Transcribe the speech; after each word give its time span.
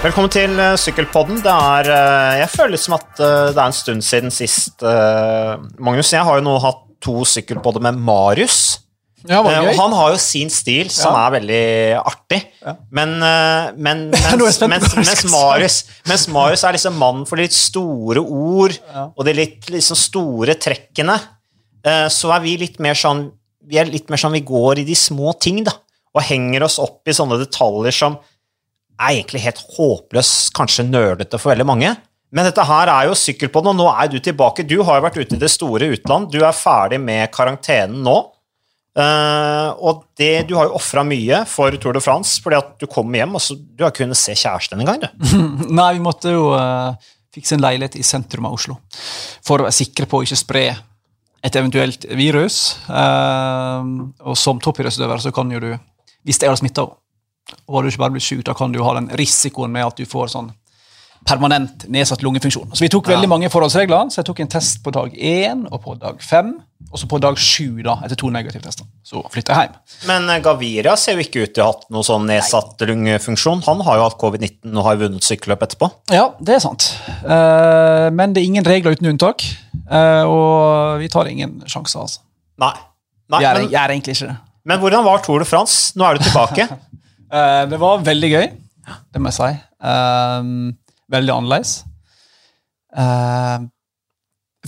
Velkommen 0.00 0.30
til 0.32 0.54
uh, 0.56 0.78
Sykkelpodden. 0.80 1.42
Det 1.44 1.52
er, 1.52 1.88
uh, 1.92 2.34
jeg 2.40 2.48
føler 2.54 2.72
litt 2.72 2.82
som 2.86 2.94
at 2.96 3.08
uh, 3.20 3.50
det 3.52 3.58
er 3.58 3.66
en 3.66 3.74
stund 3.76 4.04
siden 4.04 4.32
sist. 4.32 4.80
Magnus, 5.76 6.12
jeg 6.14 6.24
har 6.24 6.38
jo 6.38 6.44
nå 6.46 6.54
hatt 6.62 6.86
to 7.04 7.18
sykkelpodder 7.28 7.84
med 7.84 7.98
Marius. 8.00 8.78
Ja, 9.28 9.42
og 9.44 9.50
han 9.76 9.92
har 9.92 10.14
jo 10.14 10.20
sin 10.20 10.48
stil, 10.48 10.88
som 10.88 11.12
Ja. 11.12 11.26
er 11.26 11.34
veldig 11.34 11.64
artig. 12.00 12.38
Ja. 12.64 12.72
Men, 12.96 13.12
men 13.76 14.06
mens, 14.14 14.60
mens, 14.64 14.88
mens. 14.96 15.24
Marius, 15.28 15.76
mens 16.08 16.24
Marius 16.32 16.64
er 16.64 16.78
liksom 16.78 16.96
mannen 16.96 17.28
for 17.28 17.36
de 17.36 17.44
litt 17.44 17.56
store 17.56 18.24
ord 18.24 18.78
og 19.10 19.20
de 19.28 19.36
litt 19.36 19.68
liksom 19.68 20.00
store 20.00 20.56
trekkene, 20.60 21.18
eh, 21.84 22.06
så 22.08 22.32
er 22.32 22.44
vi 22.46 22.56
litt 22.64 22.80
mer 22.80 22.96
sånn 22.96 23.26
vi 23.68 23.76
er 23.76 23.92
litt 23.92 24.08
mer 24.08 24.20
sånn 24.20 24.32
vi 24.38 24.40
går 24.48 24.80
i 24.80 24.88
de 24.88 24.96
små 24.96 25.36
ting, 25.36 25.60
da, 25.68 25.76
og 26.16 26.24
henger 26.24 26.64
oss 26.64 26.80
opp 26.80 27.04
i 27.04 27.14
sånne 27.14 27.36
detaljer 27.44 27.92
som 27.94 28.16
er 29.00 29.16
egentlig 29.16 29.42
helt 29.46 29.60
håpløs, 29.76 30.32
kanskje 30.56 30.86
nølete 30.88 31.40
for 31.40 31.54
veldig 31.54 31.66
mange. 31.68 31.94
Men 32.30 32.46
dette 32.46 32.64
her 32.66 32.90
er 32.92 33.08
jo 33.08 33.16
sykkelpodden, 33.18 33.72
og 33.72 33.78
nå 33.80 33.88
er 33.90 34.10
du 34.10 34.20
tilbake. 34.22 34.66
Du 34.68 34.78
har 34.86 35.00
jo 35.00 35.06
vært 35.06 35.18
ute 35.18 35.34
i 35.34 35.40
det 35.40 35.50
store 35.50 35.88
utland. 35.96 36.28
Du 36.30 36.44
er 36.44 36.54
ferdig 36.54 37.00
med 37.02 37.30
karantenen 37.34 38.04
nå. 38.06 38.18
Uh, 38.90 39.70
og 39.86 40.02
det, 40.18 40.48
du 40.48 40.56
har 40.58 40.66
jo 40.66 40.74
ofra 40.78 41.04
mye 41.06 41.44
for 41.48 41.74
Tour 41.80 41.94
de 41.94 42.02
France, 42.02 42.40
fordi 42.42 42.58
at 42.58 42.72
du 42.82 42.88
kommer 42.90 43.20
hjem 43.20 43.36
og 43.38 43.42
så, 43.44 43.54
du 43.54 43.84
har 43.86 43.94
kunnet 43.94 44.18
se 44.18 44.34
kjæresten 44.34 44.82
en 44.82 44.90
gang, 44.90 45.04
du. 45.04 45.34
Nei, 45.78 45.92
vi 45.96 46.02
måtte 46.02 46.34
jo 46.34 46.48
uh, 46.58 46.98
fikse 47.34 47.56
en 47.56 47.62
leilighet 47.62 48.00
i 48.00 48.06
sentrum 48.06 48.48
av 48.50 48.58
Oslo. 48.58 48.80
For 49.46 49.62
å 49.62 49.68
være 49.68 49.78
sikre 49.78 50.08
på 50.10 50.20
å 50.20 50.26
ikke 50.26 50.38
spre 50.38 50.64
et 51.40 51.56
eventuelt 51.56 52.04
virus. 52.18 52.60
Uh, 52.90 54.10
og 54.26 54.38
som 54.38 54.60
toppidrettsutøver 54.62 55.22
så 55.22 55.32
kan 55.34 55.54
jo 55.54 55.62
du, 55.62 55.70
hvis 56.26 56.42
jeg 56.42 56.50
har 56.50 56.58
smitta 56.58 56.88
og 57.66 57.76
har 57.76 57.82
du 57.82 57.90
ikke 57.90 58.02
bare 58.04 58.14
blitt 58.14 58.26
syk, 58.26 58.44
da 58.46 58.54
kan 58.56 58.72
du 58.74 58.82
ha 58.84 58.94
den 58.98 59.10
risikoen 59.18 59.72
med 59.74 59.86
at 59.86 60.00
du 60.00 60.08
får 60.08 60.32
sånn 60.34 60.52
permanent 61.26 61.84
nedsatt 61.92 62.22
lungefunksjon. 62.24 62.70
Så 62.72 62.84
vi 62.84 62.88
tok 62.92 63.10
veldig 63.10 63.28
mange 63.28 63.50
forholdsregler. 63.52 64.08
Så 64.12 64.22
jeg 64.22 64.28
tok 64.30 64.42
en 64.44 64.50
test 64.50 64.80
på 64.84 64.92
dag 64.94 65.14
én 65.14 65.66
og 65.68 65.82
på 65.84 65.94
dag 66.00 66.20
fem. 66.24 66.54
Og 66.90 66.98
så 66.98 67.06
på 67.10 67.20
dag 67.22 67.36
sju, 67.38 67.82
da, 67.84 67.98
etter 68.06 68.18
to 68.18 68.30
negative 68.32 68.64
tester. 68.64 68.86
Så 69.06 69.20
flytta 69.30 69.54
jeg 69.54 69.68
hjem. 69.68 69.76
Men 70.08 70.30
Gavira 70.42 70.96
ser 70.98 71.18
jo 71.18 71.26
ikke 71.26 71.44
ut 71.44 71.52
til 71.54 71.62
å 71.62 71.68
ha 71.68 71.74
hatt 71.74 71.84
noe 71.92 72.06
sånn 72.06 72.24
nedsatt 72.30 72.80
lungefunksjon. 72.88 73.62
Han 73.68 73.84
har 73.86 74.00
jo 74.00 74.06
hatt 74.08 74.18
covid-19 74.22 74.72
og 74.72 74.86
har 74.88 75.00
vunnet 75.02 75.26
sykkelløp 75.26 75.66
etterpå. 75.68 75.90
Ja, 76.14 76.30
det 76.40 76.56
er 76.56 76.64
sant. 76.64 76.88
Eh, 77.20 78.08
men 78.16 78.34
det 78.34 78.42
er 78.42 78.48
ingen 78.48 78.66
regler 78.66 78.96
uten 78.96 79.12
unntak. 79.12 79.44
Eh, 79.84 80.24
og 80.24 81.02
vi 81.02 81.10
tar 81.12 81.30
ingen 81.30 81.60
sjanser, 81.68 82.06
altså. 82.08 82.24
Nei. 82.60 82.74
Nei 83.30 83.44
jeg, 83.44 83.50
er, 83.50 83.60
men, 83.60 83.70
jeg 83.70 83.78
er 83.84 83.92
egentlig 83.94 84.16
ikke 84.16 84.32
det. 84.32 84.38
men 84.66 84.80
hvordan 84.82 85.04
var 85.06 85.20
Tour 85.22 85.44
de 85.44 85.46
France? 85.46 85.92
Nå 86.00 86.08
er 86.08 86.18
du 86.18 86.24
tilbake. 86.24 86.66
Eh, 87.30 87.64
det 87.70 87.78
var 87.78 88.02
veldig 88.06 88.30
gøy, 88.32 88.46
det 89.14 89.22
må 89.22 89.30
jeg 89.30 89.38
si. 89.38 89.50
Eh, 89.90 90.48
veldig 91.14 91.34
annerledes. 91.36 91.74
Eh, 92.90 93.66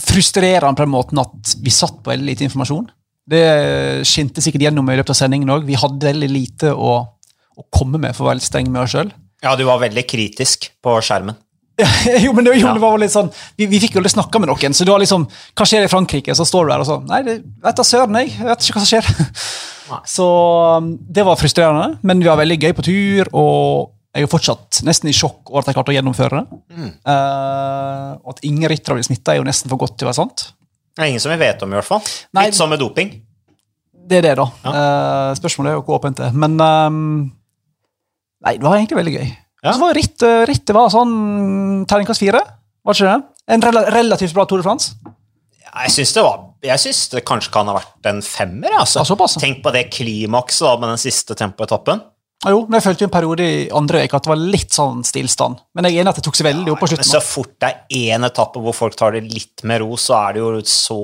frustrerende 0.03 0.77
på 0.77 0.85
den 0.85 0.93
måten 0.93 1.21
at 1.23 1.55
vi 1.63 1.73
satt 1.73 1.99
på 2.03 2.13
veldig 2.13 2.29
lite 2.31 2.47
informasjon. 2.47 2.87
Det 3.23 3.43
skinte 4.07 4.43
sikkert 4.43 4.67
gjennom 4.67 4.89
i 4.91 4.97
løpet 4.99 5.13
av 5.13 5.19
sendingen 5.19 5.51
òg. 5.53 5.67
Vi 5.67 5.79
hadde 5.79 6.09
veldig 6.09 6.31
lite 6.31 6.73
å, 6.75 6.95
å 7.03 7.67
komme 7.71 8.01
med 8.01 8.15
for 8.15 8.25
å 8.25 8.31
være 8.31 8.41
litt 8.41 8.49
streng 8.49 8.71
med 8.71 8.83
oss 8.83 8.95
sjøl. 8.95 9.13
Ja, 9.43 9.55
du 9.59 9.63
var 9.67 9.83
veldig 9.83 10.03
kritisk 10.07 10.69
på 10.83 10.95
skjermen. 11.03 11.37
jo, 12.23 12.33
men 12.37 12.45
det, 12.45 12.53
jo, 12.59 12.69
det 12.69 12.81
var 12.83 12.99
litt 13.01 13.13
sånn, 13.13 13.31
vi, 13.57 13.65
vi 13.71 13.79
fikk 13.81 13.95
jo 13.95 14.01
aldri 14.03 14.11
snakka 14.13 14.41
med 14.41 14.51
noen. 14.51 14.75
så 14.77 14.85
det 14.85 14.93
var 14.93 15.01
liksom, 15.01 15.25
Hva 15.57 15.65
skjer 15.65 15.87
i 15.87 15.89
Frankrike? 15.89 16.35
Så 16.37 16.45
står 16.45 16.67
du 16.67 16.73
der 16.73 16.83
og 16.83 16.89
sånn 16.89 17.07
Nei, 17.09 17.23
det 17.25 17.39
vet 17.65 17.79
da 17.79 17.85
søren, 17.87 18.19
jeg. 18.21 18.29
Jeg 18.35 18.49
vet 18.49 18.67
ikke 18.67 18.77
hva 18.77 18.83
som 18.83 18.91
skjer. 18.91 19.09
Nei. 19.89 19.99
Så 20.13 20.27
um, 20.77 20.93
det 21.17 21.25
var 21.25 21.39
frustrerende, 21.39 21.97
men 22.05 22.21
vi 22.21 22.29
var 22.29 22.39
veldig 22.39 22.59
gøy 22.61 22.75
på 22.77 22.85
tur. 22.85 23.33
Og 23.33 23.89
jeg 24.13 24.27
er 24.27 24.31
fortsatt 24.31 24.83
nesten 24.85 25.09
i 25.09 25.15
sjokk 25.17 25.49
over 25.49 25.63
at 25.63 25.71
jeg 25.71 25.79
klarte 25.79 25.93
å 25.95 25.97
gjennomføre 25.97 26.39
det. 26.39 26.61
Mm. 26.77 26.89
Uh, 27.09 28.09
og 28.21 28.35
at 28.35 28.43
ingen 28.45 28.69
ryttere 28.69 28.99
blir 28.99 29.09
smitta, 29.09 29.33
er 29.33 29.41
jo 29.41 29.49
nesten 29.49 29.73
for 29.73 29.81
godt 29.81 29.97
til 29.97 30.07
å 30.07 30.11
være 30.11 30.21
sant. 30.21 30.47
Det 30.93 31.01
er 31.01 31.09
ingen 31.09 31.23
som 31.23 31.33
vi 31.33 31.41
vet 31.41 31.65
om, 31.65 31.73
i 31.73 31.79
hvert 31.79 31.89
fall. 31.89 32.03
Nei. 32.37 32.47
Litt 32.51 32.59
som 32.59 32.69
med 32.69 32.81
doping. 32.83 33.15
Det 34.03 34.19
er 34.19 34.27
det, 34.29 34.35
da. 34.37 34.45
Ja. 34.61 34.73
Uh, 34.73 35.29
spørsmålet 35.41 35.73
er 35.73 35.79
jo 35.79 35.87
hvor 35.87 35.97
åpent 35.97 36.21
det 36.21 36.29
er. 36.29 36.37
Men 36.37 36.59
um, 36.61 36.99
Nei, 38.43 38.57
det 38.59 38.65
var 38.67 38.75
egentlig 38.75 38.99
veldig 38.99 39.15
gøy. 39.15 39.29
Ja. 39.63 39.73
Så 39.73 39.79
var 39.79 39.95
ritt, 39.95 40.21
eh, 40.21 40.73
var 40.75 40.91
sånn 40.91 41.85
terningkast 41.87 42.19
fire. 42.19 42.41
Var 42.83 42.97
ikke 42.97 43.11
det? 43.11 43.23
En 43.55 43.61
rel 43.63 43.79
relativt 43.95 44.33
bra 44.35 44.45
Tour 44.45 44.59
de 44.59 44.65
France. 44.67 44.93
Jeg 45.73 45.91
syns 45.95 46.13
det, 46.13 47.17
det 47.17 47.25
kanskje 47.25 47.51
kan 47.51 47.67
ha 47.67 47.77
vært 47.79 48.09
en 48.11 48.21
femmer. 48.21 48.75
Altså. 48.77 49.01
Ja. 49.01 49.27
Tenk 49.41 49.63
på 49.63 49.71
det 49.73 49.87
klimakset 49.95 50.79
med 50.79 50.93
den 50.93 51.01
siste 51.01 51.35
tempoetappen. 51.39 52.03
Ja, 52.43 52.51
Jo, 52.51 52.61
men 52.67 52.75
jeg 52.79 52.83
følte 52.85 53.05
jo 53.05 53.07
en 53.07 53.13
periode 53.13 53.45
i 53.47 53.69
andre 53.71 54.01
veka 54.03 54.17
at 54.19 54.25
det 54.27 54.31
var 54.33 54.41
litt 54.41 54.73
sånn 54.75 55.03
stillstand. 55.07 55.61
Men 55.75 55.87
jeg 55.87 55.95
er 55.95 56.01
enig 56.03 56.11
at 56.11 56.19
det 56.19 56.23
tok 56.25 56.35
seg 56.39 56.47
veldig 56.49 56.73
opp 56.73 56.81
på 56.83 56.87
Men 56.89 56.91
slutten. 56.93 57.09
så 57.13 57.21
fort 57.23 57.53
det 57.63 57.69
er 57.69 58.15
én 58.15 58.27
etappe 58.27 58.59
hvor 58.63 58.75
folk 58.75 58.97
tar 58.99 59.15
det 59.15 59.21
litt 59.31 59.63
med 59.69 59.79
ro, 59.83 59.95
så 59.95 60.17
er 60.19 60.33
det 60.35 60.43
jo 60.43 60.49
så 60.67 60.97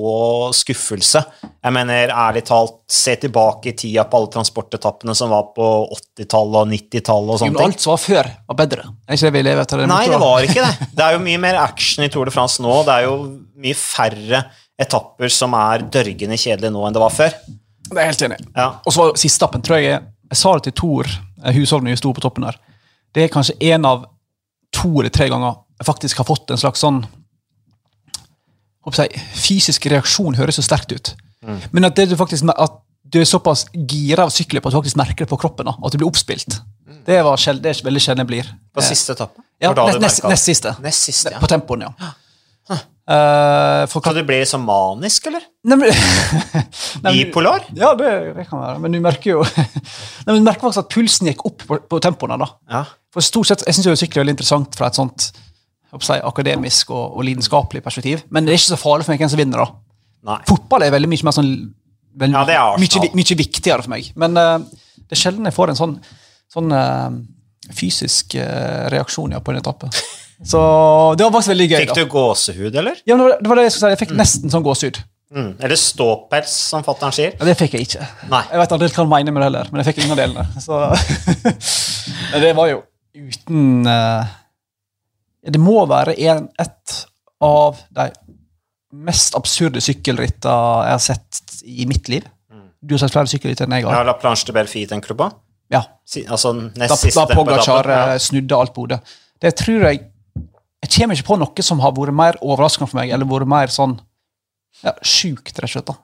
skuffelse. 0.60 1.22
Jeg 1.64 1.74
mener, 1.76 2.12
ærlig 2.12 2.42
talt, 2.48 2.76
se 2.90 3.14
tilbake 3.20 3.72
i 3.72 3.76
tida 3.76 4.04
på 4.08 4.20
alle 4.20 4.30
transportetappene 4.34 5.14
som 5.16 5.32
var 5.32 5.48
på 5.56 5.66
80-tallet 5.96 6.60
og 6.62 6.70
90-tallet 6.74 7.34
og 7.34 7.40
sånne 7.42 7.56
ting. 7.58 7.72
alt 7.72 7.84
som 7.84 7.94
var 7.94 8.02
før, 8.04 8.30
var 8.52 8.60
bedre. 8.60 8.86
Er 9.08 9.18
ikke 9.18 9.28
det 9.30 9.34
vi 9.38 9.44
lever 9.48 9.64
etter? 9.64 9.84
Nei, 9.90 10.02
det 10.12 10.20
var 10.20 10.46
ikke 10.48 10.64
det. 10.66 10.88
Det 11.00 11.06
er 11.06 11.16
jo 11.16 11.22
mye 11.24 11.40
mer 11.40 11.56
action 11.62 12.04
i 12.04 12.10
Tour 12.12 12.28
de 12.28 12.32
France 12.34 12.60
nå. 12.62 12.74
Det 12.84 12.94
er 13.00 13.06
jo 13.08 13.16
mye 13.60 13.76
færre 13.78 14.44
etapper 14.80 15.32
som 15.32 15.54
er 15.56 15.84
dørgende 15.92 16.36
kjedelige 16.40 16.72
nå 16.74 16.86
enn 16.88 16.96
det 16.96 17.00
var 17.02 17.12
før. 17.14 17.34
Det 17.90 17.96
er 17.96 18.04
jeg 18.04 18.12
helt 18.12 18.24
enig. 18.28 18.40
i. 18.44 18.48
Ja. 18.56 18.66
Og 18.84 18.92
så 18.94 19.00
var 19.02 19.16
siste 19.20 19.46
appen, 19.46 19.62
tror 19.64 19.80
jeg 19.80 20.00
Jeg 20.30 20.38
sa 20.38 20.54
det 20.56 20.68
til 20.68 20.76
Tor 20.78 21.10
husholdningen 21.54 21.96
vi 21.96 22.00
sto 22.00 22.12
på 22.14 22.22
toppen 22.22 22.46
der. 22.46 22.58
Det 23.14 23.24
er 23.24 23.32
kanskje 23.32 23.56
én 23.72 23.86
av 23.86 24.06
to 24.74 24.92
eller 25.00 25.10
tre 25.10 25.26
ganger 25.32 25.58
jeg 25.80 25.88
faktisk 25.88 26.20
har 26.20 26.28
fått 26.28 26.52
en 26.52 26.60
slags 26.60 26.82
sånn 26.84 27.00
jeg, 28.90 29.22
Fysisk 29.36 29.86
reaksjon 29.92 30.36
høres 30.38 30.58
så 30.58 30.64
sterkt 30.64 30.92
ut. 30.92 31.12
Mm. 31.46 31.58
Men 31.72 31.88
at, 31.88 31.96
det 31.96 32.08
du 32.10 32.16
faktisk, 32.18 32.48
at 32.52 32.78
du 33.10 33.20
er 33.20 33.28
såpass 33.28 33.66
gira 33.72 34.24
av 34.26 34.32
sykler 34.34 34.62
på 34.62 34.70
at 34.70 34.74
du 34.74 34.78
faktisk 34.80 34.98
merker 35.00 35.24
det 35.24 35.30
på 35.30 35.38
kroppen. 35.40 35.68
Da, 35.68 35.74
at 35.76 35.92
du 35.92 36.00
blir 36.00 36.08
oppspilt. 36.08 36.58
Det, 37.06 37.20
var 37.24 37.44
det 37.60 37.70
er 37.70 37.84
veldig 37.86 38.02
sjelden 38.02 38.24
jeg 38.24 38.30
blir. 38.30 38.50
På 38.74 38.84
siste 38.84 39.16
etappe. 39.16 39.44
Ja, 39.60 39.72
nest, 39.76 40.00
nest, 40.00 40.24
nest 40.24 40.48
siste. 40.48 40.74
Nest 40.84 41.06
siste, 41.10 41.34
ja. 41.34 41.40
På 41.42 41.48
tempoen, 41.50 41.84
ja. 41.88 42.10
For 43.90 44.04
Så 44.04 44.12
du 44.14 44.22
ble 44.26 44.38
så 44.46 44.58
manisk, 44.62 45.26
eller? 45.30 45.42
Bipolar? 47.04 47.66
Ja, 47.76 47.92
det, 47.98 48.10
det 48.36 48.46
kan 48.48 48.62
være. 48.62 48.78
Men 48.84 48.94
du 48.94 49.00
merker 49.02 49.32
jo 49.32 49.44
Nei, 50.24 50.30
men 50.30 50.40
du 50.40 50.46
merker 50.46 50.68
faktisk 50.68 50.84
at 50.84 50.92
pulsen 50.94 51.30
gikk 51.30 51.44
opp 51.48 51.66
på, 51.66 51.80
på 51.90 52.00
tempoene. 52.02 52.38
da. 52.40 52.50
Ja. 52.70 52.84
For 53.10 53.24
stort 53.24 53.50
sett, 53.50 53.66
Jeg 53.66 53.78
syns 53.78 54.04
sykkel 54.04 54.20
er 54.20 54.24
veldig 54.24 54.36
interessant 54.38 54.78
fra 54.78 54.90
et 54.90 54.98
sånt 54.98 55.30
si, 55.30 56.14
akademisk 56.14 56.92
og, 56.94 57.16
og 57.18 57.26
lidenskapelig 57.26 57.82
perspektiv. 57.82 58.22
Men 58.30 58.46
det 58.46 58.54
er 58.54 58.60
ikke 58.60 58.70
så 58.76 58.80
farlig 58.80 59.06
for 59.08 59.14
meg 59.14 59.24
hvem 59.24 59.32
som 59.32 59.42
vinner. 59.42 59.64
da. 59.64 59.98
Nei. 60.30 60.38
Fotball 60.48 60.86
er 60.86 60.94
veldig 60.94 61.10
mye 61.10 61.26
mer 61.26 61.34
sånn 61.34 61.50
veldig, 62.20 62.36
Ja, 62.36 62.46
det 62.46 62.56
er 62.60 62.80
mye, 62.84 63.12
mye 63.18 63.38
viktigere 63.42 63.86
for 63.86 63.94
meg. 63.96 64.12
Men 64.20 64.38
uh, 64.38 64.56
det 65.02 65.16
er 65.16 65.22
sjelden 65.24 65.48
jeg 65.50 65.56
får 65.56 65.72
en 65.72 65.80
sånn, 65.80 65.98
sånn 66.52 66.74
uh, 66.76 67.10
fysisk 67.74 68.38
reaksjon 68.94 69.34
ja, 69.34 69.42
på 69.42 69.54
en 69.54 69.60
etappe. 69.60 69.90
Så 70.42 70.60
det 71.18 71.24
var 71.26 71.32
faktisk 71.34 71.52
veldig 71.52 71.68
gøy. 71.70 71.80
Fikk 71.84 71.96
du 71.98 72.04
gåsehud, 72.10 72.76
eller? 72.80 73.00
Ja, 73.06 73.16
det 73.16 73.48
var- 73.48 73.56
det 73.56 73.64
jeg 73.68 73.72
skulle 73.72 73.90
si. 73.90 73.94
Jeg 73.96 73.98
fikk 74.08 74.16
nesten 74.16 74.50
sånn 74.50 74.64
gåsehud. 74.64 75.00
Mm. 75.30 75.50
Eller 75.62 75.76
ståpels, 75.76 76.50
som 76.50 76.82
fatter'n 76.82 77.12
sier? 77.14 77.36
Ja, 77.38 77.44
Det 77.44 77.56
fikk 77.58 77.74
jeg 77.76 77.86
ikke. 77.86 78.06
Nei. 78.30 78.42
Jeg 78.50 78.58
vet 78.58 78.72
aldri 78.72 78.88
hva 78.88 78.96
han 79.04 79.08
mener 79.08 79.32
med 79.32 79.42
det 79.42 79.46
heller, 79.50 79.68
men 79.70 79.84
jeg 79.84 79.94
fikk 79.94 80.02
ingen 80.04 80.16
av 80.16 80.22
delene. 80.24 80.46
Så. 80.58 80.80
det 82.40 82.56
var 82.56 82.66
jo 82.72 82.82
uten 83.14 83.86
uh, 83.86 84.24
Det 85.44 85.60
må 85.60 85.86
være 85.88 86.16
en, 86.18 86.48
et 86.58 86.96
av 87.40 87.78
de 87.94 88.10
mest 88.92 89.36
absurde 89.38 89.80
sykkelrittene 89.80 90.84
jeg 90.88 90.96
har 90.96 91.04
sett 91.04 91.62
i 91.64 91.86
mitt 91.86 92.08
liv. 92.08 92.26
Du 92.82 92.94
har 92.96 93.02
sett 93.04 93.12
flere 93.12 93.28
sykkelritt 93.30 93.60
enn 93.60 93.76
jeg 93.76 93.84
Ja, 93.84 93.92
har. 93.92 94.04
La 94.08 94.16
Planche 94.18 94.48
de 94.48 94.54
Belfi, 94.56 94.86
tenker 94.88 95.12
du 95.12 95.18
på? 95.20 95.30
Ja, 95.70 95.84
Si, 96.04 96.24
altså 96.26 96.54
nest 96.56 96.88
Da, 96.90 96.96
siste 96.98 97.22
da 97.22 97.36
Pogacar 97.36 97.86
eh, 97.94 98.14
snudde 98.18 98.56
alt 98.56 98.72
på 98.74 98.82
hodet. 98.86 98.98
Det 99.40 99.52
tror 99.60 99.84
jeg 99.86 100.00
Jeg 100.80 100.92
kommer 100.94 101.18
ikke 101.18 101.28
på 101.28 101.36
noe 101.40 101.64
som 101.66 101.80
har 101.84 101.92
vært 101.96 102.16
mer 102.16 102.38
overraskende 102.40 102.88
for 102.88 103.00
meg, 103.00 103.10
eller 103.12 103.28
vært 103.28 103.50
mer 103.50 103.72
sånn 103.72 103.98
ja, 104.84 104.94
sjukt, 105.04 105.52
rett 105.58 105.68
og 105.68 105.74
slett. 105.74 105.90
da. 105.90 105.96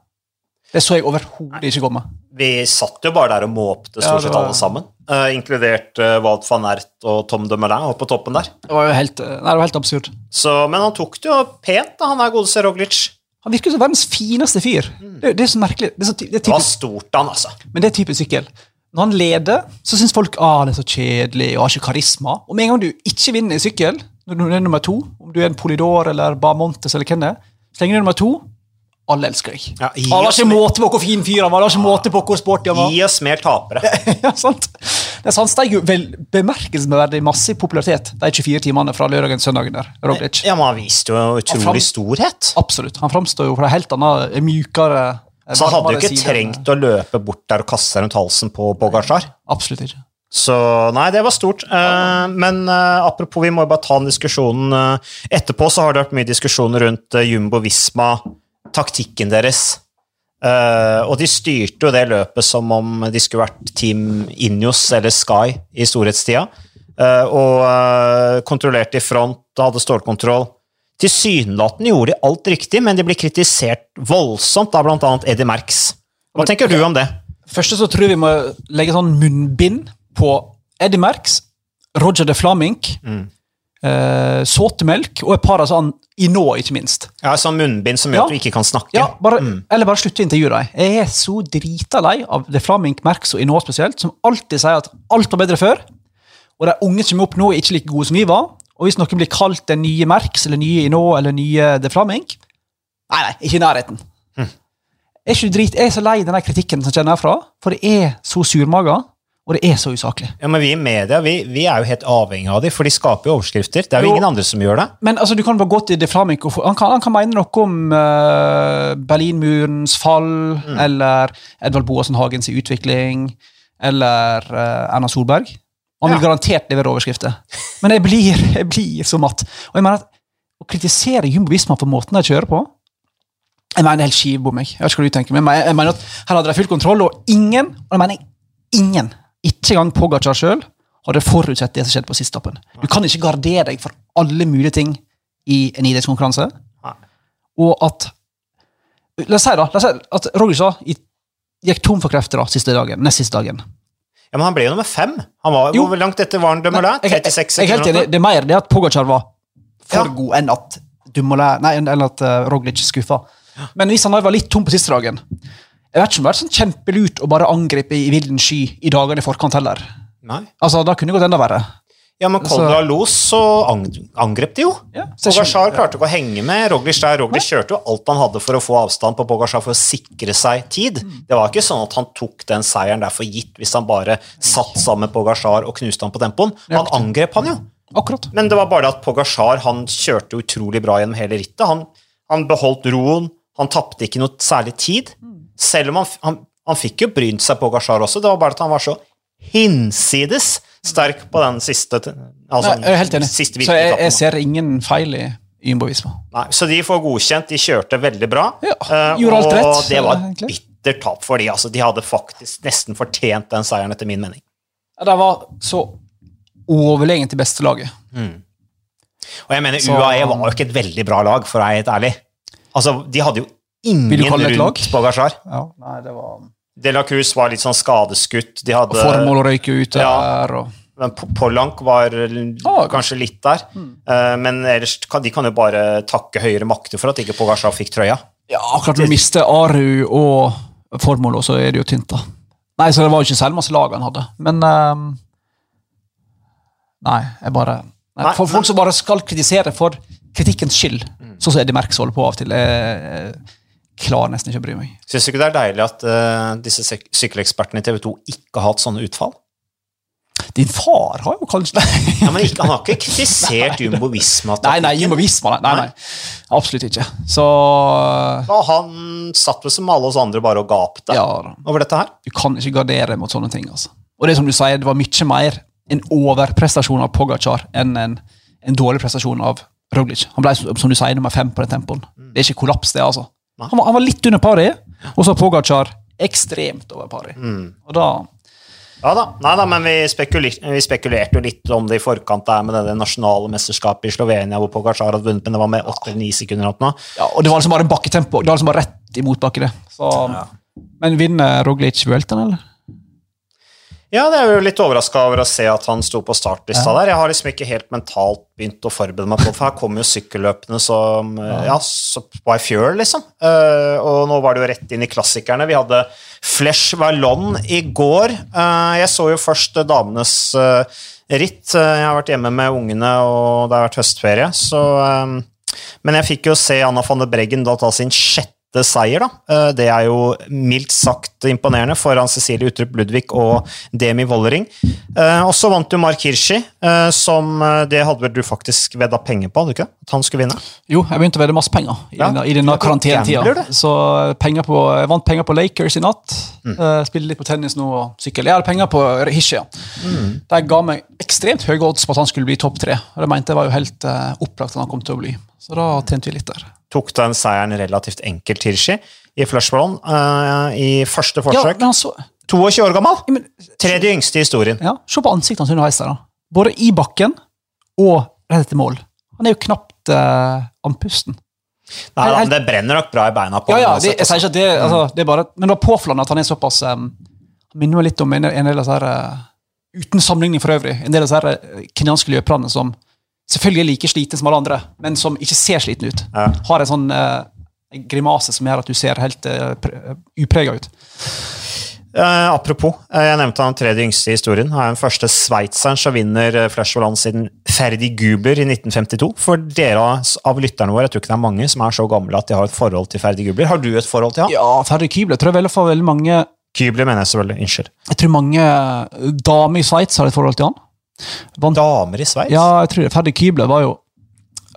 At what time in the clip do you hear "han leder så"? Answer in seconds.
19.06-19.96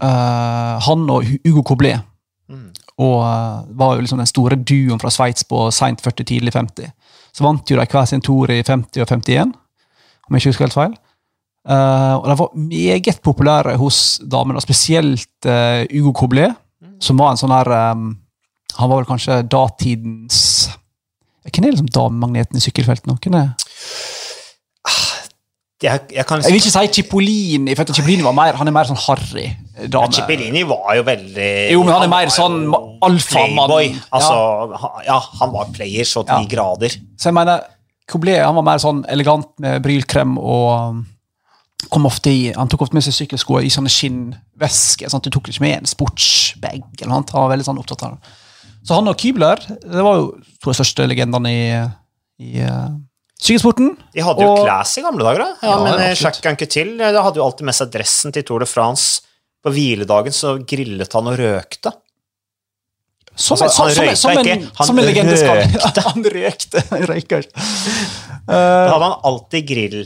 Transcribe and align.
uh, 0.01 0.75
Han 0.87 1.09
og 1.11 1.27
Hugo 1.43 1.63
Coblet. 1.67 2.05
Mm. 2.49 2.69
Og 2.99 3.17
uh, 3.23 3.65
var 3.79 3.95
jo 3.95 4.05
liksom 4.05 4.21
den 4.21 4.29
store 4.29 4.59
duoen 4.59 5.01
fra 5.01 5.11
Sveits 5.13 5.45
på 5.47 5.67
seint 5.75 6.01
40, 6.05 6.27
tidlig 6.31 6.55
50. 6.55 6.93
Så 7.35 7.45
vant 7.45 7.69
jo 7.71 7.77
de 7.77 7.85
hver 7.85 8.09
sin 8.09 8.23
tour 8.25 8.51
i 8.51 8.61
50 8.63 9.03
og 9.03 9.11
51, 9.11 9.53
om 10.27 10.35
jeg 10.35 10.43
ikke 10.43 10.53
husker 10.53 10.67
helt 10.67 10.77
feil. 10.77 10.97
Uh, 11.69 12.15
og 12.17 12.25
de 12.29 12.39
var 12.39 12.55
meget 12.55 13.21
populære 13.21 13.75
hos 13.77 14.19
damene, 14.23 14.61
spesielt 14.63 15.47
Hugo 15.91 16.15
Coblet, 16.15 16.55
som 17.03 17.19
var 17.19 17.33
en 17.33 17.39
sånn 17.39 17.53
her 17.53 17.69
um, 17.93 18.11
Han 18.79 18.89
var 18.91 19.01
vel 19.01 19.07
kanskje 19.07 19.41
datidens 19.51 20.39
Hvem 21.43 21.65
er 21.65 21.73
liksom 21.73 21.89
damemagneten 21.91 22.59
i 22.59 22.63
sykkelfeltet? 22.63 23.11
Hvem 23.23 23.37
er 23.39 23.51
Jeg, 25.79 26.01
jeg 26.11 26.25
kan 26.27 26.41
Jeg 26.43 26.51
vil 26.51 26.59
ikke 26.59 26.71
si 26.73 26.87
Cipollini, 26.99 27.73
for 27.77 27.87
Cipollini 27.95 28.23
var 28.25 28.33
mer, 28.35 28.57
han 28.59 28.67
er 28.67 28.75
mer 28.75 28.87
sånn 28.89 28.99
harry 28.99 29.45
dame. 29.87 30.11
Cipollini 30.11 30.65
var 30.67 30.97
jo 30.97 31.05
veldig 31.07 31.51
Jo, 31.71 31.83
men 31.85 31.93
han 31.95 32.03
er 32.03 32.11
mer 32.11 32.31
sånn 32.35 32.57
alfamann. 33.07 33.95
Altså, 34.11 34.33
ja. 34.73 34.89
ja, 35.07 35.19
han 35.39 35.53
var 35.55 35.71
player 35.75 36.03
så 36.09 36.25
til 36.27 36.43
Ja. 36.43 36.51
grader. 36.51 36.97
Så 37.15 37.31
jeg 37.31 37.37
mener, 37.39 37.63
Coblet 38.09 38.41
han 38.43 38.57
var 38.57 38.65
mer 38.65 38.81
sånn 38.81 39.03
elegant 39.07 39.47
med 39.61 39.83
brylkrem 39.85 40.35
og 40.41 40.69
um, 40.97 41.01
kom 41.93 42.07
ofte 42.09 42.31
i, 42.33 42.51
Han 42.57 42.67
tok 42.67 42.87
ofte 42.87 42.97
med 42.97 43.05
seg 43.05 43.15
sykkelsko 43.15 43.61
i 43.63 43.69
sånne 43.71 43.91
skinnvesker. 43.93 45.07
Sånn 45.07 45.23
du 45.23 45.29
tok 45.31 45.47
ikke 45.47 45.63
med 45.63 45.77
en 45.77 45.89
sportsbag. 45.89 46.81
eller 46.99 47.13
noe. 47.13 47.23
Han 47.31 47.45
var 47.45 47.53
veldig 47.53 47.67
sånn 47.69 47.79
opptatt 47.79 48.03
av 48.03 48.17
det. 48.17 48.33
Så 48.83 48.97
han 48.97 49.07
og 49.07 49.15
Kybler 49.19 49.61
det 49.63 50.03
var 50.03 50.17
jo 50.19 50.33
to 50.59 50.71
av 50.71 50.73
de 50.73 50.79
største 50.81 51.07
legendene 51.07 51.51
i, 51.53 51.63
i 52.49 52.67
uh, 53.39 53.45
sykkelsporten. 53.45 53.93
De 54.13 54.21
hadde 54.25 54.43
jo 54.43 54.51
Og- 54.53 54.65
class 54.65 54.97
i 54.99 55.01
gamle 55.05 55.23
dager, 55.23 55.39
da. 55.45 55.49
Ja, 55.63 55.71
Ja, 55.71 55.79
men 55.83 55.93
eh, 56.03 56.11
ikke 56.13 56.25
Jacques 56.27 56.45
Anquetil 56.51 56.93
hadde 56.99 57.39
jo 57.39 57.45
alltid 57.47 57.65
med 57.65 57.75
seg 57.77 57.91
dressen 57.93 58.35
til 58.35 58.43
Tour 58.43 58.59
de 58.59 58.67
France. 58.69 59.21
På 59.63 59.71
hviledagen 59.75 60.31
så 60.35 60.57
grillet 60.63 61.11
han 61.13 61.27
og 61.27 61.39
røkte. 61.39 61.91
Som, 63.39 63.55
Altså, 63.55 63.69
som, 63.71 63.85
han 63.85 63.95
som, 63.95 64.03
røykte 64.03 64.19
som, 64.19 64.31
en, 64.31 64.45
ikke, 64.45 64.71
han 64.77 64.87
som 64.87 64.99
en 64.99 65.05
legende 65.07 65.35
skal. 65.39 65.61
Han 66.09 66.23
røykte. 66.33 66.81
Han 66.89 67.03
røyker 67.07 67.43
ikke. 67.45 67.65
Da 68.49 68.91
hadde 68.91 69.05
han 69.05 69.15
alltid 69.29 69.67
grill, 69.69 69.99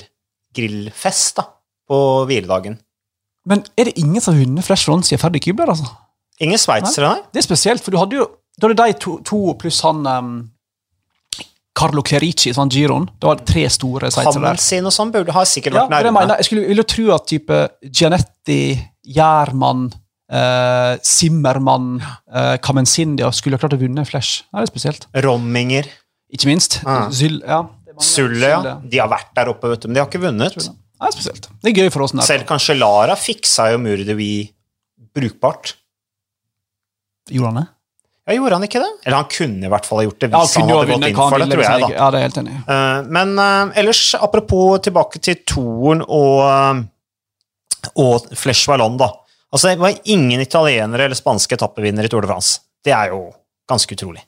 grillfest 0.54 1.40
da, 1.40 1.46
på 1.90 2.00
hviledagen. 2.30 2.76
Men 3.50 3.64
er 3.78 3.90
det 3.90 3.96
ingen 4.00 4.22
som 4.22 4.36
har 4.36 4.44
vunnet 4.44 4.66
Flash 4.68 4.90
Run 4.90 5.02
siden 5.04 5.22
Ferdig 5.22 5.42
Kybler? 5.48 5.72
altså? 5.74 5.90
Ingen 6.44 6.62
sveitsere, 6.62 7.10
nei? 7.10 7.24
Det 7.34 7.42
er 7.42 7.48
spesielt, 7.48 7.82
for 7.84 7.94
du 7.94 7.98
hadde 8.02 8.20
jo 8.22 8.28
Da 8.62 8.70
det 8.70 8.78
de 8.78 8.94
to, 9.02 9.16
to 9.26 9.40
pluss 9.58 9.80
han 9.82 10.06
um, 10.06 10.34
Carlo 11.74 12.04
Clerici, 12.06 12.54
sånn 12.54 12.70
Giron. 12.70 13.08
Det 13.18 13.26
var 13.28 13.42
tre 13.50 13.64
store 13.74 14.12
sveitsere 14.14 14.44
der. 14.44 14.54
Hamilton 14.54 14.90
og 14.90 14.94
sånn 14.94 15.12
burde 15.16 15.34
ha 15.34 15.44
sikkert 15.50 15.74
Ja, 15.74 15.86
vært 15.88 16.04
det 16.06 16.12
jeg, 16.12 16.16
mener, 16.20 16.38
jeg 16.38 16.48
skulle, 16.50 16.66
vil 16.70 16.82
jo 16.84 16.86
tro 16.94 17.06
at 17.16 17.26
type 17.32 17.60
Gianetti, 17.90 18.60
Gjermann, 19.16 19.88
eh, 20.30 20.94
Zimmermann, 21.02 21.88
eh, 22.30 22.56
Kamensindia 22.64 23.32
skulle 23.34 23.58
ha 23.58 23.64
klart 23.66 23.74
å 23.78 23.82
vinne 23.82 24.06
Flash. 24.06 24.44
Det 24.54 24.62
er 24.68 24.70
spesielt. 24.70 25.08
Romminger, 25.26 25.90
Ikke 26.34 26.48
minst. 26.50 26.80
Ah. 26.90 27.10
Zyl, 27.14 27.42
ja. 27.46 27.60
Sulle, 28.02 28.48
ja. 28.50 28.78
De 28.82 28.98
har 28.98 29.10
vært 29.12 29.34
der 29.38 29.52
oppe, 29.52 29.70
vet 29.70 29.84
du, 29.84 29.88
men 29.90 29.98
de 29.98 30.02
har 30.02 30.08
ikke 30.10 30.22
vunnet. 30.24 30.56
Ja, 30.58 30.72
det 30.74 31.10
er 31.12 31.14
spesielt. 31.14 31.48
Det 31.62 31.70
er 31.70 31.84
gøy 31.84 31.92
for 31.94 32.06
oss. 32.06 32.14
Selv 32.26 32.48
kanskje 32.50 32.78
Lara 32.80 33.14
fiksa 33.20 33.68
jo 33.74 33.78
Murdevi 33.84 34.32
brukbart. 35.14 35.76
Gjorde 37.30 37.52
han 37.52 37.60
det? 37.62 37.68
Ja, 38.24 38.36
gjorde 38.38 38.56
han 38.56 38.64
ikke 38.64 38.80
det? 38.80 38.92
Eller 39.04 39.18
han 39.20 39.28
kunne 39.28 39.68
i 39.68 39.70
hvert 39.72 39.88
fall 39.88 40.00
ha 40.00 40.04
gjort 40.06 40.22
det 40.24 40.30
Ja, 40.32 40.40
hvis 40.46 40.54
han 40.56 40.64
kunne 40.64 40.72
jo 40.72 40.78
ha 40.78 40.84
hadde 40.84 40.94
gått 40.96 41.10
inn 41.10 41.18
for 41.20 41.44
det, 41.44 41.48
tror 41.52 41.64
jeg. 41.66 41.82
da. 41.84 41.90
Ja, 41.92 42.06
det 42.14 42.20
er 42.20 42.24
helt 42.30 42.38
enig. 42.40 42.54
Eh, 42.76 43.00
Men 43.18 43.34
uh, 43.36 43.74
ellers, 43.82 44.04
apropos 44.16 44.80
tilbake 44.86 45.20
til 45.28 45.42
toren 45.50 46.06
og, 46.08 46.38
eh, 46.48 47.90
og 48.00 48.30
Flesh 48.40 48.72
Vallon, 48.72 48.96
da. 49.02 49.10
Altså, 49.52 49.74
det 49.74 49.84
var 49.84 50.00
ingen 50.16 50.40
italienere 50.40 51.10
eller 51.10 51.20
spanske 51.20 51.58
etappevinnere 51.60 52.08
i 52.08 52.14
Tour 52.14 52.24
de 52.24 52.32
France. 52.32 52.62
Det 52.84 52.96
er 52.96 53.12
jo 53.12 53.26
ganske 53.70 54.00
utrolig. 54.00 54.24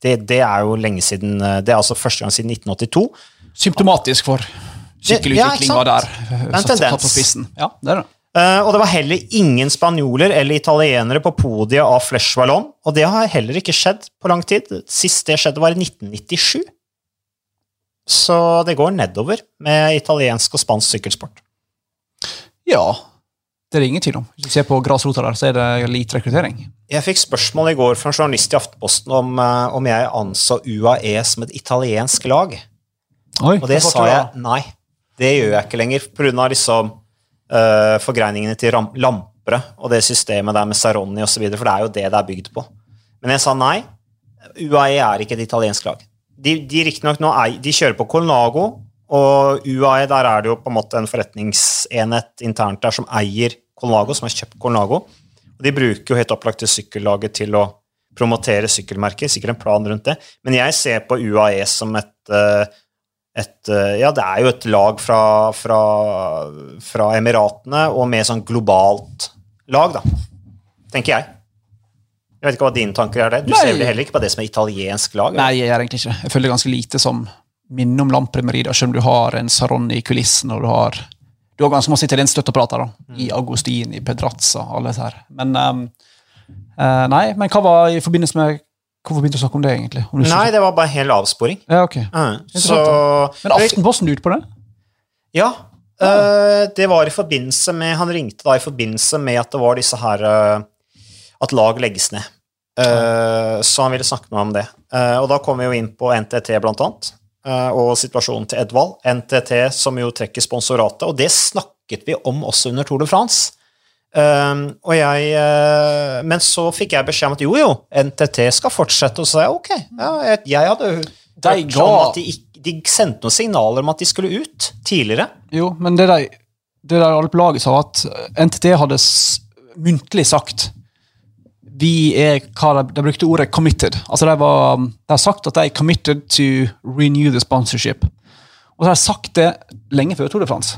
Det, 0.00 0.18
det 0.28 0.42
er 0.44 0.62
jo 0.64 0.76
lenge 0.80 1.02
siden 1.04 1.34
Det 1.40 1.68
er 1.68 1.76
altså 1.76 1.92
første 1.96 2.24
gang 2.24 2.32
siden 2.32 2.52
1982. 2.54 3.08
Symptomatisk 3.66 4.28
for 4.28 4.40
Ja, 4.44 5.16
ikke 5.16 5.16
sykkelutvikling 5.16 5.68
sant? 5.72 5.76
var 5.80 5.88
der. 5.88 6.06
er 6.28 6.56
en 6.60 6.68
tendens. 6.68 7.36
Ja, 7.56 7.68
det 7.80 7.92
er 7.96 8.02
det. 8.02 8.08
Eh, 8.30 8.60
og 8.62 8.70
det 8.70 8.80
var 8.82 8.92
heller 8.92 9.32
ingen 9.34 9.70
spanjoler 9.72 10.30
eller 10.30 10.60
italienere 10.60 11.22
på 11.24 11.32
podiet 11.34 11.82
av 11.82 11.98
Flesh 12.06 12.38
Wallon. 12.38 12.68
og 12.86 12.94
det 12.94 13.08
har 13.08 13.26
heller 13.26 13.58
ikke 13.58 13.74
skjedd 13.74 14.06
på 14.22 14.30
lang 14.30 14.42
tid. 14.46 14.70
Sist 14.86 15.26
det 15.26 15.40
skjedde, 15.40 15.62
var 15.62 15.74
i 15.74 15.80
1997. 15.82 16.62
Så 18.10 18.38
det 18.66 18.76
går 18.78 18.94
nedover 18.94 19.42
med 19.62 19.96
italiensk 19.98 20.54
og 20.54 20.62
spansk 20.62 20.96
sykkelsport. 20.96 21.42
Ja, 22.66 22.94
det 23.70 23.78
er 23.78 23.84
det 23.84 23.88
ingen 23.92 24.02
tvil 24.02 24.18
om. 24.18 24.24
Hvis 24.34 24.48
du 24.48 24.50
ser 24.50 24.64
på 24.66 24.80
grasrota 24.82 25.22
der, 25.22 25.36
så 25.38 25.46
er 25.46 25.54
det 25.54 25.90
lite 25.90 26.18
rekruttering. 26.18 26.56
Jeg 26.90 27.06
fikk 27.06 27.20
spørsmål 27.22 27.70
i 27.70 27.76
går 27.78 27.98
fra 27.98 28.10
en 28.10 28.16
journalist 28.16 28.50
i 28.50 28.58
Aftenposten 28.58 29.14
om, 29.14 29.36
uh, 29.38 29.70
om 29.78 29.86
jeg 29.86 30.08
anså 30.10 30.58
UAE 30.66 31.12
som 31.26 31.46
et 31.46 31.54
italiensk 31.54 32.26
lag. 32.30 32.56
Oi, 33.40 33.54
Og 33.60 33.68
det 33.70 33.78
sa 33.86 34.02
jeg 34.08 34.42
nei, 34.42 34.58
det 35.22 35.30
gjør 35.36 35.54
jeg 35.54 35.68
ikke 35.68 35.78
lenger, 35.78 36.08
pga. 36.18 36.48
Liksom, 36.50 36.90
uh, 37.52 37.96
forgreiningene 38.02 38.56
til 38.58 38.74
ram 38.74 38.90
Lampre 39.00 39.60
og 39.78 39.90
det 39.92 40.02
systemet 40.06 40.56
der 40.56 40.68
med 40.68 40.78
Saronni 40.78 41.24
osv., 41.24 41.46
for 41.54 41.66
det 41.66 41.72
er 41.72 41.86
jo 41.86 41.94
det 41.94 42.06
det 42.06 42.20
er 42.20 42.28
bygd 42.28 42.52
på. 42.54 42.64
Men 43.20 43.34
jeg 43.34 43.44
sa 43.44 43.54
nei, 43.56 43.80
UAE 44.60 45.00
er 45.04 45.24
ikke 45.24 45.36
et 45.36 45.44
italiensk 45.44 45.88
lag. 45.88 46.04
De, 46.40 46.54
de 46.64 46.84
nå 47.20 47.32
er, 47.34 47.58
de 47.60 47.74
kjører 47.74 47.96
på 47.98 48.08
Colnago, 48.08 48.68
og 49.10 49.66
UAE 49.66 50.06
der 50.08 50.28
er 50.28 50.42
det 50.42 50.52
jo 50.52 50.60
på 50.62 50.70
en 50.70 50.78
måte 50.78 51.00
en 51.00 51.10
forretningsenhet 51.10 52.44
internt 52.46 52.80
der 52.82 52.94
som 52.94 53.08
eier 53.10 53.58
Colnago, 53.78 54.14
som 54.14 54.28
har 54.28 54.36
kjøpt 54.36 54.58
Colnago. 54.62 55.02
Og 55.58 55.66
de 55.66 55.74
bruker 55.76 56.14
jo 56.14 56.18
helt 56.18 56.32
opplagt 56.32 56.64
sykkellaget 56.70 57.34
til 57.42 57.56
å 57.58 57.66
promotere 58.16 58.68
sykkelmerker, 58.70 59.30
sikkert 59.30 59.54
en 59.54 59.60
plan 59.60 59.86
rundt 59.86 60.06
det. 60.08 60.16
Men 60.46 60.56
jeg 60.58 60.76
ser 60.76 61.04
på 61.08 61.18
UAE 61.20 61.66
som 61.68 61.94
et, 61.96 62.14
eh, 62.32 62.64
et 63.38 63.70
eh, 63.70 63.98
Ja, 64.00 64.10
det 64.14 64.24
er 64.24 64.44
jo 64.44 64.52
et 64.52 64.64
lag 64.70 65.02
fra, 65.02 65.20
fra, 65.54 65.82
fra 66.82 67.10
Emiratene, 67.18 67.86
og 67.94 68.08
med 68.10 68.26
sånn 68.26 68.42
globalt 68.46 69.30
lag, 69.70 69.94
da. 69.98 70.02
Tenker 70.90 71.14
jeg. 71.14 71.28
Jeg 72.40 72.48
vet 72.48 72.56
ikke 72.56 72.66
hva 72.66 72.74
dine 72.74 72.96
tanker 72.96 73.26
er 73.26 73.36
det. 73.36 73.44
Du 73.46 73.52
Nei. 73.52 73.60
ser 73.60 73.74
vel 73.74 73.86
heller 73.86 74.06
ikke 74.06 74.16
på 74.16 74.24
det 74.24 74.32
som 74.32 74.42
er 74.42 74.48
italiensk 74.48 75.14
lag? 75.14 75.34
eller? 75.34 75.42
Nei, 75.44 75.60
jeg 75.60 75.68
gjør 75.68 75.84
egentlig 75.84 76.00
ikke 76.00 76.16
Jeg 76.24 76.32
føler 76.32 76.46
det 76.46 76.52
ganske 76.54 76.72
lite 76.72 77.00
som 77.02 77.22
minner 77.70 78.02
om 78.06 78.12
Lampremerida, 78.14 78.74
selv 78.74 78.90
om 78.90 78.96
du 78.96 79.02
har 79.04 79.36
en 79.38 79.50
Saronni 79.52 80.00
i 80.00 80.04
kulissen, 80.06 80.50
og 80.50 80.64
du 80.64 80.70
har 80.70 80.98
du 81.60 81.66
har 81.66 81.74
ganske 81.74 81.92
masse 81.92 82.06
italienskstøtteapparater 82.08 82.80
støtteapparater, 82.80 83.12
da. 83.12 83.20
I 83.20 83.26
Agostini, 83.36 84.00
Pedrazza, 84.00 84.62
alle 84.64 84.88
disse 84.88 85.04
her. 85.04 85.18
Men 85.36 85.50
um, 85.52 85.82
uh, 86.80 87.04
Nei, 87.12 87.34
men 87.36 87.52
hva 87.52 87.60
var 87.60 87.92
i 87.92 88.00
forbindelse 88.00 88.38
med 88.38 88.62
Hvorfor 89.00 89.22
begynte 89.24 89.38
du 89.38 89.40
å 89.40 89.46
snakke 89.46 89.56
om 89.56 89.62
det, 89.64 89.72
egentlig? 89.78 90.02
Om 90.12 90.22
Nei, 90.28 90.46
det 90.52 90.60
var 90.60 90.74
bare 90.76 90.90
en 90.90 90.92
hel 90.92 91.12
avsporing. 91.14 91.60
Ja, 91.70 91.84
ok. 91.86 91.96
Mm. 92.12 92.42
Så 92.52 92.76
Men 93.44 93.54
Aftenposten 93.56 94.08
lurte 94.10 94.24
på 94.26 94.32
det? 94.34 94.42
Ja. 95.36 95.48
eh, 96.02 96.66
det 96.76 96.88
var 96.90 97.06
i 97.06 97.12
forbindelse 97.12 97.72
med 97.76 97.96
Han 98.00 98.08
ringte 98.12 98.44
da 98.44 98.56
i 98.56 98.62
forbindelse 98.62 99.18
med 99.20 99.36
at 99.40 99.50
det 99.52 99.60
var 99.60 99.76
disse 99.78 99.98
her 100.00 100.24
eh, 100.24 100.62
At 101.44 101.52
lag 101.56 101.80
legges 101.80 102.10
ned. 102.12 102.26
Eh, 102.80 103.60
så 103.64 103.86
han 103.86 103.92
ville 103.94 104.04
snakke 104.04 104.28
med 104.28 104.36
meg 104.36 104.42
om 104.46 104.52
det. 104.58 104.66
Og 105.22 105.28
da 105.30 105.38
kom 105.44 105.60
vi 105.60 105.68
jo 105.68 105.76
inn 105.76 105.92
på 105.96 106.10
NTT, 106.12 106.52
blant 106.60 106.80
annet. 106.84 107.12
og 107.72 107.94
situasjonen 107.96 108.48
til 108.50 108.60
Edvald. 108.60 108.98
NTT 109.06 109.70
som 109.72 109.96
jo 109.96 110.10
trekker 110.12 110.44
sponsoratet. 110.44 111.06
Og 111.08 111.16
det 111.16 111.30
snakket 111.32 112.04
vi 112.08 112.16
om 112.28 112.42
også 112.44 112.72
under 112.74 112.84
Tour 112.84 113.00
de 113.00 113.08
France. 113.08 113.54
Eh, 114.16 114.62
og 114.82 114.94
jeg, 114.96 115.26
uh, 115.38 116.20
men 116.26 116.42
så 116.42 116.64
fikk 116.74 116.96
jeg 116.96 117.06
beskjed 117.06 117.30
om 117.30 117.36
at 117.38 117.44
jo, 117.44 117.52
jo, 117.60 117.70
NTT 117.94 118.40
skal 118.56 118.72
fortsette. 118.74 119.22
Og 119.22 119.28
så 119.28 119.38
sa 119.38 119.44
jeg 119.46 119.56
ok. 119.58 119.70
Ja, 120.00 120.10
jeg, 120.32 120.40
jeg 120.56 120.70
hadde 120.72 120.90
De 121.40 121.54
hørt 121.54 121.74
ga- 121.76 121.84
om 121.86 122.08
at 122.08 122.18
de, 122.18 122.32
de 122.60 122.74
sendte 122.90 123.24
noen 123.28 123.36
signaler 123.36 123.84
om 123.84 123.92
at 123.94 124.02
de 124.02 124.08
skulle 124.10 124.32
ut 124.42 124.72
tidligere. 124.84 125.28
Jo, 125.54 125.70
men 125.78 125.96
det 125.96 126.08
de, 126.10 126.18
det 126.90 126.98
de 127.00 127.06
alle 127.06 127.30
på 127.30 127.38
laget 127.40 127.62
sa, 127.62 127.78
at 127.80 128.02
NTT 128.48 128.72
hadde 128.82 128.98
s 128.98 129.40
muntlig 129.80 130.26
sagt 130.26 130.70
vi 131.80 132.12
er, 132.18 132.42
hva 132.60 132.74
de, 132.82 132.92
de 132.92 133.02
brukte 133.06 133.24
ordet 133.24 133.46
'committed'. 133.54 133.96
Altså 134.10 134.26
De 134.28 134.34
var, 134.42 134.76
de 134.76 135.12
har 135.14 135.16
sagt 135.22 135.46
at 135.46 135.54
de 135.56 135.62
er 135.64 135.72
committed 135.72 136.26
to 136.28 136.68
renew 136.84 137.30
the 137.32 137.40
sponsorship. 137.40 138.04
Og 138.76 138.84
så 138.84 138.88
har 138.90 138.94
de 138.94 139.00
sagt 139.00 139.30
det 139.38 139.46
lenge 139.90 140.16
før 140.18 140.28
Tour 140.28 140.40
de 140.44 140.46
France. 140.50 140.76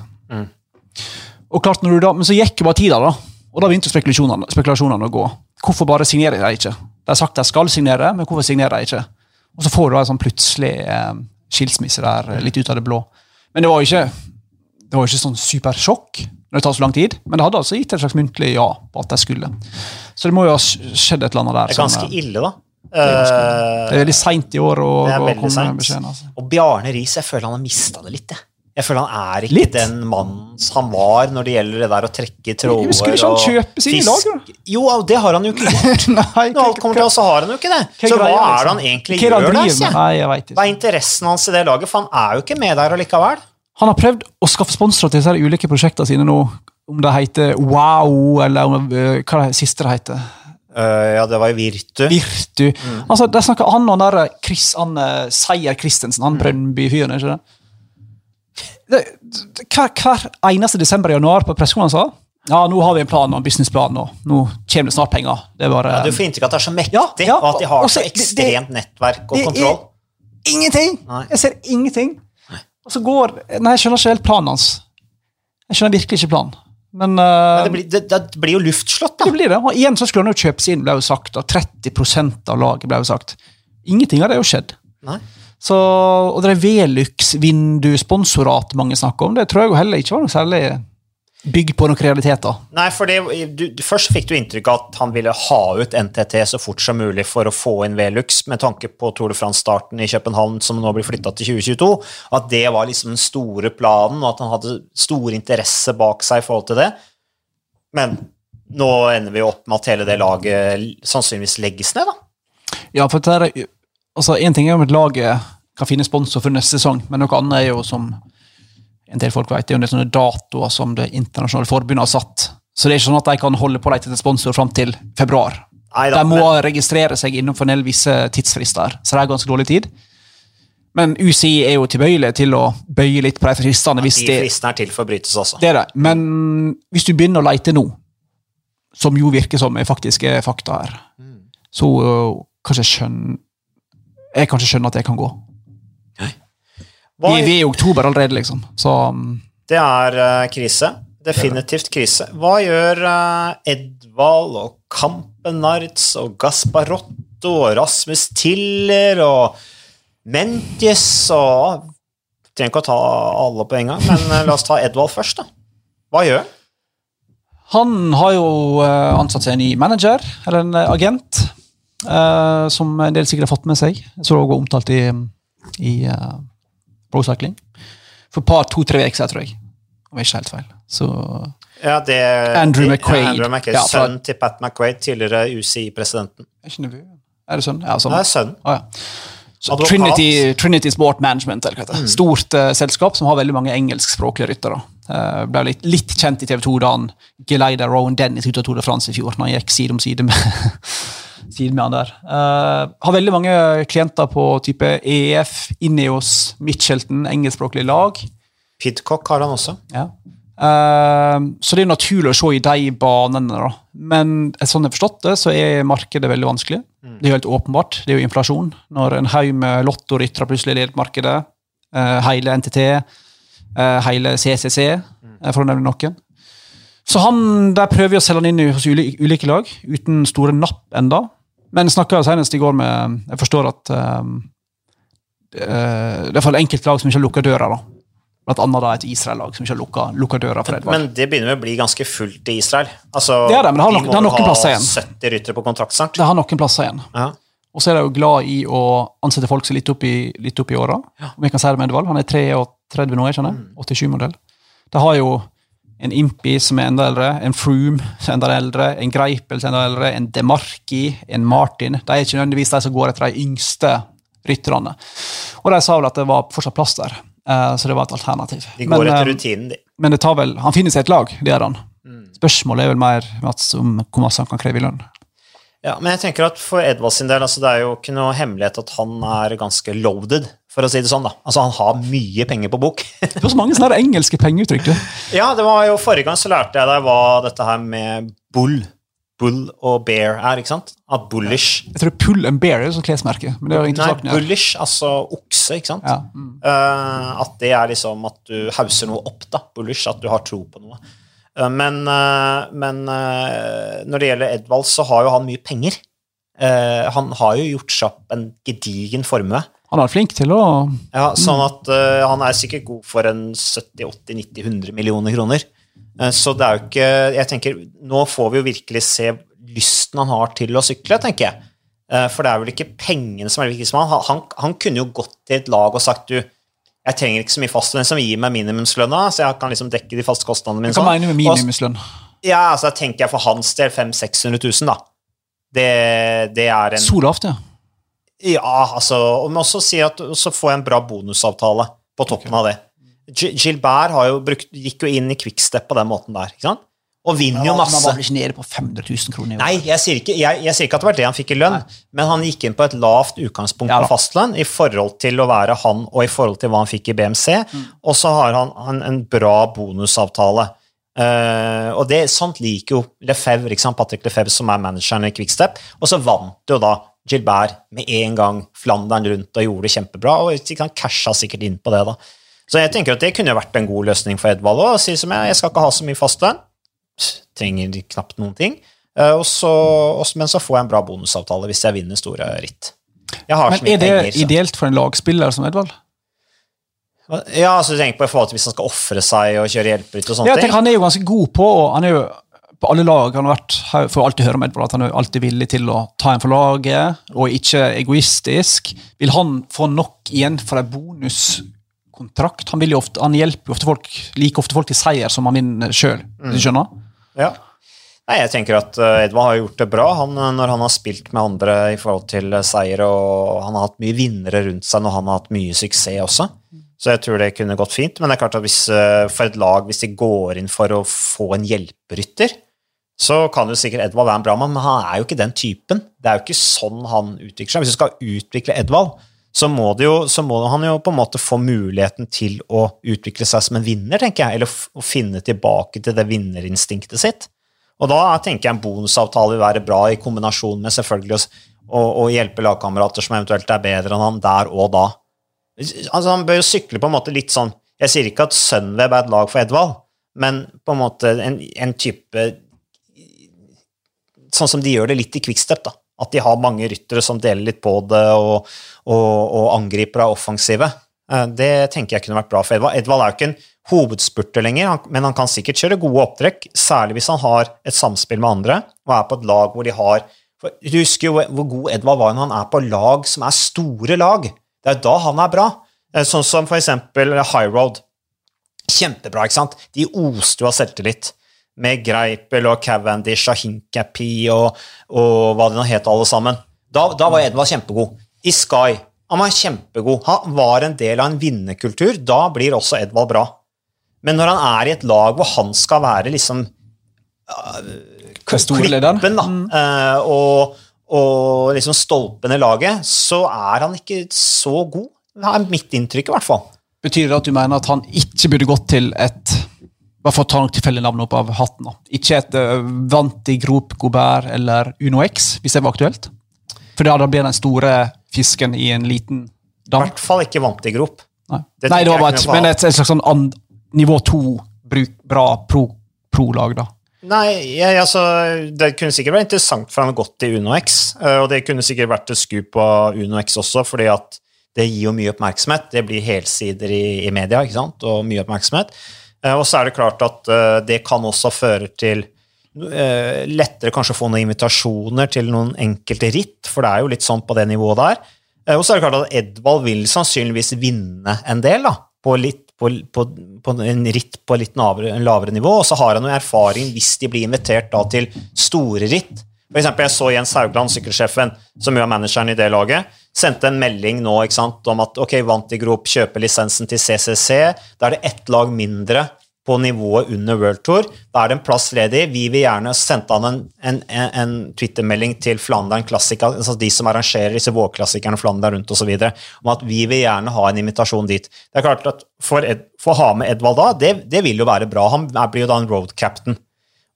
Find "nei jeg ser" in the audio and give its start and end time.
71.07-71.53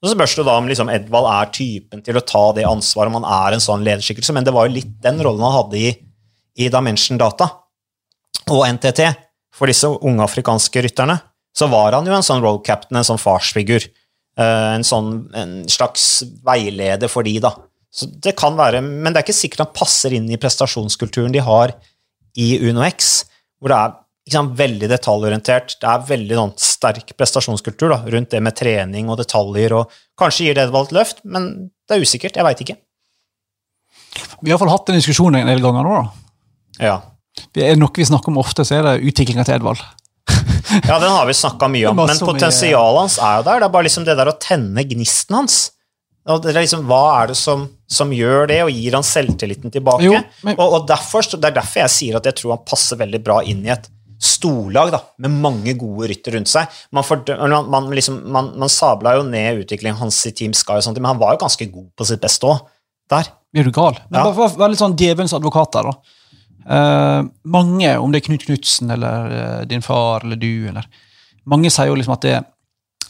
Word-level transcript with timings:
Så 0.07 0.15
spørs 0.15 0.37
det 0.39 0.47
da 0.47 0.55
om 0.55 0.67
liksom 0.69 0.89
Edvald 0.93 1.27
er 1.27 1.53
typen 1.55 2.01
til 2.05 2.15
å 2.15 2.23
ta 2.23 2.43
det 2.55 2.63
ansvaret, 2.67 3.11
om 3.11 3.19
han 3.19 3.31
er 3.47 3.57
en 3.57 3.63
sånn 3.63 3.83
lederskikkelse, 3.83 4.35
men 4.35 4.47
det 4.47 4.53
var 4.55 4.67
jo 4.67 4.77
litt 4.77 4.93
den 5.03 5.19
rollen 5.25 5.43
han 5.43 5.57
hadde 5.57 5.81
i, 5.81 5.93
i 6.63 6.69
Dimension 6.71 7.19
Data 7.19 7.49
og 8.47 8.63
NTT 8.77 9.01
for 9.57 9.67
disse 9.67 9.89
unge 9.89 10.23
afrikanske 10.23 10.85
rytterne 10.85 11.17
så 11.57 11.67
var 11.71 11.95
han 11.97 12.07
jo 12.07 12.13
en 12.13 12.25
sånn 12.25 12.43
road 12.43 12.61
captain, 12.65 12.99
en 12.99 13.07
sånn 13.07 13.21
farsfigur. 13.21 13.87
Eh, 14.37 14.71
en 14.75 14.85
sånn 14.85 15.11
en 15.37 15.53
slags 15.71 16.21
veileder 16.45 17.09
for 17.09 17.25
de, 17.25 17.39
da. 17.41 17.55
Så 17.89 18.09
det 18.21 18.35
kan 18.37 18.57
være, 18.59 18.81
Men 18.81 19.13
det 19.13 19.21
er 19.21 19.25
ikke 19.25 19.33
sikkert 19.33 19.63
han 19.65 19.73
passer 19.73 20.13
inn 20.13 20.29
i 20.29 20.37
prestasjonskulturen 20.37 21.33
de 21.33 21.41
har 21.41 21.73
i 22.37 22.59
UnoX, 22.61 23.25
hvor 23.57 23.73
det 23.73 23.77
er 23.77 23.95
sant, 24.33 24.55
veldig 24.59 24.89
detaljorientert. 24.91 25.77
Det 25.81 25.89
er 25.91 26.07
veldig 26.09 26.39
noen, 26.39 26.55
sterk 26.61 27.13
prestasjonskultur 27.17 27.93
da, 27.93 28.01
rundt 28.13 28.33
det 28.33 28.41
med 28.43 28.57
trening 28.57 29.11
og 29.11 29.19
detaljer. 29.21 29.75
og 29.79 29.93
Kanskje 30.19 30.49
gir 30.49 30.57
det 30.57 30.67
et 30.67 30.95
løft, 30.95 31.23
men 31.23 31.69
det 31.87 31.97
er 31.97 32.03
usikkert. 32.03 32.39
Jeg 32.39 32.47
veit 32.47 32.63
ikke. 32.65 32.79
Vi 34.41 34.49
har 34.49 34.55
iallfall 34.55 34.73
hatt 34.73 34.89
den 34.89 34.99
diskusjonen 34.99 35.41
en 35.41 35.51
del 35.51 35.63
ganger 35.63 35.85
nå. 35.85 36.01
da. 36.01 36.83
Ja. 36.83 36.97
Det 37.53 37.69
Er 37.69 37.77
noe 37.77 37.93
vi 37.93 38.05
snakker 38.05 38.33
om 38.33 38.41
ofte, 38.41 38.65
så 38.65 38.79
er 38.79 38.85
det 38.85 39.11
utviklinga 39.11 39.45
til 39.45 39.59
Edvald 39.59 39.83
ja, 40.87 40.99
den 40.99 41.09
har 41.09 41.25
vi 41.25 41.33
snakka 41.33 41.67
mye 41.71 41.89
om, 41.89 41.99
men 41.99 42.19
potensialet 42.19 42.99
hans 42.99 43.17
er 43.23 43.39
jo 43.39 43.45
der. 43.47 43.61
Det 43.61 43.67
er 43.67 43.73
bare 43.73 43.87
liksom 43.87 44.05
det 44.07 44.15
der 44.19 44.31
å 44.31 44.37
tenne 44.41 44.83
gnisten 44.87 45.37
hans. 45.37 45.57
Og 46.27 46.41
det 46.43 46.51
er 46.51 46.59
liksom, 46.59 46.83
Hva 46.89 47.03
er 47.21 47.31
det 47.31 47.37
som, 47.39 47.63
som 47.87 48.11
gjør 48.11 48.49
det, 48.51 48.59
og 48.65 48.71
gir 48.75 48.97
han 48.97 49.05
selvtilliten 49.07 49.71
tilbake? 49.73 50.03
Jo, 50.03 50.17
men... 50.43 50.57
og, 50.57 50.79
og 50.79 50.87
derfor, 50.89 51.23
Det 51.23 51.39
er 51.39 51.55
derfor 51.61 51.85
jeg 51.85 51.93
sier 51.93 52.19
at 52.19 52.27
jeg 52.27 52.39
tror 52.41 52.57
han 52.57 52.65
passer 52.67 52.99
veldig 52.99 53.21
bra 53.23 53.39
inn 53.47 53.63
i 53.65 53.71
et 53.73 53.87
storlag 54.27 54.91
da, 54.93 55.01
med 55.23 55.35
mange 55.43 55.73
gode 55.79 56.09
rytter 56.11 56.37
rundt 56.37 56.51
seg. 56.51 56.71
Man, 56.95 57.05
for, 57.07 57.23
man, 57.71 57.89
liksom, 57.95 58.19
man, 58.33 58.51
man 58.59 58.71
sabla 58.71 59.17
jo 59.17 59.25
ned 59.27 59.63
utviklingen 59.63 59.99
hans 60.01 60.19
i 60.29 60.33
Team 60.35 60.55
Sky, 60.57 60.77
og 60.77 60.85
sånt, 60.85 60.99
men 61.01 61.11
han 61.13 61.21
var 61.21 61.35
jo 61.35 61.43
ganske 61.45 61.69
god 61.71 61.89
på 61.97 62.07
sitt 62.09 62.23
beste 62.23 62.49
òg. 62.49 62.65
Der. 63.07 63.29
Blir 63.55 63.63
du 63.63 63.71
gal? 63.71 63.95
Men 64.11 64.19
ja. 64.19 64.31
Vær, 64.35 64.55
vær 64.59 64.71
litt 64.71 64.81
sånn 64.81 64.97
djevelens 64.99 65.35
advokat 65.37 65.71
der, 65.77 65.87
da. 65.87 66.15
Uh, 66.67 67.21
mange, 67.47 67.93
om 67.95 68.11
det 68.11 68.19
er 68.19 68.25
Knut 68.25 68.43
Knutsen 68.43 68.91
eller 68.91 69.29
uh, 69.31 69.61
din 69.69 69.83
far 69.85 70.25
eller 70.25 70.35
du 70.35 70.67
eller 70.67 70.83
Mange 71.47 71.69
sier 71.71 71.87
jo 71.87 71.93
liksom 71.95 72.17
at 72.17 72.25
det, 72.25 72.33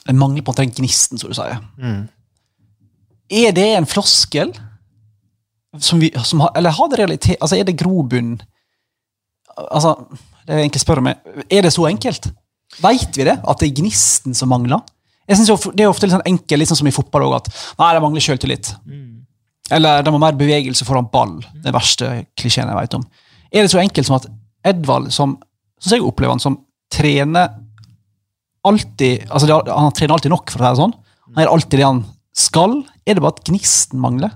det 0.06 0.14
mangler 0.14 0.46
på 0.46 0.54
den 0.60 0.70
gnisten, 0.78 1.18
som 1.18 1.32
du 1.32 1.34
sier. 1.34 1.58
Mm. 1.82 2.04
Er 3.34 3.56
det 3.58 3.66
en 3.80 3.90
floskel? 3.90 4.54
Som 5.82 6.00
vi, 6.00 6.12
som 6.24 6.46
har, 6.46 6.54
eller 6.58 6.74
har 6.78 6.90
det 6.90 7.00
realitet 7.02 7.42
Altså, 7.42 7.58
er 7.58 7.66
det 7.68 7.76
grobunn 7.78 8.38
Altså, 9.58 9.96
det 10.48 10.56
er 10.56 10.64
egentlig 10.64 10.84
spør 10.84 11.04
meg, 11.04 11.20
er 11.52 11.66
det 11.66 11.74
så 11.76 11.86
enkelt? 11.90 12.30
Veit 12.84 13.18
vi 13.20 13.26
det? 13.28 13.36
At 13.44 13.60
det 13.60 13.70
er 13.70 13.82
gnisten 13.82 14.36
som 14.38 14.52
mangler? 14.52 14.80
Jeg 15.28 15.42
synes 15.42 15.68
Det 15.76 15.84
er 15.84 15.92
ofte 15.92 16.08
litt 16.08 16.16
sånn 16.16 16.30
enkelt, 16.30 16.60
litt 16.62 16.72
sånn 16.72 16.80
som 16.80 16.88
i 16.88 16.96
fotball 16.96 17.28
òg, 17.28 17.36
at 17.42 17.50
nei, 17.80 17.92
det 17.96 18.04
mangler 18.04 18.24
sjøltillit. 18.24 18.72
Mm. 18.88 19.26
Eller 19.76 20.04
det 20.06 20.14
må 20.14 20.20
mer 20.24 20.38
bevegelse 20.40 20.88
foran 20.88 21.10
ball. 21.12 21.36
Den 21.64 21.76
verste 21.76 22.12
klisjeen 22.40 22.70
jeg 22.72 22.80
vet 22.80 22.96
om. 22.96 23.04
Er 23.52 23.66
det 23.66 23.74
så 23.74 23.82
enkelt 23.82 24.08
som 24.08 24.16
at 24.20 24.28
Edvald, 24.68 25.12
som, 25.16 25.36
som 25.80 25.96
jeg 25.96 26.06
opplever 26.08 26.36
han 26.36 26.44
som 26.44 26.62
trener 26.92 27.52
alltid 28.68 29.28
altså 29.28 29.48
det, 29.48 29.58
Han 29.72 29.94
trener 29.96 30.16
alltid 30.16 30.32
nok, 30.32 30.52
for 30.52 30.60
å 30.60 30.64
si 30.64 30.72
det 30.72 30.82
sånn. 30.82 30.96
Han 31.36 31.44
gjør 31.44 31.54
alltid 31.56 31.80
det 31.80 31.88
han 31.88 32.04
skal. 32.38 32.78
Er 33.04 33.18
det 33.18 33.24
bare 33.24 33.36
at 33.36 33.48
gnisten 33.48 34.02
mangler? 34.04 34.36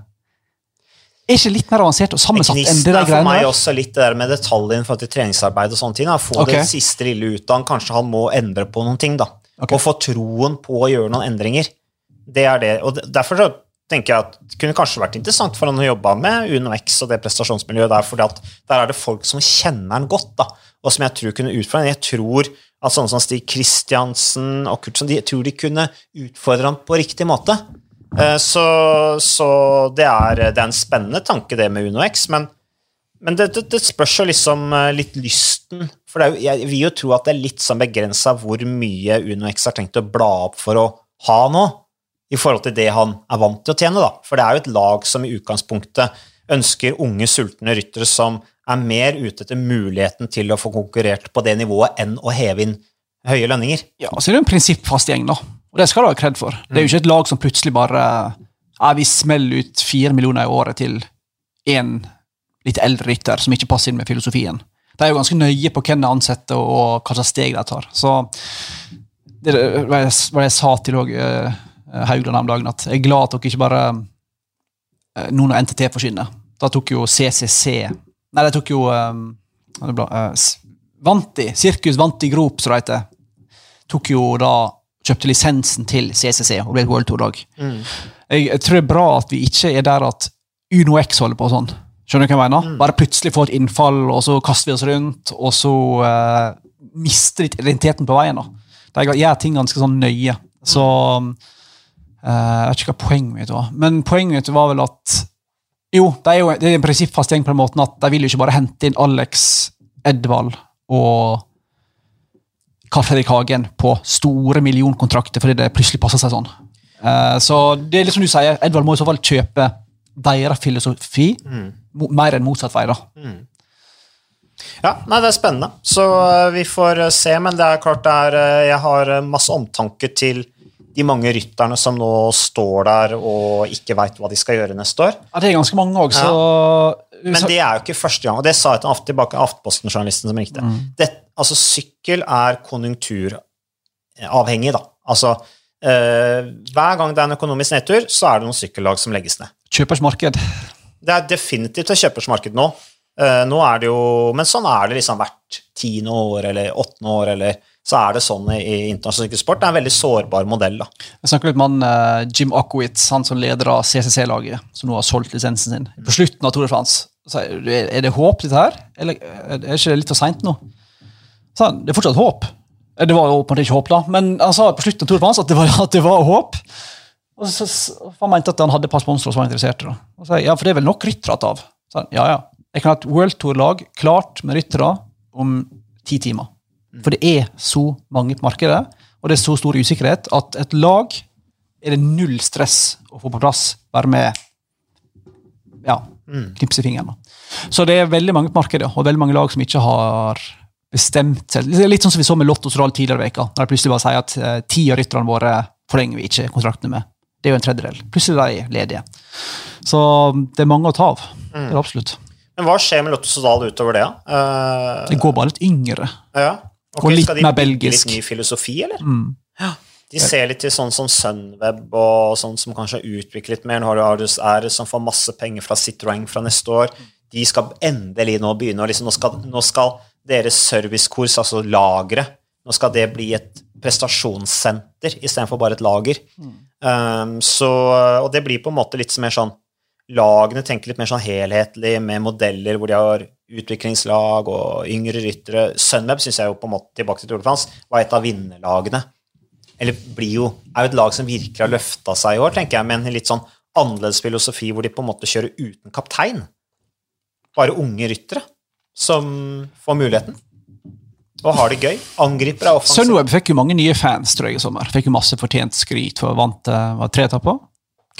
Er 1.32 1.40
ikke 1.40 1.52
litt 1.54 1.70
mer 1.72 1.84
avansert 1.86 2.14
og 2.16 2.20
sammensatt 2.20 2.58
enn 2.60 2.82
det 2.84 2.92
der 2.92 3.06
greiene 3.08 3.08
der? 3.08 3.16
er 3.16 3.22
for 3.22 3.28
meg 3.30 3.48
også 3.48 3.74
litt 3.76 3.92
det 3.94 4.02
der 4.04 4.16
med 4.20 4.32
detaljene 4.32 4.86
for 4.88 5.00
treningsarbeid 5.16 5.72
og 5.72 5.80
sånne 5.80 5.98
ting. 5.98 6.10
Da. 6.12 6.18
Få 6.20 6.42
okay. 6.44 6.60
det 6.60 6.68
siste 6.68 7.08
lille 7.08 7.34
ut 7.36 7.44
av 7.48 7.58
han. 7.58 7.68
Kanskje 7.72 7.96
han 7.96 8.10
må 8.12 8.26
endre 8.36 8.66
på 8.68 8.84
noen 8.84 9.00
ting. 9.00 9.16
da. 9.20 9.30
Okay. 9.56 9.76
Og 9.76 9.82
få 9.82 9.96
troen 10.02 10.58
på 10.62 10.84
å 10.84 10.90
gjøre 10.92 11.12
noen 11.12 11.30
endringer. 11.30 11.68
Det 12.08 12.46
er 12.48 12.62
det. 12.62 12.72
Og 12.86 13.00
derfor 13.08 13.40
så 13.40 13.48
tenker 13.92 14.14
jeg 14.14 14.26
at 14.26 14.36
det 14.40 14.58
kunne 14.60 14.76
kanskje 14.76 15.02
vært 15.02 15.16
interessant 15.18 15.56
for 15.58 15.68
han 15.68 15.80
å 15.80 15.86
jobbe 15.86 16.14
med 16.22 16.52
UnoX 16.56 17.02
og 17.04 17.10
det 17.12 17.20
prestasjonsmiljøet 17.24 17.92
der, 17.92 18.06
for 18.06 18.20
der 18.20 18.78
er 18.78 18.90
det 18.90 18.96
folk 18.96 19.26
som 19.28 19.42
kjenner 19.42 19.96
han 19.98 20.08
godt, 20.10 20.32
da, 20.38 20.48
og 20.82 20.94
som 20.94 21.04
jeg 21.06 21.16
tror 21.18 21.36
kunne 21.38 21.54
utfordre. 21.54 21.92
Jeg 21.92 22.00
tror 22.08 22.50
at 22.82 22.94
sånne 22.94 23.12
som 23.12 23.22
Stig 23.22 23.44
Kristiansen 23.50 24.66
og 24.70 24.80
Kurtsen 24.82 25.10
de, 25.10 25.20
tror 25.22 25.44
de 25.46 25.54
kunne 25.54 25.86
utfordre 26.24 26.70
han 26.70 26.80
på 26.86 26.98
riktig 26.98 27.28
måte. 27.28 27.58
Eh, 28.18 28.36
så, 28.36 28.64
så 29.20 29.48
det, 29.96 30.06
er, 30.06 30.40
det, 30.40 30.56
er, 30.56 30.66
en 30.66 30.74
spennende 30.76 31.22
tanke, 31.24 31.56
det 31.56 31.68
med 31.72 31.88
UnoX, 31.88 32.26
men, 32.32 32.48
men 33.24 33.38
det, 33.38 33.52
det, 33.56 33.66
det, 33.72 33.80
spørs 33.82 34.18
jo 34.20 34.26
liksom 34.28 34.66
eh, 34.76 34.90
litt 34.96 35.16
lysten. 35.20 35.86
For 36.10 36.24
jo, 36.26 36.40
jeg 36.42 36.66
vil 36.68 36.86
jo 36.86 36.92
tro 37.02 37.14
at 37.16 37.28
det 37.28 37.36
er 37.36 37.44
litt 37.44 37.64
sånn 37.64 37.80
begrensa 37.82 38.36
hvor 38.40 38.64
mye 38.68 39.22
UnoX 39.32 39.68
har 39.68 39.76
tenkt 39.78 40.00
å 40.00 40.04
bla 40.04 40.32
opp 40.48 40.60
for 40.60 40.80
å 40.80 40.88
ha 41.28 41.40
nå 41.52 41.64
i 42.32 42.38
forhold 42.40 42.64
til 42.66 42.76
det 42.76 42.88
han 42.92 43.14
er 43.28 43.40
vant 43.40 43.60
til 43.64 43.74
å 43.74 43.78
tjene. 43.78 44.02
Da. 44.02 44.12
For 44.26 44.38
det 44.38 44.44
er 44.44 44.56
jo 44.56 44.62
et 44.62 44.72
lag 44.76 45.08
som 45.08 45.24
i 45.24 45.32
utgangspunktet 45.36 46.22
ønsker 46.52 46.98
unge, 47.00 47.28
sultne 47.30 47.76
ryttere 47.76 48.08
som 48.08 48.40
er 48.68 48.78
mer 48.78 49.16
ute 49.18 49.44
etter 49.44 49.58
muligheten 49.58 50.30
til 50.32 50.52
å 50.52 50.58
få 50.60 50.72
konkurrert 50.74 51.30
på 51.34 51.44
det 51.44 51.56
nivået 51.60 51.98
enn 52.02 52.14
å 52.20 52.32
heve 52.34 52.66
inn 52.66 52.76
høye 53.28 53.48
lønninger. 53.50 53.84
Ja, 54.02 54.12
så 54.18 54.30
er 54.30 54.36
det 54.36 54.42
en 54.42 54.48
prinsippfast 54.48 55.12
gjeng, 55.12 55.26
da. 55.30 55.36
Og 55.72 55.80
det 55.80 55.88
skal 55.88 56.04
du 56.04 56.10
ha 56.10 56.18
kred 56.18 56.36
for. 56.36 56.56
Det 56.68 56.78
er 56.78 56.84
jo 56.84 56.90
ikke 56.90 57.02
et 57.02 57.10
lag 57.10 57.28
som 57.30 57.40
plutselig 57.40 57.72
bare 57.74 58.02
ja, 58.32 58.92
vi 58.98 59.06
smeller 59.08 59.62
ut 59.62 59.84
fire 59.86 60.12
millioner 60.16 60.44
i 60.44 60.52
året 60.52 60.80
til 60.82 60.98
én 61.70 61.96
litt 62.66 62.78
eldre 62.82 63.08
rytter 63.08 63.40
som 63.42 63.54
ikke 63.54 63.70
passer 63.70 63.92
inn 63.92 63.98
med 63.98 64.10
filosofien. 64.10 64.60
De 64.98 65.06
er 65.06 65.12
jo 65.12 65.18
ganske 65.18 65.38
nøye 65.38 65.70
på 65.72 65.82
hvem 65.86 66.02
de 66.02 66.10
ansetter 66.10 66.60
og 66.60 67.02
hva 67.02 67.16
slags 67.16 67.32
steg 67.32 67.56
de 67.56 67.64
tar. 67.66 67.88
Så 67.96 68.20
det 69.42 69.56
var 69.88 70.04
det 70.04 70.44
jeg 70.44 70.54
sa 70.54 70.76
til 70.84 71.00
også, 71.00 71.52
Eh, 71.94 72.04
Haugland 72.04 72.36
om 72.36 72.46
dagen 72.46 72.68
at 72.70 72.86
jeg 72.86 73.00
er 73.00 73.04
glad 73.04 73.26
at 73.26 73.36
dere 73.36 73.50
ikke 73.50 73.60
bare 73.60 73.82
eh, 75.18 75.28
Nå 75.32 75.46
når 75.48 75.66
NTT 75.66 75.88
forsvinner. 75.92 76.30
Da 76.60 76.70
tok 76.72 76.94
jo 76.94 77.06
CCC 77.06 77.88
Nei, 78.32 78.44
det 78.46 78.52
tok 78.54 78.70
jo 78.72 78.86
um, 78.88 79.26
Vanti, 81.02 81.50
Sirkus 81.58 81.98
Vanti 82.00 82.30
Grop, 82.32 82.62
som 82.62 82.72
det 82.72 82.78
heter, 82.78 83.02
tok 83.90 84.08
jo 84.14 84.22
da 84.40 84.52
kjøpte 85.06 85.30
lisensen 85.30 85.86
til 85.90 86.12
CCC 86.14 86.60
og 86.62 86.74
ble 86.74 86.84
et 86.84 86.90
World 86.90 87.08
Tour-lag. 87.08 87.38
Mm. 87.58 87.80
Jeg, 88.30 88.44
jeg, 88.48 88.60
tror 88.62 88.78
det 88.78 88.82
er 88.82 88.92
bra 88.92 89.06
at 89.18 89.34
vi 89.34 89.42
ikke 89.48 89.72
er 89.76 89.86
der 89.86 90.06
at 90.06 90.28
UnoX 90.72 91.20
holder 91.22 91.38
på 91.38 91.50
sånn. 91.52 91.70
Skjønner 92.08 92.28
du 92.28 92.34
hva 92.34 92.38
jeg 92.38 92.50
mener? 92.50 92.68
Mm. 92.70 92.76
Bare 92.80 92.96
plutselig 92.98 93.32
få 93.34 93.46
et 93.48 93.54
innfall, 93.56 94.04
og 94.12 94.22
så 94.24 94.38
kaster 94.44 94.70
vi 94.70 94.76
oss 94.76 94.86
rundt, 94.88 95.32
og 95.36 95.52
så 95.56 95.72
uh, 96.02 96.54
mister 96.98 97.46
litt 97.46 97.58
identiteten 97.60 98.08
på 98.08 98.16
veien. 98.16 98.38
da. 98.40 98.46
De 98.92 99.18
gjør 99.20 99.40
ting 99.40 99.58
ganske 99.58 99.80
sånn 99.80 100.00
nøye. 100.00 100.36
Så 100.66 100.86
Eh, 102.22 102.30
jeg 102.62 102.70
vet 102.70 102.82
ikke 102.82 102.92
hva 102.92 103.02
poenget 103.02 103.34
mitt 103.34 103.50
var, 103.50 103.70
men 103.74 104.02
poenget 104.06 104.36
mitt 104.38 104.54
var 104.54 104.72
vel 104.72 104.84
at 104.84 105.20
Jo, 105.92 106.06
det 106.24 106.32
er 106.32 106.38
jo 106.38 106.52
det 106.56 106.68
er 106.70 106.76
en 106.78 106.84
prinsippfast 106.84 107.34
gjeng 107.34 107.42
på 107.44 107.50
den 107.50 107.58
måten 107.58 107.82
at 107.82 107.98
de 108.00 108.08
vil 108.14 108.24
jo 108.24 108.30
ikke 108.30 108.44
bare 108.46 108.54
hente 108.54 108.88
inn 108.88 108.96
Alex, 108.96 109.42
Edvald 110.08 110.54
og 110.88 111.42
Karl 112.92 113.20
i 113.20 113.26
Hagen 113.26 113.66
på 113.78 113.94
store 114.04 114.62
millionkontrakter 114.64 115.42
fordi 115.42 115.56
det 115.62 115.70
plutselig 115.74 116.00
passer 116.02 116.20
seg 116.20 116.34
sånn. 116.34 116.48
Uh, 117.02 117.38
så 117.42 117.74
det 117.76 118.00
er 118.00 118.06
litt 118.06 118.14
som 118.14 118.24
du 118.24 118.30
sier, 118.30 118.58
Edvard 118.62 118.86
må 118.86 118.94
i 118.94 119.00
så 119.00 119.08
fall 119.08 119.18
kjøpe 119.18 119.70
deres 120.12 120.60
filosofi 120.60 121.32
mm. 121.40 121.66
mer 122.12 122.36
enn 122.36 122.44
motsatt 122.44 122.74
vei. 122.74 122.84
da. 122.90 122.98
Mm. 123.16 123.40
Ja, 124.84 124.92
nei, 125.10 125.18
det 125.24 125.32
er 125.32 125.34
spennende. 125.34 125.72
Så 125.82 126.04
uh, 126.06 126.52
vi 126.54 126.66
får 126.68 127.06
se, 127.16 127.34
men 127.42 127.56
det 127.58 127.66
er 127.66 127.82
klart 127.82 128.04
det 128.04 128.12
er 128.28 128.68
Jeg 128.68 128.82
har 128.84 129.14
masse 129.26 129.54
omtanke 129.54 130.12
til 130.14 130.44
de 130.92 131.04
mange 131.08 131.32
rytterne 131.32 131.76
som 131.80 131.96
nå 131.96 132.12
står 132.36 132.88
der 132.88 133.14
og 133.16 133.72
ikke 133.72 133.96
veit 133.96 134.18
hva 134.20 134.28
de 134.28 134.38
skal 134.38 134.58
gjøre 134.60 134.76
neste 134.76 135.06
år. 135.06 135.16
Ja, 135.32 135.40
Det 135.40 135.48
er 135.48 135.56
ganske 135.56 135.78
mange 135.78 136.04
også. 136.04 136.26
Ja. 136.28 137.11
Men 137.24 137.48
det 137.48 137.58
er 137.58 137.76
jo 137.76 137.84
ikke 137.84 137.98
første 137.98 138.28
gang, 138.28 138.40
og 138.40 138.46
det 138.46 138.54
sa 138.58 138.76
jeg 138.76 138.84
til 138.84 139.06
tilbake 139.12 139.40
Aftenposten-journalisten 139.40 140.30
som 140.30 140.38
ringte. 140.38 140.64
Mm. 140.64 140.78
Det, 140.98 141.08
altså, 141.38 141.58
sykkel 141.58 142.24
er 142.26 142.60
konjunkturavhengig, 142.66 144.72
da. 144.76 144.84
Altså, 145.12 145.34
øh, 145.84 146.52
hver 146.74 147.00
gang 147.00 147.14
det 147.14 147.22
er 147.22 147.30
en 147.30 147.38
økonomisk 147.38 147.76
nedtur, 147.76 148.08
så 148.08 148.30
er 148.30 148.40
det 148.40 148.48
noen 148.48 148.58
sykkellag 148.58 149.02
som 149.02 149.14
legges 149.14 149.38
ned. 149.42 149.52
Kjøpers 149.72 150.04
marked. 150.04 150.38
Det 151.02 151.14
er 151.14 151.28
definitivt 151.30 151.90
et 151.90 152.02
kjøpersmarked 152.04 152.56
nå. 152.56 152.70
Uh, 153.20 153.42
nå 153.44 153.58
er 153.60 153.82
det 153.82 153.90
jo, 153.90 154.32
Men 154.32 154.46
sånn 154.48 154.64
er 154.64 154.88
det 154.88 154.96
liksom 154.96 155.18
hvert 155.20 155.58
tiende 155.76 156.14
år 156.16 156.46
eller 156.48 156.78
åttende 156.80 157.12
år, 157.12 157.32
eller 157.34 157.58
så 157.84 157.98
er 157.98 158.16
det 158.16 158.22
sånn 158.24 158.46
i, 158.54 158.76
internasjonal 158.92 159.26
sykkelsport. 159.26 159.60
Det 159.60 159.66
er 159.66 159.74
en 159.74 159.78
veldig 159.80 159.92
sårbar 159.92 160.46
modell. 160.48 160.78
da. 160.80 160.86
Jeg 161.20 161.32
snakker 161.32 161.50
litt 161.50 161.58
med 161.58 161.66
han, 161.66 161.88
eh, 161.88 162.28
Jim 162.30 162.54
Akowitz, 162.56 163.08
han 163.10 163.26
som 163.26 163.40
leder 163.42 163.68
av 163.68 163.82
CCC-laget, 163.82 164.62
som 164.72 164.88
nå 164.88 164.96
har 164.96 165.04
solgt 165.04 165.34
lisensen 165.34 165.74
sin. 165.74 165.88
På 166.06 166.14
slutten 166.14 166.46
av 166.46 166.54
Tour 166.54 166.64
de 166.64 166.70
France 166.70 167.11
er 167.30 168.00
det- 168.02 168.12
håp, 168.14 168.42
dette 168.42 168.54
her? 168.56 168.72
Eller 168.98 169.14
er 169.22 169.58
det 169.58 169.76
ikke 169.78 169.96
litt 169.96 170.08
for 170.08 170.18
seint 170.18 170.42
nå? 170.42 170.56
Så 171.54 171.68
det 171.84 171.92
er 171.92 172.00
fortsatt 172.00 172.16
håp. 172.16 172.44
Eh, 172.98 173.06
Det 173.06 173.14
var 173.14 173.28
jo 173.28 173.42
åpenbart 173.42 173.62
ikke 173.62 173.76
håp, 173.76 173.88
da, 173.88 174.04
men 174.08 174.38
han 174.38 174.52
sa 174.52 174.72
på 174.72 174.82
slutten 174.82 175.02
av 175.02 175.08
turen 175.08 175.38
at 175.38 175.48
det 175.48 175.56
var, 175.56 175.68
at 175.84 175.90
det 175.90 176.02
var 176.02 176.24
håp. 176.24 176.56
Og 177.38 177.46
så, 177.46 177.66
så, 177.66 178.12
Han 178.20 178.30
mente 178.30 178.48
at 178.50 178.58
han 178.58 178.70
hadde 178.70 178.84
et 178.86 178.90
par 178.90 179.00
sponsorer 179.00 179.32
som 179.32 179.40
var 179.42 179.48
interesserte. 179.48 179.84
da. 179.86 179.96
Og 180.18 180.26
så, 180.26 180.42
ja, 180.42 180.54
For 180.54 180.64
det 180.64 180.70
er 180.70 180.80
vel 180.80 180.84
nok 180.84 181.04
ryttere 181.04 181.38
av? 181.42 181.62
Så 181.92 182.06
ja, 182.12 182.26
ja. 182.26 182.40
Jeg 182.74 182.82
kan 182.82 182.90
ha 182.94 182.96
et 182.96 183.06
World 183.06 183.38
Tour-lag 183.38 183.82
klart 183.96 184.42
med 184.44 184.56
ryttere 184.56 184.98
om 185.34 185.68
ti 186.04 186.18
timer. 186.18 186.48
For 187.02 187.10
det 187.10 187.22
er 187.24 187.48
så 187.56 187.96
mange 188.10 188.36
på 188.36 188.44
markedet, 188.44 188.86
og 189.22 189.28
det 189.28 189.36
er 189.38 189.42
så 189.42 189.56
stor 189.56 189.76
usikkerhet 189.76 190.28
at 190.32 190.56
et 190.60 190.72
lag 190.72 191.12
er 191.82 191.94
det 191.94 192.00
null 192.00 192.38
stress 192.40 192.96
å 193.12 193.20
få 193.20 193.30
på 193.32 193.40
plass. 193.40 193.76
Være 193.92 194.08
med 194.08 194.38
ja, 195.86 195.98
knipse 196.58 196.80
i 196.80 196.86
fingeren. 196.86 197.14
Så 197.70 197.84
det 197.88 197.98
er 198.02 198.10
veldig 198.12 198.34
mange 198.36 198.50
på 198.52 198.60
markedet, 198.62 198.88
og 198.96 199.04
veldig 199.06 199.20
mange 199.20 199.34
lag 199.36 199.50
som 199.52 199.62
ikke 199.64 199.82
har 199.84 200.40
bestemt 200.92 201.46
seg. 201.52 201.68
Litt 201.88 202.04
sånn 202.04 202.12
som 202.12 202.20
vi 202.20 202.26
så 202.28 202.36
med 202.36 202.46
Lottos 202.48 202.76
Roll 202.80 202.92
tidligere 202.92 203.22
i 203.22 203.28
veka, 203.30 203.48
når 203.56 203.64
de 203.64 203.70
plutselig 203.72 203.92
bare 203.94 204.04
sier 204.04 204.18
at 204.20 204.34
eh, 204.38 204.58
ti 204.68 204.86
av 204.92 204.98
rytterne 205.00 205.28
våre 205.28 205.52
forlenger 205.92 206.20
vi 206.20 206.26
ikke 206.28 206.48
kontraktene 206.52 206.90
med. 206.96 207.08
Det 207.42 207.48
er 207.50 207.54
jo 207.54 207.58
en 207.60 207.64
tredjedel. 207.64 208.02
Plutselig 208.14 208.42
er 208.42 208.52
de 208.68 208.76
ledige. 208.76 209.00
Så 209.88 209.98
det 210.56 210.62
er 210.62 210.68
mange 210.70 210.90
å 210.92 210.94
ta 210.96 211.08
av. 211.14 211.24
Det 211.52 211.64
er 211.72 211.80
absolutt. 211.80 212.16
Men 212.56 212.68
hva 212.68 212.76
skjer 212.80 213.00
med 213.02 213.14
Lotto 213.16 213.30
Sodal 213.32 213.64
utover 213.72 213.96
det? 213.96 214.04
Eh, 214.28 215.06
Det 215.10 215.18
går 215.22 215.32
bare 215.38 215.50
litt 215.52 215.62
yngre. 215.64 216.08
ja. 216.36 216.58
Okay, 216.92 217.06
Og 217.08 217.14
litt 217.16 217.24
skal 217.24 217.38
de 217.38 217.42
mer 217.46 217.54
bygge 217.56 217.78
belgisk. 217.80 218.06
Litt 218.10 218.18
ny 218.18 218.22
filosofi, 218.26 218.74
eller? 218.84 219.00
Mm. 219.00 219.30
Ja. 219.62 219.70
De 220.12 220.20
ser 220.20 220.44
litt 220.50 220.60
til 220.60 220.72
sånn 220.72 220.92
som 220.92 221.08
Sunweb 221.08 221.94
og 221.96 222.36
sånn 222.36 222.58
som 222.60 222.74
kanskje 222.76 223.00
har 223.00 223.18
utviklet 223.22 223.64
mer. 223.68 223.80
Nå 223.80 223.88
har 223.88 223.98
du 223.98 224.04
Ardus 224.04 224.36
R 224.36 224.68
som 224.72 224.88
får 224.88 225.00
masse 225.06 225.32
penger 225.40 225.64
fra 225.64 225.78
Citroën 225.78 226.26
fra 226.28 226.42
neste 226.44 226.74
år. 226.82 226.92
De 227.32 227.44
skal 227.48 227.72
endelig 227.80 228.36
nå 228.42 228.52
begynne 228.60 228.84
å 228.84 228.88
liksom, 228.90 229.08
nå, 229.08 229.14
skal, 229.16 229.38
nå 229.48 229.62
skal 229.64 229.96
deres 230.28 230.58
servicekurs, 230.68 231.38
altså 231.40 231.62
lageret, 231.64 232.36
nå 232.62 232.76
skal 232.76 232.92
det 232.94 233.08
bli 233.14 233.32
et 233.34 233.62
prestasjonssenter 233.82 235.16
istedenfor 235.24 235.58
bare 235.58 235.78
et 235.78 235.82
lager. 235.82 236.20
Um, 236.82 237.38
så, 237.42 237.70
og 238.22 238.28
det 238.34 238.44
blir 238.44 238.62
på 238.62 238.70
en 238.70 238.78
måte 238.78 239.00
litt 239.00 239.14
mer 239.22 239.34
sånn 239.34 239.56
Lagene 240.12 240.64
tenker 240.66 240.90
litt 240.90 240.98
mer 240.98 241.08
sånn 241.08 241.22
helhetlig, 241.22 241.92
med 242.02 242.24
modeller 242.24 242.76
hvor 242.76 242.90
de 242.90 242.96
har 242.98 243.22
utviklingslag 243.48 244.48
og 244.50 244.88
yngre 244.90 245.22
ryttere. 245.22 245.62
Sunweb 245.80 246.20
syns 246.20 246.40
jeg 246.42 246.50
jo 246.50 246.56
på 246.58 246.68
en 246.68 246.74
måte 246.74 246.90
tilbake 246.98 247.22
til 247.22 247.30
Tour 247.30 247.40
de 247.40 247.46
France 247.46 247.70
var 247.86 248.02
et 248.02 248.12
av 248.12 248.24
vinnerlagene. 248.26 249.00
Eller 249.82 249.98
blir 250.16 250.36
jo, 250.36 250.48
er 250.76 250.86
jo 250.86 250.92
et 250.92 250.96
lag 251.00 251.14
som 251.16 251.26
virkelig 251.26 251.58
har 251.58 251.70
løfta 251.72 252.14
seg 252.18 252.38
i 252.38 252.42
år, 252.42 252.54
tenker 252.54 252.78
jeg, 252.78 252.86
med 252.86 253.02
en 253.02 253.14
litt 253.14 253.30
sånn 253.30 253.42
annerledes 253.78 254.20
filosofi 254.22 254.70
hvor 254.70 254.84
de 254.84 254.92
på 254.92 255.02
en 255.02 255.08
måte 255.08 255.28
kjører 255.28 255.54
uten 255.58 255.94
kaptein. 255.94 256.42
Bare 257.56 257.74
unge 257.76 258.08
ryttere 258.12 258.44
som 258.96 259.26
får 259.82 259.98
muligheten. 259.98 260.38
Og 261.42 261.56
har 261.58 261.72
det 261.72 261.80
gøy. 261.82 261.98
Angriper 262.22 262.68
er 262.70 262.78
offensive. 262.78 263.08
Sunweb 263.08 263.30
fikk 263.32 263.50
jo 263.50 263.58
mange 263.58 263.74
nye 263.74 263.94
fans 263.98 264.36
tror 264.38 264.50
jeg, 264.50 264.60
i 264.60 264.62
sommer. 264.62 264.86
Fikk 264.94 265.08
jo 265.08 265.16
masse 265.16 265.36
fortjent 265.40 265.74
skryt 265.74 266.22
for 266.22 266.38
vant 266.38 266.70
eh, 266.70 266.96
var 267.00 267.10
tre 267.10 267.26
etapper. 267.26 267.58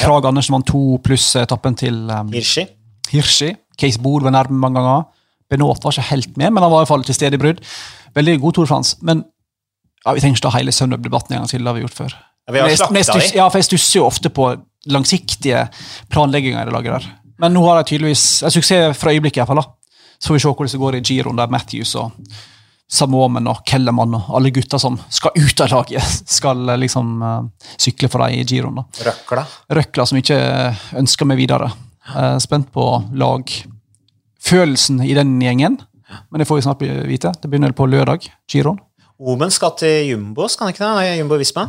Krag 0.01 0.27
Andersen 0.27 0.57
vant 0.57 0.67
to 0.67 0.99
pluss 1.05 1.29
etappen 1.39 1.77
til 1.79 2.01
um, 2.11 2.33
Hirschi. 2.35 2.65
Hirschi. 3.13 3.53
Case 3.79 4.01
Bood 4.03 4.27
var 4.27 4.35
nærme 4.35 4.59
mange 4.59 4.81
ganger. 4.81 5.05
Benot 5.53 5.85
var 5.85 5.95
ikke 5.95 6.09
helt 6.09 6.37
med, 6.41 6.51
men 6.51 6.65
han 6.65 6.73
var 6.73 6.81
i 6.81 6.83
hvert 6.83 6.95
fall 6.95 7.07
til 7.07 7.17
stede 7.17 7.39
i 7.39 7.43
brudd. 7.43 7.61
Veldig 8.17 8.39
god 8.41 8.57
Tour 8.57 8.67
de 8.67 8.73
France. 8.73 8.97
Men 9.05 9.23
ja, 10.05 10.13
vi 10.13 10.23
trenger 10.23 10.39
ikke 10.39 10.47
ta 10.49 10.55
hele 10.57 10.75
Sunweb-debatten 10.75 11.37
en 11.37 11.43
gang 11.43 11.51
til. 11.51 11.63
Det 11.63 11.71
har 11.71 11.79
vi 11.79 11.85
gjort 11.85 11.99
før. 11.99 12.15
Ja, 12.47 12.53
vi 12.53 12.63
har 12.63 12.71
Men 12.91 13.03
jeg-. 13.03 13.35
Ja, 13.39 13.49
for 13.49 13.61
jeg 13.61 13.69
stusser 13.71 14.01
jo 14.01 14.07
ofte 14.09 14.33
på 14.35 14.49
langsiktige 14.91 15.67
planlegginger 16.11 16.63
i 16.63 16.67
det 16.67 16.75
laget 16.75 16.97
der. 16.97 17.11
Men 17.43 17.55
nå 17.55 17.63
har 17.67 17.79
de 17.79 17.91
tydeligvis 17.91 18.43
en 18.47 18.55
suksess 18.55 18.99
fra 18.99 19.13
øyeblikket, 19.15 19.39
i 19.39 19.43
hvert 19.43 19.53
fall. 19.53 19.63
da. 19.63 20.03
Så 20.19 20.31
får 20.31 20.37
vi 20.37 20.43
se 20.43 20.51
hvordan 20.51 20.73
det 20.73 20.83
går 20.83 20.97
i 20.97 21.05
giroen, 21.07 21.39
der 21.39 21.51
Matthews 21.51 21.95
og 21.99 22.13
Samomen 22.93 23.49
og 23.49 23.63
Kellermann 23.67 24.15
og 24.19 24.35
alle 24.37 24.53
gutta 24.53 24.79
som 24.79 24.99
skal 25.11 25.33
ut 25.39 25.63
av 25.65 25.71
laget, 25.73 26.21
skal 26.39 26.69
eh, 26.69 26.81
liksom 26.83 27.15
uh, 27.25 27.71
sykle 27.81 28.11
for 28.13 28.23
dem 28.23 28.37
i 28.37 28.45
giroen. 28.45 28.83
da. 28.83 29.07
Røkla. 29.09 29.47
Røkla 29.79 30.07
som 30.07 30.21
ikke 30.21 30.39
ønsker 31.01 31.29
meg 31.29 31.41
videre. 31.41 31.71
Uh, 32.13 32.37
spent 32.43 32.69
på 32.75 32.85
lagfølelsen 33.17 35.01
i 35.07 35.17
den 35.17 35.39
gjengen. 35.41 35.81
Men 36.29 36.43
det 36.43 36.47
får 36.47 36.59
vi 36.61 36.65
snart 36.67 36.83
vite. 37.09 37.33
Det 37.41 37.49
begynner 37.49 37.73
på 37.73 37.89
lørdag. 37.89 38.29
Giroen. 38.53 38.83
Omen 39.23 39.53
skal 39.55 39.77
til 39.79 40.11
Jumbo, 40.11 40.49
skal 40.51 40.67
han 40.67 40.75
ikke 40.75 40.83
det? 40.83 40.93
Nei, 40.99 41.19
Jumbo 41.21 41.39
Visma. 41.39 41.69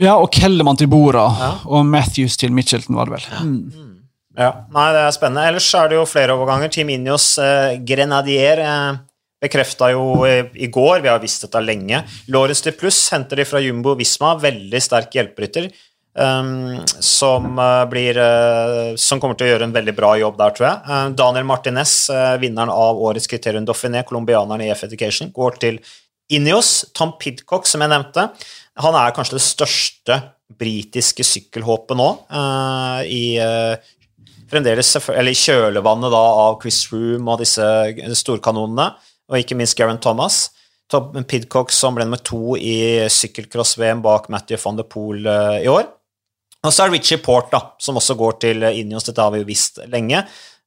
Ja, 0.00 0.16
og 0.16 0.28
Kellemann 0.32 0.78
til 0.80 0.90
Bora. 0.92 1.24
Og 1.68 1.86
Matthews 1.88 2.36
til 2.40 2.52
Mitchelton, 2.52 2.96
var 2.96 3.08
det 3.08 3.18
vel. 3.18 3.46
Mm. 3.48 3.92
Ja, 4.38 4.50
nei, 4.72 4.88
det 4.94 5.04
er 5.04 5.14
spennende. 5.14 5.46
Ellers 5.50 5.68
er 5.76 5.90
det 5.92 5.98
jo 5.98 6.08
flere 6.08 6.36
overganger. 6.36 6.72
Team 6.72 6.92
Ineos 6.94 7.34
eh, 7.42 7.78
Grenadier 7.84 8.62
eh, 8.64 9.00
bekrefta 9.42 9.90
jo 9.92 10.22
eh, 10.28 10.48
i 10.56 10.70
går, 10.72 11.02
vi 11.04 11.10
har 11.12 11.20
visst 11.22 11.44
dette 11.44 11.60
lenge. 11.64 12.00
Lorentz 12.32 12.64
de 12.64 12.72
Pluss 12.76 13.04
henter 13.12 13.42
de 13.42 13.48
fra 13.48 13.60
Jumbo 13.60 13.96
Visma, 13.98 14.34
veldig 14.40 14.80
sterk 14.82 15.18
hjelperytter. 15.18 15.68
Um, 16.12 16.82
som, 17.00 17.54
uh, 17.56 17.86
blir, 17.88 18.18
uh, 18.20 18.90
som 19.00 19.16
kommer 19.16 19.32
til 19.32 19.46
å 19.46 19.54
gjøre 19.54 19.64
en 19.64 19.72
veldig 19.72 19.94
bra 19.96 20.10
jobb 20.20 20.34
der, 20.36 20.52
tror 20.52 20.66
jeg. 20.66 20.80
Uh, 20.84 21.06
Daniel 21.16 21.46
Martinez, 21.48 21.94
vinneren 22.42 22.68
av 22.68 23.00
årets 23.00 23.30
kriterium 23.32 23.64
Dauphiné, 23.64 24.02
colombianeren 24.04 24.60
i 24.60 24.68
F 24.74 24.84
Education, 24.90 25.32
går 25.32 25.56
til 25.62 25.80
Ineos. 26.30 26.84
Tom 26.94 27.16
Pidcock, 27.20 27.66
som 27.68 27.82
jeg 27.82 27.92
nevnte, 27.92 28.28
han 28.80 28.96
er 28.96 29.16
kanskje 29.16 29.36
det 29.36 29.44
største 29.44 30.18
britiske 30.58 31.24
sykkelhåpet 31.26 31.98
nå. 31.98 32.08
Uh, 32.32 33.00
i 33.08 33.24
uh, 33.40 33.76
fremdeles 34.50 34.94
eller 35.12 35.32
i 35.32 35.38
kjølvannet 35.38 36.12
da 36.12 36.22
av 36.44 36.58
Chris 36.62 36.84
Room 36.92 37.30
og 37.32 37.40
disse 37.42 37.64
storkanonene, 38.18 38.90
og 39.32 39.40
ikke 39.40 39.56
minst 39.58 39.78
Garen 39.78 40.00
Thomas. 40.02 40.50
Tom 40.92 41.24
Pidcock 41.24 41.72
som 41.72 41.96
ble 41.96 42.04
nummer 42.04 42.20
to 42.20 42.56
i 42.60 43.08
sykkelcross-VM 43.08 44.02
bak 44.04 44.28
Matthew 44.32 44.60
van 44.60 44.80
der 44.80 44.88
Poel 44.88 45.28
uh, 45.28 45.58
i 45.60 45.68
år. 45.72 45.88
Og 46.62 46.70
så 46.70 46.84
er 46.84 46.92
Richie 46.94 47.18
Port, 47.18 47.48
da, 47.50 47.72
som 47.82 47.96
også 47.98 48.14
går 48.14 48.36
til 48.44 48.62
Ineos. 48.68 49.08
Dette 49.08 49.24
har 49.24 49.32
vi 49.34 49.40
jo 49.40 49.48
visst 49.48 49.80
lenge. 49.90 50.20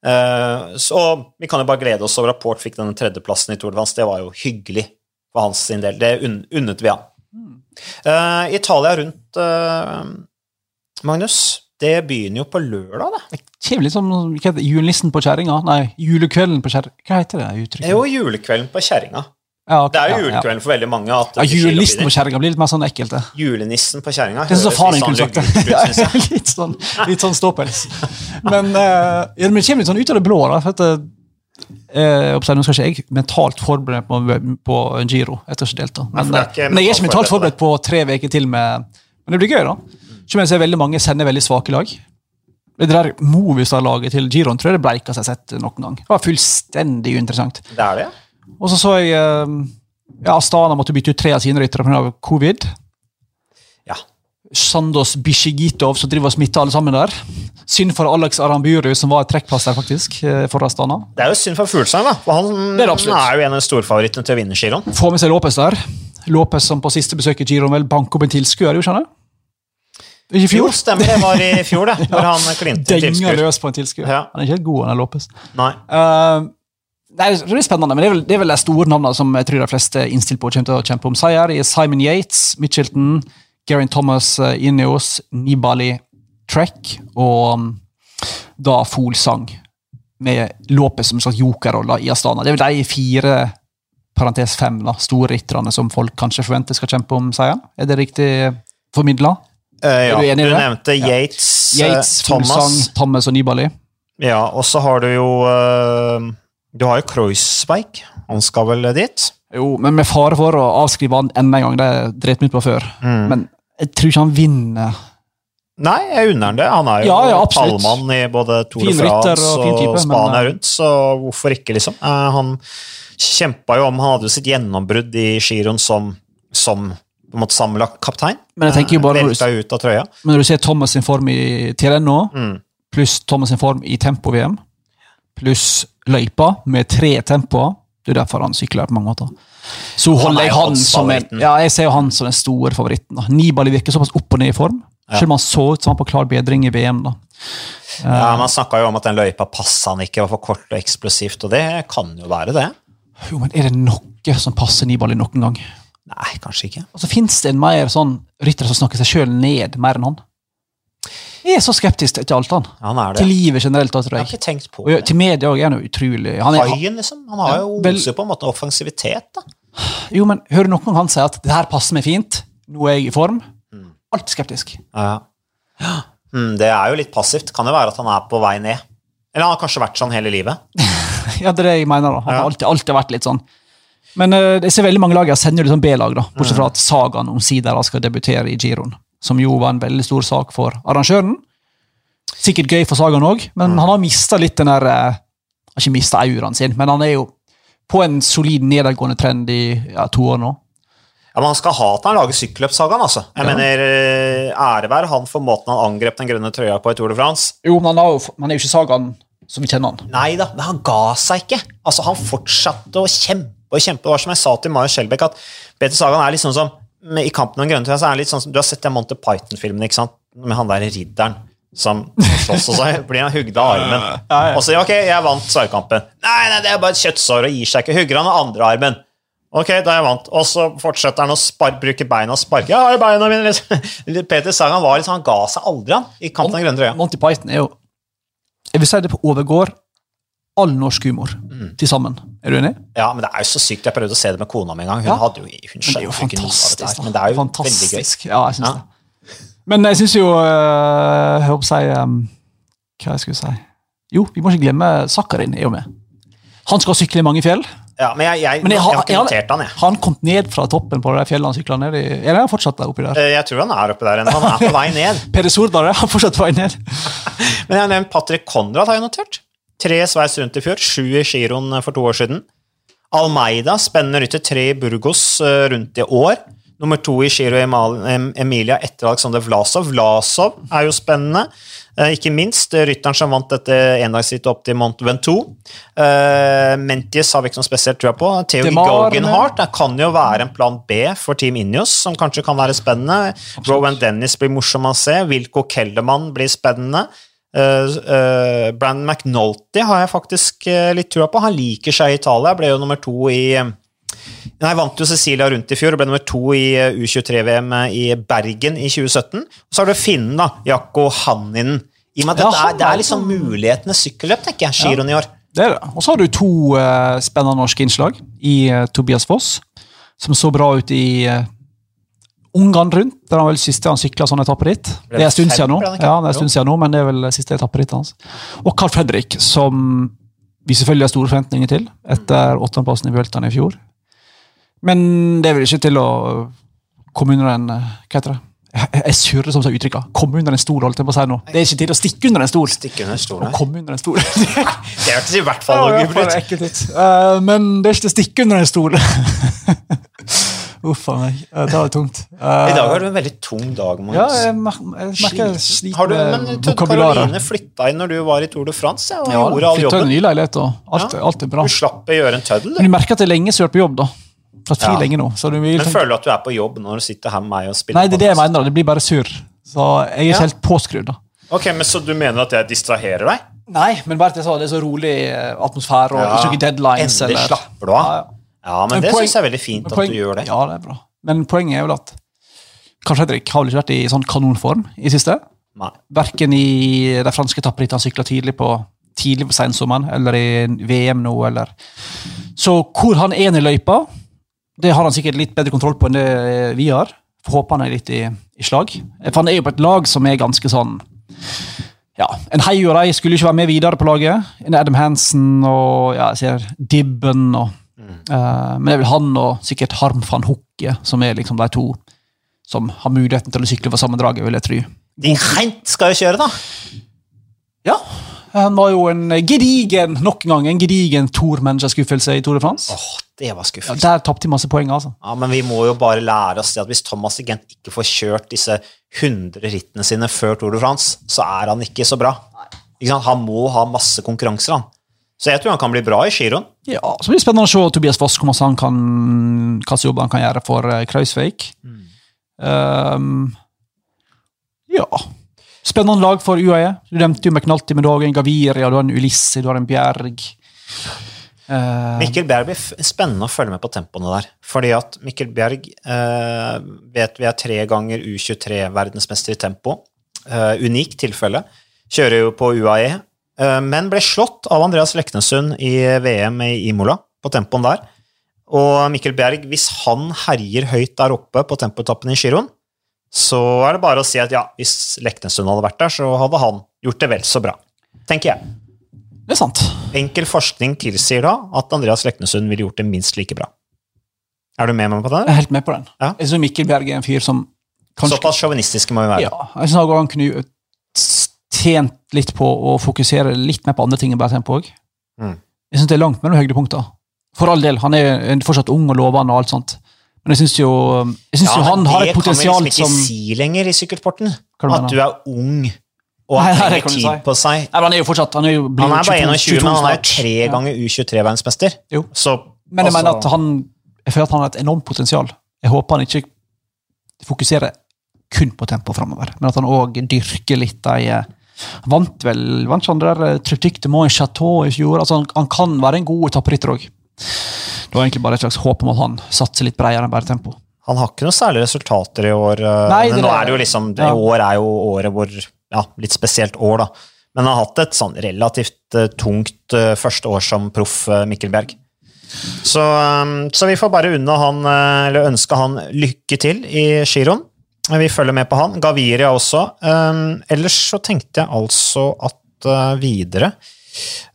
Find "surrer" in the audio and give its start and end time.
339.16-339.54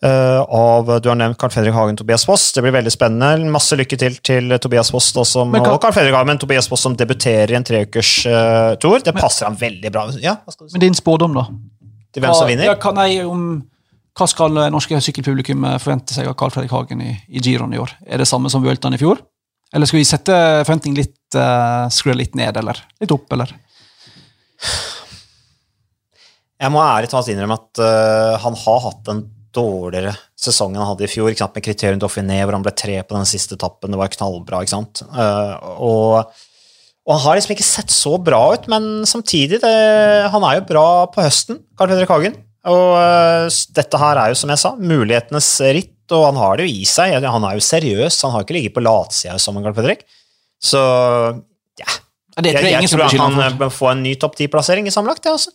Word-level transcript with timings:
eh, 0.07 0.41
av 0.41 0.93
Du 1.03 1.09
har 1.11 1.19
nevnt 1.19 1.39
Carl 1.41 1.51
Fredrik 1.53 1.75
Hagen 1.75 1.99
Tobias 1.99 2.25
Foss. 2.29 2.53
Det 2.57 2.63
blir 2.65 2.75
veldig 2.77 2.93
spennende. 2.95 3.51
Masse 3.53 3.79
lykke 3.79 3.99
til 4.01 4.21
til 4.23 4.55
Tobias 4.63 4.93
Foss 4.95 5.11
da, 5.17 5.25
som, 5.27 5.51
Men 5.51 5.65
kan- 5.65 5.75
og 5.75 5.83
Carl 5.83 5.97
Fredrik 5.97 6.15
Hagen, 6.15 6.31
men 6.33 6.39
Tobias 6.43 6.71
Foss 6.71 6.87
som 6.87 6.97
debuterer 6.97 7.53
i 7.53 7.59
en 7.59 7.67
treukers 7.67 8.15
uh, 8.27 8.77
tour. 8.81 9.03
Det 9.05 9.15
passer 9.19 9.49
han 9.51 9.59
veldig 9.59 9.93
bra. 9.93 10.07
Ja, 10.23 10.39
hva? 10.47 10.57
Men 10.73 10.87
din 10.87 10.97
spådom, 10.97 11.35
da? 11.37 11.49
Til 12.15 12.25
hvem 12.25 12.35
som 12.35 12.49
vinner? 12.51 12.71
Ja, 12.71 12.79
hva, 12.79 13.07
jeg, 13.07 13.27
om, 13.29 13.45
hva 14.19 14.27
skal 14.31 14.57
eh, 14.59 14.71
norske 14.73 14.99
sykkelpublikum 15.05 15.67
eh, 15.69 15.77
forvente 15.83 16.17
seg 16.17 16.27
av 16.31 16.35
Carl 16.39 16.51
Fredrik 16.55 16.73
Hagen 16.75 17.03
i, 17.05 17.13
i 17.31 17.43
Giron 17.45 17.75
i 17.75 17.79
år? 17.81 17.93
Er 18.07 18.23
det 18.23 18.27
samme 18.31 18.51
som 18.53 18.65
Vueltaen 18.65 18.97
i 18.97 19.01
fjor? 19.01 19.21
Eller 19.75 19.87
skal 19.87 20.01
vi 20.01 20.07
sette 20.09 20.37
forventningen 20.67 20.99
litt 20.99 21.39
uh, 21.39 21.87
skru 21.95 22.15
litt 22.17 22.35
ned, 22.39 22.57
eller 22.59 22.79
litt 23.03 23.13
opp, 23.15 23.29
eller? 23.37 23.53
Jeg 26.61 26.73
må 26.75 26.83
ærlig 26.85 27.09
talt 27.13 27.31
innrømme 27.33 27.57
at 27.57 27.81
uh, 27.81 28.35
han 28.43 28.59
har 28.65 28.83
hatt 28.89 29.13
en 29.13 29.23
dårligere 29.55 30.13
sesong 30.39 30.75
enn 30.75 30.83
han 30.83 30.93
hadde 30.93 31.07
i 31.07 31.11
fjor, 31.11 31.31
ikke 31.31 31.43
sant? 31.45 31.57
med 31.57 31.65
kriterium 31.65 32.03
Dauphiné, 32.03 32.43
hvor 32.45 32.57
han 32.57 32.67
ble 32.67 32.75
tre 32.77 32.99
på 33.03 33.17
den 33.17 33.29
siste 33.29 33.57
etappen. 33.57 33.95
Det 33.95 34.01
var 34.01 34.13
knallbra, 34.13 34.63
ikke 34.65 34.75
sant. 34.75 35.03
Uh, 35.09 35.55
og, 35.87 36.37
og 37.07 37.15
han 37.15 37.25
har 37.25 37.39
liksom 37.39 37.55
ikke 37.57 37.67
sett 37.67 37.95
så 37.95 38.17
bra 38.23 38.43
ut, 38.57 38.69
men 38.73 39.07
samtidig, 39.09 39.63
det, 39.63 39.75
han 40.35 40.47
er 40.47 40.61
jo 40.61 40.69
bra 40.69 40.87
på 41.15 41.25
høsten, 41.25 41.63
Carl 41.79 41.93
Fredrik 41.93 42.13
Hagen. 42.13 42.39
Og 42.71 42.87
uh, 42.99 43.63
dette 43.79 44.03
her 44.03 44.21
er 44.21 44.35
jo, 44.35 44.41
som 44.43 44.53
jeg 44.53 44.63
sa, 44.63 44.75
mulighetenes 44.77 45.55
ritt, 45.79 45.95
og 46.17 46.27
han 46.31 46.39
har 46.41 46.59
det 46.59 46.67
jo 46.69 46.75
i 46.81 46.85
seg. 46.89 47.17
Han 47.25 47.45
er 47.47 47.59
jo 47.59 47.65
seriøs, 47.65 48.21
han 48.27 48.35
har 48.35 48.45
ikke 48.47 48.57
ligget 48.59 48.77
på 48.77 48.83
latsida 48.85 49.39
som 49.43 49.59
Carl 49.63 49.77
Fredrik. 49.77 50.05
Så 50.61 50.81
ja, 51.81 51.89
Ja, 52.37 52.43
Det 52.45 52.53
tror 52.55 52.65
jeg, 52.67 52.73
jeg, 52.73 52.83
jeg 52.85 52.91
tror 52.93 53.03
han 53.09 53.39
ham 53.39 53.71
for. 53.71 53.89
øh, 53.89 53.93
en 53.93 54.03
ny 54.05 54.15
topp 54.21 54.37
ti-plassering 54.39 54.87
i 54.87 54.93
sammenlagt, 54.95 55.23
det 55.25 55.33
også. 55.33 55.51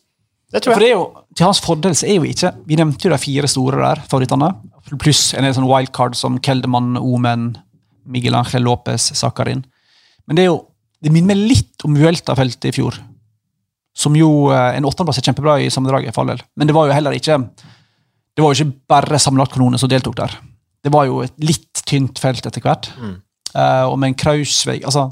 Det 0.51 0.61
tror 0.61 0.71
jeg. 0.71 0.75
For 0.75 0.83
det 0.83 0.89
er 0.89 0.95
jo, 0.95 1.05
Til 1.35 1.45
hans 1.47 1.61
fordel 1.63 1.95
så 1.97 2.05
er 2.07 2.19
jo 2.19 2.27
ikke 2.29 2.51
Vi 2.67 2.77
nevnte 2.77 3.07
jo 3.07 3.13
de 3.13 3.17
fire 3.21 3.47
store 3.49 3.79
der, 3.81 4.01
favorittene. 4.11 4.51
Pluss 5.01 5.33
en 5.33 5.43
del 5.47 5.55
sånn 5.55 5.67
wildcard 5.69 6.15
som 6.19 6.37
Keldermann, 6.39 6.97
Omen, 7.01 7.55
Miguel 8.05 8.37
Ángel 8.37 8.63
Lopez, 8.67 9.11
Zakarin. 9.17 9.63
Men 10.27 10.37
det 10.37 10.45
er 10.45 10.51
jo 10.51 10.65
Det 11.03 11.11
minner 11.11 11.35
meg 11.35 11.49
litt 11.51 11.83
om 11.85 11.95
Vuelta-feltet 11.97 12.69
i 12.69 12.75
fjor. 12.75 12.95
Som 13.95 14.15
jo 14.17 14.51
eh, 14.51 14.75
En 14.77 14.85
åttendeplass 14.85 15.19
er 15.21 15.27
kjempebra 15.29 15.59
i 15.61 15.69
sammendraget, 15.69 16.13
for 16.13 16.23
all 16.23 16.35
del. 16.35 16.43
Men 16.55 16.67
det 16.67 16.75
var 16.75 16.87
jo 16.89 16.95
heller 16.97 17.15
ikke 17.17 17.39
Det 18.35 18.43
var 18.43 18.53
jo 18.53 18.63
ikke 18.65 18.79
bare 18.91 19.19
sammenlagtkanoner 19.21 19.79
som 19.79 19.89
deltok 19.89 20.15
der. 20.19 20.33
Det 20.83 20.91
var 20.93 21.05
jo 21.07 21.21
et 21.25 21.33
litt 21.39 21.81
tynt 21.87 22.19
felt 22.21 22.45
etter 22.45 22.61
hvert. 22.61 22.89
Mm. 22.99 23.15
Uh, 23.55 23.85
og 23.89 23.95
med 24.01 24.09
en 24.11 24.17
Krausveg 24.19 24.83
altså, 24.83 25.05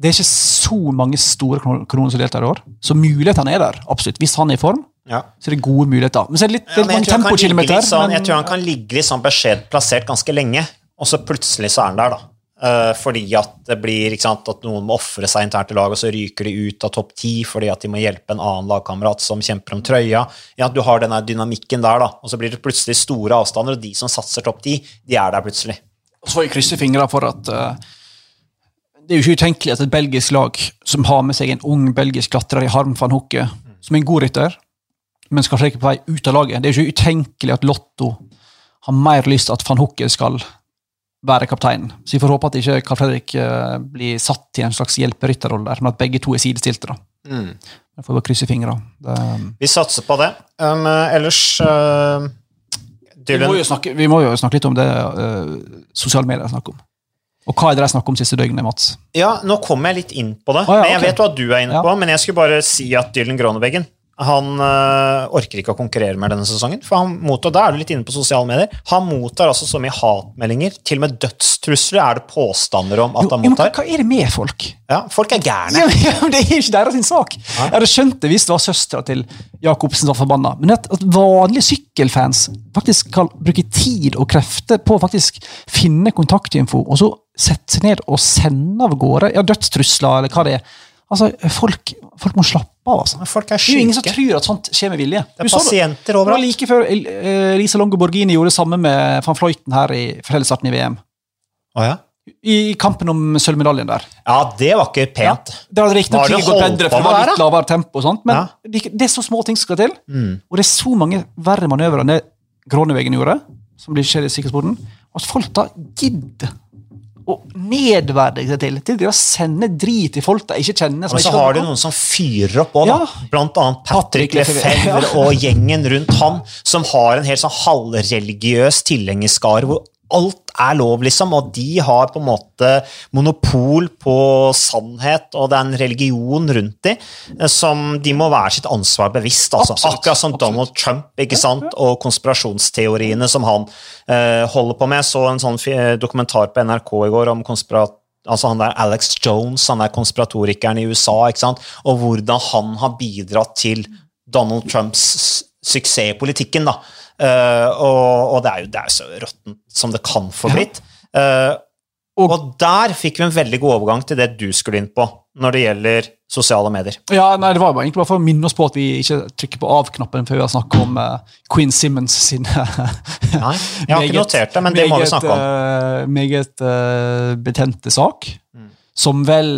Det 0.00 0.08
er 0.08 0.14
ikke 0.16 0.24
så 0.24 0.78
mange 0.96 1.18
store 1.20 1.60
kanon- 1.60 1.84
kanoner 1.86 2.10
som 2.10 2.18
deltar 2.22 2.42
i 2.42 2.48
år. 2.48 2.62
Så 2.82 2.94
mulighetene 2.96 3.52
er 3.54 3.58
der, 3.62 3.76
absolutt. 3.92 4.18
Hvis 4.18 4.34
han 4.40 4.50
er 4.50 4.54
i 4.54 4.62
form, 4.62 4.80
Ja. 5.06 5.20
så 5.38 5.50
er 5.50 5.54
det 5.56 5.62
gode 5.62 5.86
muligheter. 5.90 6.26
Men 6.30 6.38
så 6.38 6.44
er 6.44 6.48
det 6.48 6.56
litt, 6.60 6.68
Ja, 6.76 6.84
mange 6.86 7.04
tempokilometer. 7.06 7.78
sånn, 7.82 8.08
men- 8.08 8.16
jeg 8.16 8.24
tror 8.24 8.34
han 8.36 8.44
kan 8.44 8.60
ligge 8.64 8.92
litt 8.96 9.04
sånn 9.04 9.22
beskjed 9.22 9.68
plassert 9.70 10.06
ganske 10.06 10.32
lenge, 10.34 10.66
og 10.98 11.06
så 11.06 11.18
plutselig 11.24 11.70
så 11.70 11.82
er 11.82 11.86
han 11.88 11.96
der, 11.96 12.10
da. 12.10 12.18
Eh, 12.62 12.92
fordi 12.94 13.24
at 13.34 13.56
det 13.66 13.74
blir 13.82 14.14
sant, 14.22 14.46
at 14.46 14.62
noen 14.62 14.84
må 14.86 14.94
ofre 14.94 15.26
seg 15.26 15.48
internt 15.48 15.72
i 15.72 15.74
laget, 15.74 15.96
og 15.96 15.98
så 15.98 16.10
ryker 16.14 16.46
de 16.46 16.68
ut 16.68 16.84
av 16.86 16.92
topp 16.94 17.10
ti 17.18 17.32
fordi 17.48 17.66
at 17.72 17.82
de 17.82 17.90
må 17.90 17.98
hjelpe 17.98 18.36
en 18.36 18.42
annen 18.42 18.68
lagkamerat 18.70 19.24
som 19.24 19.42
kjemper 19.42 19.74
om 19.74 19.82
trøya. 19.82 20.20
Ja, 20.60 20.68
Du 20.70 20.78
har 20.86 21.02
denne 21.02 21.18
dynamikken 21.26 21.82
der, 21.82 21.98
da, 22.04 22.12
og 22.22 22.30
så 22.30 22.38
blir 22.38 22.54
det 22.54 22.62
plutselig 22.62 23.00
store 23.00 23.40
avstander, 23.42 23.74
og 23.74 23.82
de 23.82 23.90
som 23.98 24.10
satser 24.12 24.46
topp 24.46 24.62
ti, 24.62 24.76
de 25.02 25.18
er 25.18 25.34
der 25.34 25.42
plutselig. 25.42 25.80
Og 26.22 26.30
så 26.30 26.38
får 26.38 26.46
vi 26.46 26.52
krysse 26.54 26.78
fingrene 26.78 27.08
for 27.10 27.26
at 27.26 27.50
uh, 27.50 27.74
det 29.02 29.16
er 29.16 29.18
jo 29.18 29.26
ikke 29.26 29.42
utenkelig 29.42 29.74
at 29.74 29.82
et 29.82 29.90
belgisk 29.90 30.30
lag 30.30 30.58
som 30.86 31.10
har 31.10 31.26
med 31.26 31.34
seg 31.34 31.50
en 31.50 31.66
ung 31.66 31.90
belgisk 31.96 32.30
klatrer 32.30 32.62
i 32.62 32.70
Harm 32.70 32.94
van 32.94 33.10
Hokke, 33.10 33.48
som 33.82 33.96
er 33.96 34.04
en 34.04 34.06
god 34.06 34.28
rytter, 34.28 34.54
men 35.34 35.42
skal 35.42 35.66
ikke 35.66 35.82
på 35.82 35.88
vei 35.88 35.98
ut 36.06 36.28
av 36.28 36.36
laget 36.36 36.62
Det 36.62 36.70
er 36.70 36.76
jo 36.76 36.84
ikke 36.84 36.94
utenkelig 37.00 37.54
at 37.56 37.64
Lotto 37.66 38.12
har 38.86 38.94
mer 38.94 39.26
lyst 39.26 39.48
til 39.48 39.56
at 39.56 39.64
van 39.66 39.80
Hokke 39.82 40.06
skal 40.12 40.38
være 41.26 41.46
kapteinen. 41.46 41.92
Så 42.04 42.16
vi 42.16 42.20
får 42.22 42.34
håpe 42.34 42.50
at 42.50 42.58
ikke 42.58 42.80
Carl 42.86 42.98
Fredrik 42.98 43.34
eh, 43.38 43.78
blir 43.94 44.18
satt 44.22 44.58
i 44.58 44.64
en 44.66 44.74
slags 44.74 44.98
hjelperytterrolle 44.98 45.68
der, 45.68 45.82
men 45.82 45.92
at 45.92 46.00
begge 46.00 46.20
to 46.22 46.34
er 46.34 46.42
sidestilte. 46.42 46.90
da. 46.90 46.98
Mm. 47.30 47.52
Jeg 47.96 48.06
får 48.06 48.16
bare 48.16 48.26
krysse 48.26 48.48
fingra. 48.48 48.76
Det, 49.04 49.16
Vi 49.60 49.68
satser 49.70 50.06
på 50.06 50.16
det. 50.18 50.30
Um, 50.58 50.86
ellers 50.86 51.60
uh, 51.60 52.24
vi, 53.28 53.36
må 53.38 53.54
snakke, 53.62 53.92
vi 53.94 54.08
må 54.10 54.22
jo 54.24 54.32
snakke 54.40 54.58
litt 54.58 54.66
om 54.70 54.78
det 54.78 54.86
uh, 54.88 55.52
sosiale 55.94 56.26
medier 56.26 56.48
snakker 56.50 56.74
om. 56.74 56.80
Og 57.50 57.58
hva 57.58 57.72
er 57.72 57.78
det 57.78 57.84
de 57.84 57.90
snakker 57.90 58.14
om 58.14 58.18
siste 58.18 58.38
døgnet, 58.38 58.62
Mats? 58.64 58.92
Ja, 59.18 59.34
nå 59.46 59.58
kommer 59.64 59.90
jeg 59.90 60.02
litt 60.02 60.12
inn 60.18 60.34
på 60.38 60.54
det. 60.54 60.62
Ah, 60.66 60.78
ja, 60.78 60.82
men 60.82 60.92
Jeg 60.94 61.02
vet 61.08 61.22
hva 61.22 61.28
du 61.34 61.44
er 61.50 61.64
inne 61.64 61.74
Ja. 61.74 61.82
på, 61.82 61.94
men 61.98 62.12
jeg 62.14 62.22
skulle 62.22 62.38
bare 62.38 62.60
si 62.62 62.86
at 62.98 63.10
Dylan 63.14 63.38
Gronebeggen 63.38 63.86
han 64.20 64.60
øh, 64.60 65.32
orker 65.38 65.62
ikke 65.62 65.72
å 65.72 65.78
konkurrere 65.78 66.18
mer 66.20 66.28
denne 66.34 66.44
sesongen. 66.46 66.82
For 66.84 67.00
han 67.00 67.14
mottar, 67.24 67.50
Da 67.54 67.62
er 67.66 67.72
du 67.72 67.78
litt 67.80 67.90
inne 67.94 68.04
på 68.06 68.12
sosiale 68.14 68.46
medier. 68.46 68.68
Han 68.92 69.06
mottar 69.08 69.48
altså 69.50 69.66
så 69.66 69.80
mye 69.82 69.94
hatmeldinger. 69.96 70.76
Til 70.84 71.00
og 71.00 71.06
med 71.06 71.16
dødstrusler 71.22 72.02
er 72.04 72.20
det 72.20 72.26
påstander 72.30 73.00
om 73.06 73.16
at 73.16 73.24
Jo, 73.24 73.30
han 73.32 73.46
mottar. 73.46 73.72
hva 73.72 73.86
er 73.88 74.02
det 74.02 74.06
med 74.06 74.28
folk? 74.34 74.68
Ja, 74.92 75.00
Folk 75.10 75.32
er 75.32 75.40
gærne. 75.42 75.80
Ja, 75.80 75.88
men, 75.88 76.04
ja, 76.04 76.12
Det 76.28 76.42
er 76.42 76.60
ikke 76.60 76.74
deres 76.76 77.08
sak. 77.08 77.38
Jeg 77.40 77.72
hadde 77.72 77.88
skjønt 77.88 78.20
det 78.20 78.30
hvis 78.34 78.46
det 78.46 78.54
var 78.54 78.62
søstera 78.66 79.02
til 79.08 79.24
Jacobsen 79.64 80.04
som 80.04 80.12
var 80.12 80.20
forbanna. 80.20 80.54
Men 80.60 80.76
at, 80.76 80.86
at 80.92 81.02
vanlige 81.16 81.64
sykkelfans 81.72 82.44
faktisk 82.76 83.10
kan 83.16 83.32
bruke 83.40 83.64
tid 83.72 84.16
og 84.20 84.28
krefter 84.30 84.78
på 84.84 84.96
å 84.98 85.02
faktisk 85.02 85.40
finne 85.72 86.12
kontaktinfo, 86.14 86.84
og 86.84 87.00
så 87.00 87.10
sette 87.32 87.78
seg 87.78 87.88
ned 87.88 88.04
og 88.06 88.20
sende 88.20 88.84
av 88.84 88.92
gårde 89.00 89.32
ja, 89.34 89.42
dødstrusler 89.42 90.20
eller 90.20 90.32
hva 90.36 90.44
det 90.46 90.58
er 90.60 90.80
Altså, 91.12 91.28
folk, 91.52 91.92
folk 92.22 92.36
må 92.38 92.44
slappe 92.48 92.88
av. 92.88 93.02
altså. 93.04 93.18
Folk 93.28 93.50
er 93.52 93.60
syke. 93.60 93.66
Det 93.66 93.74
er 93.74 93.78
jo 93.78 93.84
ingen 93.86 93.96
som 93.98 94.06
tror 94.06 94.36
at 94.38 94.46
sånt 94.48 94.70
skjer 94.72 94.92
med 94.94 95.02
vilje. 95.02 95.20
Det 95.28 95.44
er 95.44 95.50
pasienter 95.50 95.98
pasienter 95.98 96.16
Det 96.16 96.32
var 96.32 96.40
like 96.40 96.68
før 96.70 96.86
eh, 96.88 97.50
Lisa 97.60 97.80
Longo 97.80 97.98
Borghini 98.00 98.32
gjorde 98.38 98.48
det 98.52 98.56
samme 98.56 98.78
med 98.80 99.26
van 99.26 99.36
Fløyten 99.38 99.76
her 99.76 99.92
i 99.92 100.04
fellesstarten 100.24 100.70
i 100.70 100.72
VM. 100.72 100.96
Å, 101.76 101.84
ja. 101.84 101.98
I 102.46 102.56
kampen 102.78 103.10
om 103.10 103.20
sølvmedaljen 103.42 103.88
der. 103.88 104.04
ja, 104.26 104.38
det 104.58 104.72
var 104.78 104.88
ikke 104.92 105.08
pent. 105.16 105.52
Det 105.68 105.82
hadde 105.82 105.96
riktignok 105.98 106.30
gått 106.30 106.60
bedre, 106.62 106.88
for 106.92 107.02
det 107.02 107.06
var 107.10 107.26
litt 107.32 107.40
lavere 107.42 107.66
tempo, 107.66 107.98
og 107.98 108.04
sånt, 108.06 108.24
men 108.24 108.36
Ja. 108.36 108.44
det, 108.62 108.82
det 108.94 109.08
er 109.08 109.10
så 109.10 109.24
små 109.26 109.42
ting 109.44 109.56
som 109.58 109.66
skal 109.66 109.80
til. 109.80 109.94
Mm. 110.08 110.36
Og 110.48 110.56
det 110.56 110.62
er 110.64 110.70
så 110.70 110.92
mange 110.96 111.24
verre 111.36 111.66
manøvrer 111.68 112.04
enn 112.04 112.12
det 112.14 112.20
Grånevegen 112.70 113.16
gjorde, 113.18 113.40
som 113.76 113.92
blir 113.96 114.06
skjedd 114.06 114.28
i 114.28 114.30
sikkerhetsborden, 114.30 114.76
at 115.18 115.26
folk 115.26 115.48
da 115.52 115.66
gidder 115.98 116.54
å 117.28 117.38
nedverdige 117.54 118.52
seg 118.52 118.60
til. 118.62 118.80
Til 118.86 118.98
det 119.00 119.08
å 119.10 119.14
sende 119.16 119.68
drit 119.70 120.16
til 120.16 120.24
folk 120.24 120.46
de 120.50 120.58
ikke 120.62 120.76
kjenner. 120.82 121.10
som 121.10 121.18
Men 121.18 121.24
så 121.24 121.30
ikke 121.30 121.38
har 121.38 121.56
du 121.56 121.62
noen 121.62 121.80
som 121.80 121.94
fyrer 121.94 122.64
opp 122.64 122.76
òg. 122.82 122.90
Ja. 122.90 122.98
Blant 123.32 123.60
annet 123.62 123.84
Patrick 123.88 124.36
Lefebvre 124.38 125.12
og 125.22 125.32
gjengen 125.38 125.86
rundt 125.94 126.12
han, 126.20 126.42
som 126.62 126.86
har 126.92 127.20
en 127.20 127.28
helt 127.28 127.42
sånn 127.42 127.56
halvreligiøs 127.62 128.82
tilhengerskare 128.88 129.70
hvor 129.70 129.84
alt 130.14 130.52
er 130.60 130.76
lov, 130.78 131.02
liksom, 131.04 131.32
og 131.36 131.50
de 131.56 131.80
har 131.82 132.10
på 132.12 132.20
en 132.20 132.26
måte 132.26 132.70
monopol 133.16 133.88
på 134.02 134.16
sannhet, 134.56 135.30
og 135.34 135.48
det 135.50 135.58
er 135.58 135.66
en 135.68 135.80
religion 135.80 136.52
rundt 136.58 136.76
de, 136.86 136.96
eh, 137.38 137.48
som 137.50 137.96
de 138.02 138.14
må 138.16 138.28
være 138.32 138.58
sitt 138.58 138.68
ansvar 138.70 139.12
bevisst. 139.14 139.54
Altså. 139.54 139.76
Absolutt, 139.76 139.98
Akkurat 139.98 140.20
som 140.20 140.34
absolutt. 140.34 140.44
Donald 140.44 140.76
Trump 140.76 141.24
ikke 141.24 141.40
sant? 141.40 141.66
og 141.80 141.98
konspirasjonsteoriene 142.02 143.26
som 143.30 143.44
han 143.46 143.64
uh, 143.66 144.44
holder 144.52 144.76
på 144.78 144.88
med. 144.88 145.00
Jeg 145.02 145.08
så 145.08 145.24
en 145.30 145.42
sånn 145.42 145.58
dokumentar 146.00 146.52
på 146.52 146.64
NRK 146.66 146.92
i 147.06 147.12
går 147.12 147.32
om 147.32 147.44
konspirat 147.46 147.98
Altså 148.22 148.52
han 148.52 148.60
der 148.60 148.70
Alex 148.78 149.16
Jones, 149.18 149.64
han 149.66 149.80
der 149.82 149.90
konspiratorikeren 149.90 150.78
i 150.78 150.84
USA, 150.86 151.16
ikke 151.26 151.42
sant? 151.42 151.62
og 151.82 151.96
hvordan 151.98 152.38
han 152.52 152.76
har 152.78 152.92
bidratt 153.00 153.56
til 153.58 153.82
Donald 154.30 154.68
Trumps 154.70 155.42
suksess 155.62 156.12
i 156.12 156.18
politikken. 156.18 156.64
da. 156.64 156.78
Eh, 157.18 157.68
og, 157.76 158.36
og 158.36 158.42
det 158.44 158.52
er 158.52 158.64
jo 158.64 158.70
det 158.72 158.80
er 158.80 158.88
jo 158.88 158.96
så 159.00 159.10
råttent 159.26 159.58
som 159.68 159.92
det 159.92 160.02
kan 160.06 160.30
få 160.34 160.52
blitt. 160.54 160.80
Eh, 161.14 161.52
Og- 162.20 162.28
og, 162.30 162.42
der 162.60 162.92
fikk 162.92 163.16
vi 163.18 163.24
en 163.24 163.32
veldig 163.32 163.58
god 163.60 163.72
overgang 163.80 164.02
til 164.04 164.18
det 164.18 164.36
du 164.36 164.50
skulle 164.52 164.76
inn 164.76 164.90
på 164.92 165.06
når 165.40 165.52
det 165.54 165.60
gjelder 165.62 166.08
sosiale 166.28 166.68
medier. 166.70 166.98
Ja, 167.10 167.38
nei, 167.40 167.54
det 167.54 167.60
var 167.62 167.72
egentlig 167.72 167.94
bare 168.02 168.08
for 168.10 168.18
å 168.20 168.22
minne 168.22 168.44
oss 168.44 168.52
på 168.52 168.66
at 168.68 168.74
vi 168.76 168.98
ikke 169.00 169.16
trykker 169.32 169.58
på 169.62 169.70
av-knappen 169.78 170.26
før 170.28 170.36
vi 170.36 170.42
har 170.44 170.50
snakket 170.52 170.82
om 170.84 170.98
uh, 171.00 171.18
Queen 171.48 171.72
Simmons 171.72 172.12
sine 172.12 172.44
Nei, 173.32 173.54
jeg 173.88 173.96
har 173.96 174.04
ikke 174.04 174.18
notert 174.20 174.52
det, 174.52 174.62
men 174.62 174.76
det 174.76 174.84
må 174.92 174.98
vi 175.00 175.08
snakke 175.08 175.32
om. 175.32 175.40
Uh, 175.40 176.06
meget 176.12 176.60
uh, 176.60 177.34
betente 177.40 177.90
sak, 177.90 178.28
Mm. 178.52 178.68
som 178.94 179.24
vel 179.24 179.54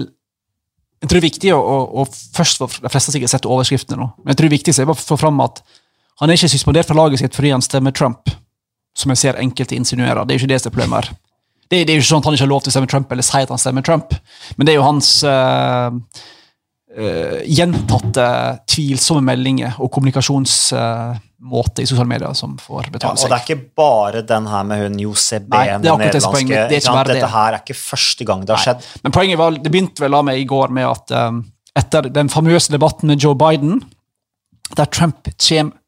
Jeg 1.03 1.09
tror 1.11 1.19
det 1.19 1.25
er 1.25 1.31
viktig 1.31 1.51
å, 1.53 1.59
å, 1.59 1.79
å 2.01 2.05
først 2.07 2.59
for 2.63 2.71
De 2.71 2.89
fleste 2.89 3.11
har 3.11 3.17
sikkert 3.19 3.33
sett 3.35 3.49
overskriftene 3.51 3.99
nå, 3.99 4.13
men 4.23 4.31
jeg 4.31 4.37
tror 4.39 4.47
det 4.47 4.53
er 4.53 4.59
viktig 4.63 4.87
å 4.87 4.95
få 4.95 5.19
fram 5.19 5.41
at 5.43 5.59
han 6.21 6.31
er 6.31 6.39
ikke 6.39 6.53
suspendert 6.53 6.89
fra 6.89 6.97
laget 6.99 7.23
sitt 7.23 7.37
fordi 7.37 7.53
han 7.55 7.65
stemmer 7.65 7.95
Trump, 7.95 8.31
som 8.97 9.11
jeg 9.11 9.23
ser 9.25 9.41
enkelte 9.43 9.77
insinuerer. 9.79 10.23
Det 10.25 10.35
er 10.35 10.39
jo 10.39 10.45
ikke 10.45 10.55
det 10.55 10.61
som 10.62 10.71
er 10.71 10.77
problemet 10.77 11.01
her. 11.01 11.17
Det, 11.65 11.81
det 11.81 11.95
er 11.95 11.99
jo 11.99 12.05
ikke 12.05 12.12
sånn 12.12 12.23
at 12.23 12.29
han 12.29 12.37
ikke 12.37 12.45
har 12.45 12.53
lov 12.53 12.62
til 12.62 12.71
å 12.71 12.77
stemme 12.77 12.93
Trump, 12.93 13.12
eller 13.12 13.27
si 13.27 13.43
at 13.43 13.51
han 13.51 13.61
stemmer 13.61 13.85
Trump, 13.87 14.15
men 14.55 14.69
det 14.69 14.75
er 14.75 14.79
jo 14.79 14.87
hans 14.87 15.11
uh, 15.27 15.91
uh, 16.95 17.39
gjentatte 17.49 18.27
tvilsomme 18.71 19.25
meldinger 19.27 19.79
og 19.83 19.91
kommunikasjonsmåte 19.95 21.83
i 21.83 21.89
sosiale 21.89 22.11
medier 22.11 22.37
som 22.39 22.55
får 22.61 22.91
Ja, 22.91 22.95
betale 22.99 23.17
og 23.17 23.33
det 23.33 23.39
er 23.39 23.47
ikke 23.49 23.81
bare 23.81 24.23
den 24.29 24.51
her 24.53 24.69
med 24.69 24.85
hun 24.85 25.01
Jose 25.07 25.41
B, 25.41 25.51
det 25.57 25.62
er 25.65 25.81
den 25.81 25.91
er 25.95 26.05
nederlandske. 26.05 26.61
Det 26.69 26.83
det. 26.85 27.09
Dette 27.15 27.33
her 27.33 27.57
er 27.57 27.65
ikke 27.65 27.79
første 27.81 28.29
gang 28.29 28.45
det 28.45 28.55
har 28.55 28.67
skjedd. 28.69 28.91
Men 29.07 29.17
poenget 29.17 29.41
var, 29.41 29.57
det 29.57 29.73
begynte 29.73 30.05
vel 30.05 30.21
av 30.21 30.29
meg 30.29 30.45
i 30.45 30.47
går 30.53 30.75
med 30.77 30.91
at 30.91 31.17
um, 31.17 31.41
etter 31.75 32.12
den 32.12 32.31
famøse 32.31 32.71
debatten 32.71 33.11
med 33.11 33.25
Joe 33.25 33.35
Biden, 33.39 33.81
der 34.77 34.87
Trump 34.93 35.33
kommer 35.33 35.81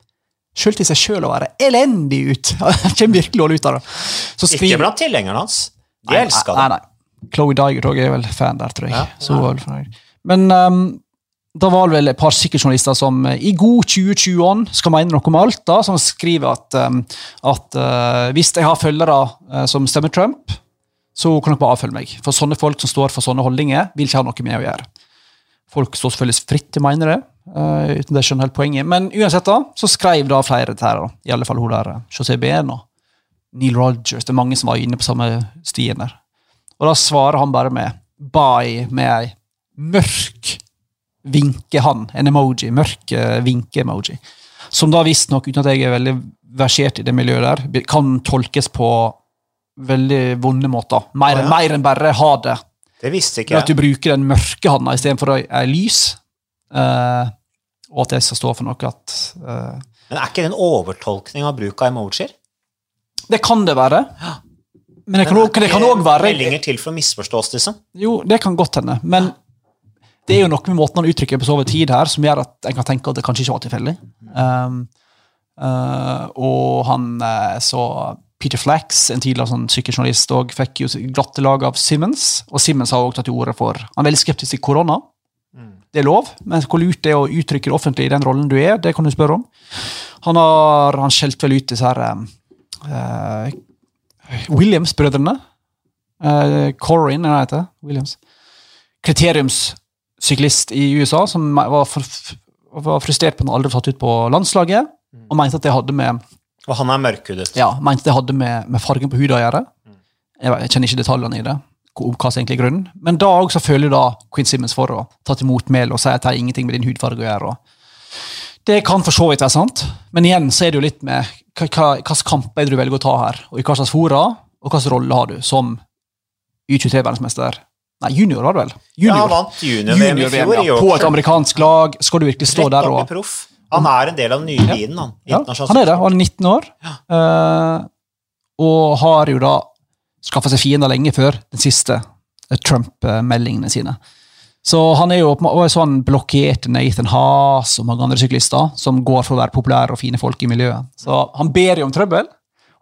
til 0.56 0.88
seg 0.88 0.98
selv 0.98 1.28
å 1.28 1.32
være 1.34 1.52
elendig 1.62 2.20
ut, 2.32 2.52
han 2.64 2.98
kommer 2.98 3.20
virkelig 3.20 3.40
dårlig 3.42 3.60
ut 3.60 3.70
av 3.70 3.78
det, 3.78 3.86
så 4.36 4.50
Ikke 4.56 4.80
blant 4.80 5.00
tilhengerne 5.00 5.42
hans. 5.44 5.58
De 6.06 6.18
elsker 6.18 6.54
det. 6.54 6.60
nei, 6.62 6.68
nei. 6.76 6.84
Chloe 7.34 7.56
Diger 7.56 7.88
er 7.96 8.12
vel 8.12 8.26
fan 8.30 8.60
der, 8.60 8.72
tror 8.76 8.90
jeg. 8.90 8.94
Ja, 8.94 9.06
Så 9.18 9.38
var 9.40 9.54
vel 9.54 9.62
fornøyd. 9.64 9.96
Men 10.26 10.46
um, 10.52 10.80
da 11.56 11.70
var 11.72 11.88
det 11.88 11.96
vel 11.96 12.12
et 12.12 12.20
par 12.20 12.34
sikkerhetsjournalister 12.34 12.96
som 12.98 13.24
eh, 13.30 13.40
i 13.48 13.54
god 13.56 13.88
2020-ånd 13.88 14.68
skal 14.76 14.94
mene 14.94 15.14
noe 15.14 15.24
om 15.30 15.38
alt, 15.40 15.62
da, 15.68 15.80
som 15.86 15.98
skriver 16.00 16.52
at, 16.52 16.76
um, 16.76 17.00
at 17.48 17.78
uh, 17.78 18.28
hvis 18.36 18.52
jeg 18.54 18.66
har 18.66 18.78
følgere 18.78 19.16
uh, 19.24 19.64
som 19.70 19.88
stemmer 19.90 20.12
Trump, 20.12 20.52
så 21.16 21.32
kan 21.40 21.54
dere 21.54 21.62
bare 21.62 21.78
avfølge 21.78 21.96
meg. 21.96 22.12
For 22.24 22.36
sånne 22.36 22.58
folk 22.60 22.82
som 22.82 22.92
står 22.92 23.14
for 23.14 23.24
sånne 23.24 23.44
holdninger, 23.46 23.90
vil 23.96 24.08
ikke 24.08 24.20
ha 24.20 24.26
noe 24.26 24.46
med 24.46 24.58
å 24.58 24.64
gjøre. 24.66 24.90
Folk 25.72 25.96
står 25.96 26.12
selvfølgelig 26.12 26.44
fritt 26.44 26.68
til 26.74 26.84
å 26.84 26.86
mene 26.86 27.08
det, 27.08 27.16
eh, 27.56 27.94
uten 28.00 28.16
det 28.16 28.24
skjønner 28.26 28.48
helt 28.48 28.56
poenget. 28.56 28.88
Men 28.88 29.08
uansett 29.14 29.48
da, 29.48 29.60
så 29.76 29.90
skrev 29.90 30.28
da 30.30 30.42
flere 30.46 30.74
dette 30.74 30.86
her, 30.86 31.02
i 31.26 31.34
alle 31.34 31.48
fall 31.48 31.60
hun 31.62 31.72
der, 31.74 31.92
eh, 31.94 32.04
José 32.12 32.38
Behn 32.40 32.72
og 32.74 32.84
Neil 33.56 33.76
Rogers. 33.78 34.24
Det 34.24 34.32
er 34.34 34.40
mange 34.40 34.58
som 34.58 34.70
var 34.72 34.82
inne 34.82 34.98
på 35.00 35.06
samme 35.06 35.30
stien 35.66 35.98
der. 36.02 36.14
Og 36.76 36.90
da 36.90 36.94
svarer 36.98 37.40
han 37.40 37.54
bare 37.54 37.72
med 37.72 38.02
bye 38.16 38.86
med 38.90 39.10
ei 39.10 39.34
mørk 39.76 40.56
vinkehand, 41.26 42.12
en 42.14 42.30
emoji, 42.30 42.70
mørk 42.70 43.12
uh, 43.12 43.38
vinke-emoji. 43.44 44.16
Som 44.68 44.92
da 44.92 45.02
visstnok, 45.06 45.48
uten 45.48 45.62
at 45.62 45.72
jeg 45.72 45.86
er 45.86 45.94
veldig 45.96 46.14
versert 46.56 47.00
i 47.00 47.04
det 47.06 47.14
miljøet 47.14 47.64
der, 47.64 47.82
kan 47.88 48.20
tolkes 48.24 48.70
på 48.72 48.88
veldig 49.76 50.38
vonde 50.42 50.70
måter. 50.72 51.08
Mer, 51.18 51.40
oh, 51.40 51.44
ja. 51.44 51.48
mer 51.50 51.74
enn 51.76 51.84
bare 51.84 52.14
ha 52.16 52.30
det. 52.44 52.56
Det 53.02 53.12
visste 53.12 53.42
ikke 53.42 53.56
jeg. 53.56 53.64
at 53.64 53.68
du 53.68 53.76
bruker 53.76 54.14
den 54.14 54.24
mørke 54.28 54.72
handa 54.72 54.94
istedenfor 54.96 55.34
ei 55.36 55.66
lys. 55.68 56.16
eh, 56.72 57.34
og 57.92 58.02
at 58.06 58.16
det 58.16 58.22
skal 58.26 58.40
stå 58.40 58.54
for 58.58 58.66
noe 58.66 58.88
at 58.88 59.14
uh, 59.42 59.78
Men 60.10 60.18
er 60.18 60.28
ikke 60.28 60.44
det 60.44 60.50
en 60.50 60.60
overtolkning 60.66 61.46
av 61.46 61.56
bruk 61.58 61.82
av 61.82 61.92
emojier? 61.92 62.34
Det 63.26 63.40
kan 63.42 63.64
det 63.66 63.74
være. 63.78 64.04
Men 65.06 65.20
det 65.20 65.28
kan 65.28 65.38
også- 65.38 65.60
det 65.60 65.70
kan 65.70 65.82
også 65.82 66.04
være 66.06 66.22
Meldinger 66.22 66.62
til 66.62 66.78
for 66.78 66.92
å 66.92 66.94
misforstås, 66.94 67.52
liksom. 67.54 67.74
Jo, 67.94 68.22
det 68.22 68.40
kan 68.40 68.56
godt 68.56 68.80
hende. 68.80 69.00
Men 69.02 69.32
det 70.26 70.36
er 70.36 70.42
jo 70.42 70.50
noe 70.50 70.62
med 70.66 70.76
måten 70.76 71.02
han 71.02 71.10
uttrykker 71.10 71.38
på 71.38 71.46
så 71.46 71.54
over 71.54 71.64
tid 71.64 71.90
her, 71.90 72.06
som 72.10 72.24
gjør 72.24 72.42
at 72.42 72.66
en 72.66 72.74
kan 72.74 72.84
tenke 72.84 73.10
at 73.10 73.18
det 73.18 73.24
kanskje 73.24 73.46
ikke 73.46 73.54
var 73.54 73.64
tilfeldig. 73.66 73.96
Um, 74.34 74.88
uh, 75.62 76.26
og 76.34 76.86
han 76.86 77.22
eh, 77.22 77.58
så 77.62 78.16
Peter 78.42 78.58
Flax, 78.58 79.10
en 79.10 79.22
tidligere 79.22 79.48
sånn 79.48 79.68
sykkeljournalist, 79.72 80.32
og 80.36 80.52
fikk 80.52 80.82
jo 80.82 80.88
glatte 81.14 81.44
lag 81.44 81.62
av 81.64 81.78
Simmons. 81.80 82.44
Og 82.50 82.60
Simmons 82.60 82.92
har 82.92 83.00
også 83.06 83.20
tatt 83.20 83.30
til 83.30 83.38
orde 83.38 83.54
for 83.56 83.78
Han 83.78 84.02
er 84.02 84.10
veldig 84.10 84.20
skeptisk 84.20 84.50
til 84.50 84.60
korona. 84.60 84.98
Det 85.96 86.02
er 86.02 86.10
lov, 86.10 86.26
men 86.44 86.60
hvor 86.68 86.82
lurt 86.82 87.00
det 87.06 87.14
er 87.14 87.16
å 87.16 87.24
uttrykke 87.24 87.70
det 87.70 87.72
offentlig 87.72 88.04
i 88.04 88.10
den 88.12 88.24
rollen 88.26 88.50
du 88.52 88.58
er, 88.60 88.74
det 88.76 88.90
kan 88.92 89.06
du 89.06 89.08
spørre 89.08 89.38
om. 89.38 89.44
Han 90.26 90.36
har 90.36 90.98
han 91.00 91.14
skjelt 91.14 91.40
vel 91.40 91.54
ut 91.56 91.70
disse 91.72 91.86
her 91.88 92.00
eh, 92.04 93.54
Williams-brødrene. 94.52 95.32
Uh, 96.20 96.74
Corin, 96.80 97.24
er 97.24 97.28
det 97.28 97.32
han 97.32 97.44
heter. 97.46 97.64
Williams. 97.80 98.18
Kriteriumssyklist 99.08 100.74
i 100.76 100.90
USA 101.00 101.22
som 101.32 101.48
var, 101.56 101.88
for, 101.88 102.04
var 102.84 103.00
frustrert 103.00 103.38
på 103.38 103.46
at 103.46 103.48
han 103.48 103.56
aldri 103.56 103.72
tatt 103.72 103.88
ut 103.88 104.00
på 104.00 104.12
landslaget, 104.34 104.92
og 105.30 105.40
mente 105.40 105.56
at 105.56 105.64
det 105.64 105.72
hadde 105.72 105.96
med, 105.96 106.20
Og 106.68 106.76
han 106.76 106.92
er 106.92 107.00
mørkhudet. 107.06 107.54
ja, 107.56 107.70
mente 107.80 108.04
det 108.04 108.18
hadde 108.18 108.36
med, 108.36 108.68
med 108.68 108.84
fargen 108.84 109.08
på 109.08 109.16
huden 109.16 109.38
å 109.38 109.40
gjøre. 109.46 109.64
Jeg, 110.42 110.52
jeg 110.60 110.74
kjenner 110.74 110.90
ikke 110.90 111.00
detaljene 111.00 111.40
i 111.40 111.48
det, 111.48 111.56
hva 111.96 112.30
som 112.30 112.40
egentlig 112.42 112.58
er 112.58 112.62
grunnen. 112.62 112.88
Men 113.00 113.16
da 113.16 113.26
også 113.40 113.60
føler 113.64 113.88
da 113.90 114.02
Quinn 114.34 114.46
Simmons 114.46 114.74
for 114.76 114.92
å 114.92 115.06
ta 115.24 115.34
til 115.34 115.46
motmæle 115.48 115.92
og 115.96 116.00
si 116.02 116.08
at 116.12 116.22
det 116.22 116.28
har 116.32 116.36
ingenting 116.38 116.66
med 116.68 116.76
din 116.76 116.84
hudfarge 116.88 117.18
å 117.22 117.26
gjøre. 117.28 117.56
det 118.66 118.84
kan 118.84 119.02
for 119.02 119.12
så 119.14 119.28
vidt 119.30 119.40
være 119.40 119.50
sant, 119.54 119.84
men 120.12 120.24
igjen 120.24 120.50
så 120.50 120.66
er 120.66 120.70
det 120.74 120.78
jo 120.80 120.84
litt 120.84 121.02
med 121.06 121.24
hva 121.56 121.96
slags 122.02 122.22
kamper 122.26 122.62
er 122.62 122.64
det 122.66 122.74
du 122.74 122.76
velger 122.76 122.98
å 122.98 123.00
ta 123.00 123.14
her, 123.24 123.38
og 123.52 123.58
i 123.58 123.62
hva 123.62 123.76
slags 123.78 123.90
fora. 123.94 124.36
og 124.60 124.70
hvilken 124.72 124.90
rolle 124.92 125.14
har 125.14 125.26
du 125.30 125.36
som 125.42 125.78
U23-verdensmester? 126.70 127.60
Nei, 128.02 128.10
junior 128.12 128.42
var 128.44 128.52
det 128.56 128.60
vel? 128.66 128.72
Ja, 129.00 129.14
han 129.22 129.30
vant 129.30 129.60
junior-VM 129.62 130.02
i 130.02 130.08
Junior-VM, 130.24 130.50
fjor. 130.50 130.64
ja. 130.66 130.78
På 130.82 130.94
et 130.96 131.04
amerikansk 131.06 131.58
lag. 131.62 131.94
Skal 132.04 132.20
du 132.20 132.26
virkelig 132.26 132.48
stå 132.50 132.66
der 132.74 132.88
og 132.90 133.06
proff. 133.08 133.46
Han 133.72 133.86
er 133.86 134.10
en 134.12 134.16
del 134.18 134.32
av 134.32 134.42
Ja. 134.48 134.74
tiden, 134.74 134.98
han. 134.98 135.12
Ja, 135.26 135.38
han 135.46 135.76
er 135.76 135.84
det. 135.86 135.96
Han 135.96 136.12
er 136.12 136.16
19 136.16 136.46
år. 136.46 136.66
eh, 137.08 137.86
og 138.58 138.98
har 138.98 139.26
jo 139.26 139.38
da 139.38 139.54
skaffa 140.26 140.50
seg 140.52 140.62
fiender 140.62 140.90
lenge 140.90 141.12
før 141.16 141.38
den 141.52 141.62
siste 141.62 142.00
eh, 142.00 142.58
Trump-meldingene 142.66 143.70
sine. 143.72 143.96
Så 144.66 144.80
han 144.98 145.12
er 145.14 145.20
jo 145.20 145.34
sånn 145.38 145.44
blokkert 145.46 145.76
han 145.78 146.00
blokkerte 146.08 146.70
Nathan 146.74 147.06
Haas 147.12 147.76
og 147.78 147.86
mange 147.86 148.02
andre 148.02 148.18
syklister 148.18 148.72
som 148.78 149.04
går 149.06 149.22
for 149.22 149.36
å 149.36 149.42
være 149.44 149.54
populære 149.54 149.94
og 149.94 150.00
fine 150.00 150.18
folk 150.18 150.42
i 150.42 150.48
miljøet. 150.50 150.88
Så 150.98 151.20
han 151.38 151.52
ber 151.54 151.78
jo 151.78 151.86
om 151.86 151.94
trøbbel, 151.94 152.26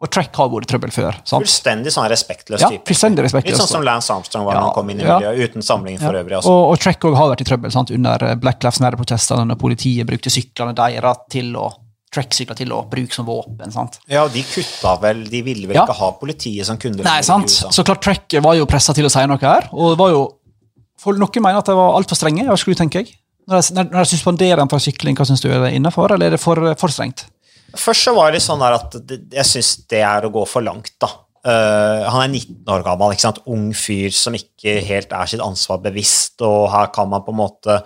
og 0.01 0.11
Trek 0.13 0.33
har 0.37 0.49
vært 0.53 0.67
trøbbel 0.69 0.91
før. 0.93 1.19
sant? 1.25 1.45
Fullstendig 1.45 1.93
sånn 1.93 2.09
respektløs 2.11 2.61
Ja, 2.61 2.69
type. 2.73 2.89
fullstendig 2.89 3.25
Litt 3.33 3.57
sånn 3.57 3.69
som 3.69 3.85
Lance 3.85 4.13
Armstrong 4.13 4.45
var 4.45 4.55
Ja, 4.57 4.63
han 4.65 4.73
kom 4.75 4.91
inn 4.91 5.01
i 5.01 5.05
ja. 5.05 5.19
miljøet, 5.19 5.51
uten 5.51 5.63
sammenligning 5.63 6.01
for 6.01 6.15
Ja. 6.17 6.23
øvrig. 6.25 6.37
Altså. 6.41 6.51
Og, 6.51 6.73
og 6.73 6.81
Trek 6.81 7.03
har 7.05 7.31
vært 7.31 7.41
i 7.41 7.45
trøbbel 7.45 7.73
sant? 7.73 7.91
under 7.91 8.35
Black 8.37 8.63
Lives 8.65 8.81
Matter-protestene, 8.81 9.47
når 9.49 9.57
politiet 9.61 10.07
brukte 10.09 10.33
syklene 10.33 10.75
deres 10.75 11.17
til 11.31 11.53
å 11.57 11.71
Trek-sykler 12.15 12.59
til 12.59 12.73
å 12.75 12.81
bruke 12.91 13.15
som 13.17 13.27
våpen. 13.29 13.73
sant? 13.75 13.99
Ja, 14.11 14.23
og 14.25 14.33
de 14.35 14.45
kutta 14.47 14.95
vel 15.03 15.25
De 15.31 15.43
ville 15.43 15.67
vel 15.69 15.77
Ja. 15.77 15.85
ikke 15.85 15.99
ha 15.99 16.13
politiet 16.21 16.67
som 16.69 16.79
kunde 16.79 17.05
Nei, 17.05 17.19
sant? 17.27 17.51
Så 17.51 17.85
klart 17.85 18.03
Trek 18.07 18.39
var 18.43 18.55
jo 18.59 18.67
pressa 18.71 18.95
til 18.95 19.05
å 19.09 19.13
si 19.13 19.27
noe 19.27 19.39
her. 19.43 19.69
og 19.73 19.93
det 19.95 19.99
var 19.99 20.11
jo, 20.15 20.25
for 20.99 21.19
Noen 21.21 21.43
mener 21.43 21.59
at 21.61 21.67
det 21.69 21.77
var 21.77 21.99
altfor 21.99 22.17
strenge. 22.17 22.47
Hva 22.47 22.57
skulle 22.57 22.79
du 22.79 22.83
tenke? 22.85 23.03
jeg? 23.05 23.15
Når 23.47 23.61
de, 23.61 23.85
når 23.93 24.07
de 24.07 24.11
suspenderer 24.15 24.63
en 24.63 24.71
fra 24.73 24.79
sykling, 24.81 25.17
hva 25.19 25.27
syns 25.29 25.43
du 25.45 25.51
er 25.51 25.61
det 25.67 25.75
innafor, 25.77 26.15
eller 26.15 26.31
er 26.31 26.37
det 26.39 26.41
for, 26.41 26.57
for 26.81 26.89
strengt? 26.89 27.27
Først 27.77 28.07
så 28.07 28.15
var 28.17 28.33
det 28.33 28.41
sånn 28.41 28.63
at 28.65 28.95
jeg 29.11 29.45
syns 29.45 29.75
det 29.91 30.01
er 30.07 30.25
å 30.25 30.31
gå 30.33 30.47
for 30.49 30.65
langt, 30.65 30.95
da. 31.03 31.11
Uh, 31.45 32.09
han 32.09 32.23
er 32.23 32.31
19 32.33 32.71
år 32.73 32.85
gammel, 32.87 33.13
ikke 33.13 33.27
sant? 33.27 33.43
ung 33.53 33.67
fyr 33.77 34.15
som 34.17 34.33
ikke 34.33 34.79
helt 34.87 35.13
er 35.13 35.29
sitt 35.29 35.43
ansvar 35.45 35.83
bevisst, 35.85 36.41
og 36.41 36.71
her 36.73 36.87
kan 36.95 37.11
man 37.11 37.21
på 37.27 37.35
en 37.35 37.41
måte, 37.43 37.83